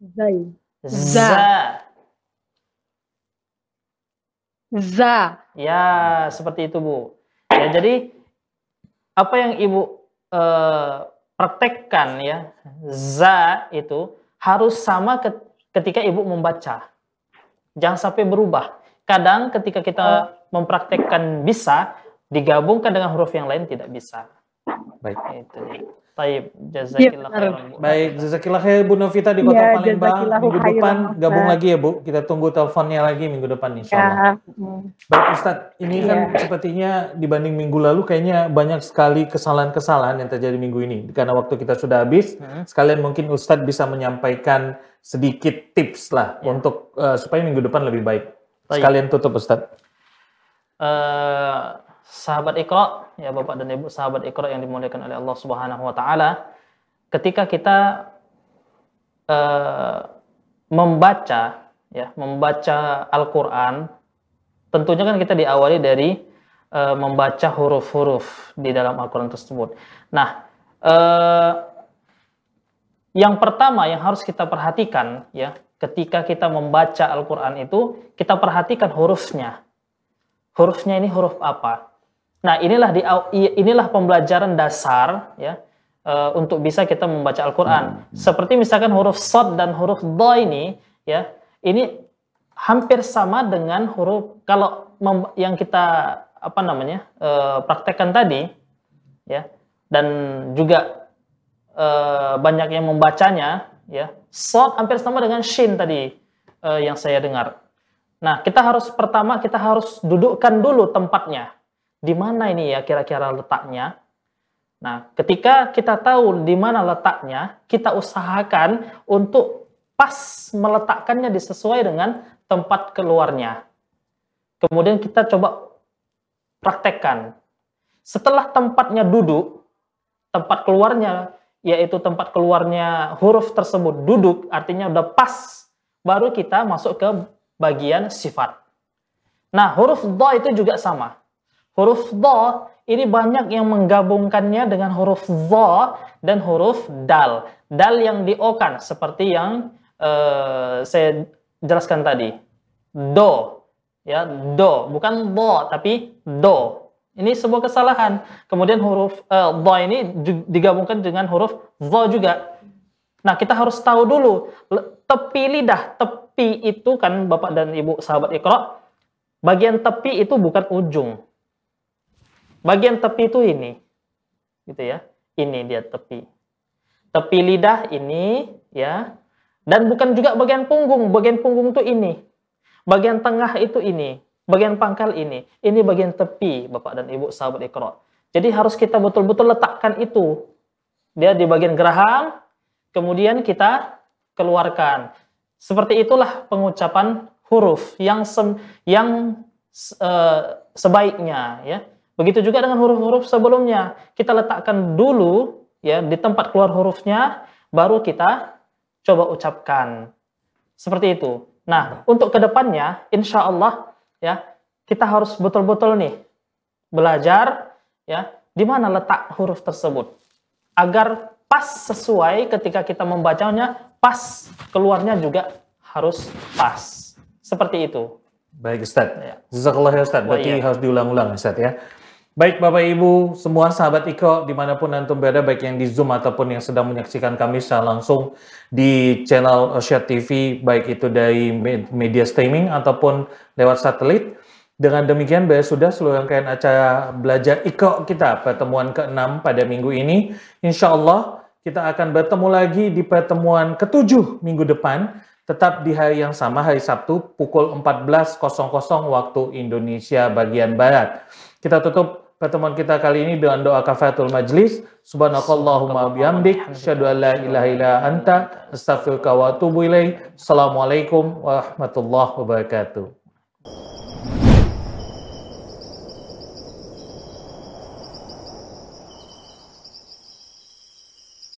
zai 0.00 0.36
Za. 0.82 1.28
za 4.72 5.16
Ya, 5.56 5.84
seperti 6.28 6.68
itu, 6.68 6.78
Bu. 6.82 7.16
Ya, 7.48 7.70
jadi 7.72 8.12
apa 9.16 9.34
yang 9.40 9.52
Ibu 9.56 9.80
eh, 10.36 10.96
praktekkan 11.36 12.20
ya, 12.20 12.52
za 12.92 13.68
itu 13.72 14.12
harus 14.36 14.76
sama 14.82 15.16
ke- 15.22 15.40
ketika 15.72 16.04
Ibu 16.04 16.24
membaca. 16.24 16.88
Jangan 17.76 17.96
sampai 18.00 18.24
berubah. 18.28 18.76
Kadang 19.06 19.52
ketika 19.54 19.80
kita 19.80 20.08
mempraktekkan 20.50 21.44
bisa 21.46 21.94
digabungkan 22.28 22.90
dengan 22.90 23.12
huruf 23.12 23.30
yang 23.30 23.46
lain 23.46 23.64
tidak 23.64 23.86
bisa. 23.88 24.26
Baik. 24.98 25.18
Itu. 25.36 25.58
Taib, 26.16 26.48
jazakillah 26.72 27.28
benar. 27.28 27.40
khairan, 27.44 27.64
Bu. 27.68 27.74
Baik, 27.76 28.08
jazakillah 28.16 28.60
khair 28.64 28.80
Bu 28.82 28.96
Novita 28.96 29.36
di 29.36 29.44
Kota 29.44 29.52
Ya, 29.52 29.76
Palembang. 29.76 30.16
Minggu 30.40 30.48
khairan, 30.56 30.64
depan 30.72 30.96
Ustaz. 30.96 31.20
gabung 31.20 31.44
lagi 31.44 31.66
ya 31.68 31.76
Bu. 31.76 31.90
Kita 32.00 32.20
tunggu 32.24 32.48
teleponnya 32.48 33.00
lagi 33.04 33.24
minggu 33.28 33.44
depan 33.46 33.70
insya 33.76 33.94
Allah. 34.00 34.16
ya 34.16 34.30
mm. 34.56 34.80
Baik 35.12 35.26
Ustadz, 35.30 35.64
ini 35.76 35.96
kan 36.00 36.18
Iya. 36.24 36.38
sepertinya 36.40 36.90
dibanding 37.12 37.52
minggu 37.52 37.76
lalu 37.76 38.00
kayaknya 38.02 38.48
banyak 38.48 38.80
sekali 38.80 39.28
kesalahan-kesalahan 39.28 40.16
yang 40.16 40.32
terjadi 40.32 40.56
minggu 40.56 40.80
ini. 40.82 40.98
Karena 41.12 41.36
waktu 41.36 41.52
kita 41.54 41.76
sudah 41.76 42.00
habis, 42.00 42.40
Hmm. 42.40 42.64
sekalian 42.64 43.04
mungkin 43.04 43.28
Ustadz 43.28 43.68
bisa 43.68 43.84
menyampaikan 43.84 44.80
sedikit 45.04 45.76
tips 45.76 46.16
lah 46.16 46.40
Ya. 46.40 46.48
untuk 46.48 46.96
eh, 46.96 47.20
supaya 47.20 47.44
minggu 47.44 47.60
depan 47.60 47.84
lebih 47.84 48.00
baik. 48.00 48.24
Baik. 48.66 48.80
Sekalian 48.80 49.06
tutup 49.12 49.36
Ustadz. 49.36 49.68
eh, 50.80 51.60
sahabat 52.06 52.54
Iqra, 52.62 53.14
ya 53.18 53.34
Bapak 53.34 53.58
dan 53.58 53.68
Ibu 53.74 53.90
sahabat 53.90 54.22
Iqra 54.22 54.54
yang 54.54 54.62
dimuliakan 54.62 55.10
oleh 55.10 55.16
Allah 55.18 55.36
Subhanahu 55.36 55.82
wa 55.82 55.94
taala, 55.94 56.54
ketika 57.10 57.50
kita 57.50 58.08
eh, 59.26 59.98
membaca 60.70 61.42
ya, 61.90 62.06
membaca 62.14 63.10
Al-Qur'an, 63.10 63.90
tentunya 64.70 65.02
kan 65.02 65.18
kita 65.18 65.34
diawali 65.34 65.76
dari 65.82 66.14
eh, 66.70 66.94
membaca 66.96 67.48
huruf-huruf 67.50 68.54
di 68.54 68.70
dalam 68.70 68.96
Al-Qur'an 69.02 69.30
tersebut. 69.30 69.74
Nah, 70.14 70.46
eh, 70.82 71.52
yang 73.16 73.40
pertama 73.42 73.90
yang 73.90 73.98
harus 73.98 74.22
kita 74.22 74.46
perhatikan 74.46 75.26
ya, 75.34 75.58
ketika 75.82 76.22
kita 76.22 76.46
membaca 76.46 77.10
Al-Qur'an 77.10 77.58
itu, 77.58 78.12
kita 78.14 78.38
perhatikan 78.38 78.94
hurufnya 78.94 79.66
hurufnya 80.56 80.96
ini 80.98 81.12
huruf 81.12 81.36
apa. 81.38 81.92
Nah, 82.46 82.62
inilah 82.62 82.90
di 82.94 83.02
inilah 83.58 83.90
pembelajaran 83.90 84.54
dasar 84.54 85.34
ya 85.34 85.58
eh, 86.06 86.30
untuk 86.38 86.62
bisa 86.62 86.86
kita 86.86 87.10
membaca 87.10 87.42
Al-Qur'an. 87.42 88.06
Seperti 88.14 88.54
misalkan 88.54 88.94
huruf 88.94 89.18
sod 89.18 89.58
dan 89.58 89.74
huruf 89.74 89.98
do 89.98 90.30
ini 90.38 90.78
ya, 91.02 91.26
ini 91.66 91.98
hampir 92.54 93.02
sama 93.02 93.42
dengan 93.42 93.90
huruf 93.90 94.46
kalau 94.46 94.94
mem- 95.02 95.34
yang 95.34 95.58
kita 95.58 96.22
apa 96.38 96.60
namanya 96.62 97.02
eh, 97.18 97.58
praktekkan 97.66 98.14
tadi 98.14 98.46
ya 99.26 99.50
dan 99.90 100.06
juga 100.54 101.10
eh, 101.74 102.34
banyak 102.38 102.78
yang 102.78 102.86
membacanya 102.86 103.74
ya 103.90 104.14
sod 104.30 104.78
hampir 104.78 105.02
sama 105.02 105.18
dengan 105.18 105.42
shin 105.42 105.74
tadi 105.74 106.14
yang 106.66 106.98
saya 106.98 107.22
dengar. 107.22 107.62
Nah 108.18 108.42
kita 108.42 108.58
harus 108.58 108.90
pertama 108.90 109.38
kita 109.38 109.54
harus 109.54 110.02
dudukkan 110.02 110.58
dulu 110.58 110.90
tempatnya 110.90 111.55
di 112.06 112.14
mana 112.14 112.54
ini 112.54 112.70
ya 112.70 112.86
kira-kira 112.86 113.34
letaknya? 113.34 113.98
Nah 114.78 115.10
ketika 115.18 115.74
kita 115.74 115.98
tahu 115.98 116.46
di 116.46 116.54
mana 116.54 116.86
letaknya 116.86 117.58
kita 117.66 117.90
usahakan 117.98 118.86
untuk 119.10 119.66
pas 119.98 120.14
meletakkannya 120.54 121.34
disesuai 121.34 121.82
dengan 121.82 122.22
tempat 122.46 122.94
keluarnya. 122.94 123.66
Kemudian 124.62 125.02
kita 125.02 125.26
coba 125.26 125.74
praktekkan. 126.62 127.34
Setelah 128.06 128.54
tempatnya 128.54 129.02
duduk 129.02 129.66
tempat 130.30 130.62
keluarnya 130.62 131.34
yaitu 131.66 131.98
tempat 131.98 132.30
keluarnya 132.30 133.18
huruf 133.18 133.50
tersebut 133.50 134.06
duduk 134.06 134.46
artinya 134.54 134.86
udah 134.86 135.10
pas 135.18 135.66
baru 136.06 136.30
kita 136.30 136.62
masuk 136.62 137.02
ke 137.02 137.08
bagian 137.58 138.06
sifat. 138.12 138.54
Nah 139.50 139.74
huruf 139.74 140.06
do 140.06 140.28
itu 140.36 140.62
juga 140.62 140.78
sama 140.78 141.18
huruf 141.76 142.10
do 142.10 142.66
ini 142.88 143.04
banyak 143.04 143.52
yang 143.52 143.68
menggabungkannya 143.68 144.66
dengan 144.66 144.90
huruf 144.96 145.28
zo 145.28 146.00
dan 146.24 146.40
huruf 146.42 146.88
dal 147.04 147.46
dal 147.68 147.94
yang 148.00 148.24
diokan 148.24 148.80
seperti 148.80 149.36
yang 149.36 149.70
eh, 150.00 150.82
saya 150.82 151.28
jelaskan 151.60 152.02
tadi 152.02 152.32
do 152.90 153.62
ya 154.02 154.24
do 154.56 154.88
bukan 154.90 155.36
do 155.36 155.52
tapi 155.68 156.16
do 156.24 156.86
ini 157.16 157.32
sebuah 157.32 157.64
kesalahan. 157.64 158.20
Kemudian 158.44 158.76
huruf 158.78 159.24
uh, 159.32 159.56
dha 159.64 159.74
ini 159.88 160.12
digabungkan 160.46 161.00
dengan 161.00 161.24
huruf 161.32 161.56
dha 161.80 162.02
juga. 162.12 162.60
Nah, 163.24 163.34
kita 163.34 163.56
harus 163.56 163.80
tahu 163.82 164.06
dulu 164.06 164.52
tepi 165.08 165.42
lidah, 165.58 165.98
tepi 165.98 166.62
itu 166.62 166.94
kan 167.00 167.26
Bapak 167.26 167.56
dan 167.56 167.74
Ibu 167.74 167.98
sahabat 167.98 168.30
Iqra, 168.36 168.78
bagian 169.42 169.82
tepi 169.82 170.22
itu 170.22 170.38
bukan 170.38 170.64
ujung. 170.70 171.25
Bagian 172.66 172.98
tepi 172.98 173.30
itu 173.30 173.40
ini. 173.46 173.78
Gitu 174.66 174.82
ya. 174.82 175.06
Ini 175.38 175.58
dia 175.70 175.86
tepi. 175.86 176.26
Tepi 177.14 177.38
lidah 177.38 177.86
ini 177.94 178.50
ya. 178.74 179.14
Dan 179.62 179.86
bukan 179.90 180.18
juga 180.18 180.34
bagian 180.34 180.66
punggung, 180.66 181.14
bagian 181.14 181.38
punggung 181.38 181.70
itu 181.70 181.82
ini. 181.82 182.22
Bagian 182.86 183.22
tengah 183.22 183.58
itu 183.62 183.78
ini 183.82 184.26
bagian 184.46 184.78
pangkal 184.78 185.12
ini, 185.12 185.44
ini 185.60 185.78
bagian 185.82 186.14
tepi 186.14 186.70
Bapak 186.70 187.02
dan 187.02 187.06
Ibu 187.10 187.34
sahabat 187.34 187.66
Iqra. 187.66 187.98
Jadi 188.30 188.48
harus 188.54 188.78
kita 188.78 189.02
betul-betul 189.02 189.50
letakkan 189.50 189.98
itu. 189.98 190.46
Dia 191.18 191.34
di 191.34 191.44
bagian 191.44 191.74
geraham, 191.74 192.38
kemudian 192.94 193.42
kita 193.42 193.98
keluarkan. 194.38 195.12
Seperti 195.58 195.98
itulah 195.98 196.46
pengucapan 196.46 197.26
huruf 197.48 197.96
yang 197.98 198.22
sem, 198.22 198.60
yang 198.86 199.40
uh, 199.98 200.62
sebaiknya 200.76 201.64
ya. 201.66 201.78
Begitu 202.16 202.40
juga 202.40 202.64
dengan 202.64 202.80
huruf-huruf 202.80 203.28
sebelumnya. 203.28 203.94
Kita 204.16 204.32
letakkan 204.32 204.96
dulu 204.96 205.64
ya 205.84 206.00
di 206.00 206.16
tempat 206.16 206.50
keluar 206.50 206.72
hurufnya 206.72 207.44
baru 207.68 208.00
kita 208.00 208.56
coba 209.04 209.28
ucapkan. 209.30 210.10
Seperti 210.76 211.20
itu. 211.20 211.44
Nah, 211.68 212.02
untuk 212.08 212.32
ke 212.32 212.40
depannya, 212.40 213.04
insya 213.12 213.44
Allah 213.44 213.92
ya 214.20 214.40
kita 214.88 215.04
harus 215.04 215.36
betul-betul 215.36 215.98
nih 216.00 216.14
belajar 216.88 217.76
ya 218.08 218.32
di 218.56 218.64
mana 218.64 218.88
letak 218.88 219.34
huruf 219.36 219.60
tersebut 219.60 220.16
agar 220.72 221.36
pas 221.50 221.66
sesuai 221.90 222.48
ketika 222.48 222.86
kita 222.86 223.02
membacanya 223.02 223.92
pas 223.98 224.48
keluarnya 224.70 225.18
juga 225.18 225.58
harus 225.82 226.30
pas 226.54 227.12
seperti 227.42 227.90
itu 227.90 228.22
Baik 228.56 228.88
Ustaz. 228.88 229.12
Ya. 229.20 229.36
Jazakallah 229.52 229.92
ya 229.92 230.02
Ustaz. 230.08 230.22
Berarti 230.24 230.48
Wa 230.48 230.56
iya. 230.56 230.64
harus 230.64 230.78
diulang-ulang 230.80 231.28
Ustaz 231.36 231.56
ya. 231.60 231.76
Baik 232.36 232.60
Bapak 232.60 232.84
Ibu, 232.84 233.32
semua 233.32 233.72
sahabat 233.72 234.04
Iko 234.12 234.44
di 234.44 234.52
mana 234.52 234.76
pun 234.76 234.92
Antum 234.92 235.16
berada, 235.16 235.40
baik 235.40 235.64
yang 235.64 235.80
di 235.80 235.88
Zoom 235.88 236.12
ataupun 236.12 236.52
yang 236.52 236.60
sedang 236.60 236.84
menyaksikan 236.84 237.32
kami 237.32 237.64
secara 237.64 237.96
langsung 237.96 238.36
di 238.68 239.24
channel 239.24 239.72
Syat 239.80 240.04
TV, 240.04 240.60
baik 240.60 241.00
itu 241.00 241.08
dari 241.08 241.48
me- 241.48 241.88
media 241.88 242.28
streaming 242.28 242.68
ataupun 242.68 243.24
lewat 243.56 243.80
satelit. 243.80 244.36
Dengan 244.76 245.08
demikian, 245.08 245.48
Bapak 245.48 245.64
sudah 245.64 245.88
seluruh 245.88 246.20
rangkaian 246.20 246.44
acara 246.44 247.08
belajar 247.08 247.64
Iko 247.64 248.04
kita 248.04 248.44
pertemuan 248.44 248.92
ke-6 248.92 249.40
pada 249.40 249.62
minggu 249.64 249.96
ini. 249.96 250.36
Insya 250.60 250.92
Allah 250.92 251.40
kita 251.64 251.88
akan 251.88 252.12
bertemu 252.12 252.48
lagi 252.52 252.84
di 252.92 253.00
pertemuan 253.00 253.80
ke-7 253.80 254.44
minggu 254.44 254.68
depan, 254.76 255.24
tetap 255.48 255.88
di 255.88 255.96
hari 255.96 256.20
yang 256.20 256.36
sama, 256.36 256.60
hari 256.60 256.84
Sabtu, 256.84 257.32
pukul 257.40 257.72
14.00 257.80 258.44
waktu 259.08 259.56
Indonesia 259.56 260.28
bagian 260.28 260.76
Barat. 260.76 261.24
Kita 261.64 261.80
tutup 261.80 262.25
pertemuan 262.36 262.76
kita 262.76 263.00
kali 263.00 263.24
ini 263.24 263.34
dengan 263.40 263.64
doa 263.64 263.80
kafaratul 263.82 264.30
majlis. 264.32 264.84
Subhanakallahumma 265.06 266.12
bihamdik, 266.14 266.58
syadu 266.76 267.06
an 267.06 267.22
la 267.22 267.32
ilaha 267.38 267.66
illa 267.66 267.92
anta, 268.04 268.36
astaghfiruka 268.74 269.30
wa 269.32 269.54
atubu 269.54 269.86
ilaih. 269.86 270.18
Assalamualaikum 270.34 271.42
warahmatullahi 271.42 272.32
wabarakatuh. 272.36 273.25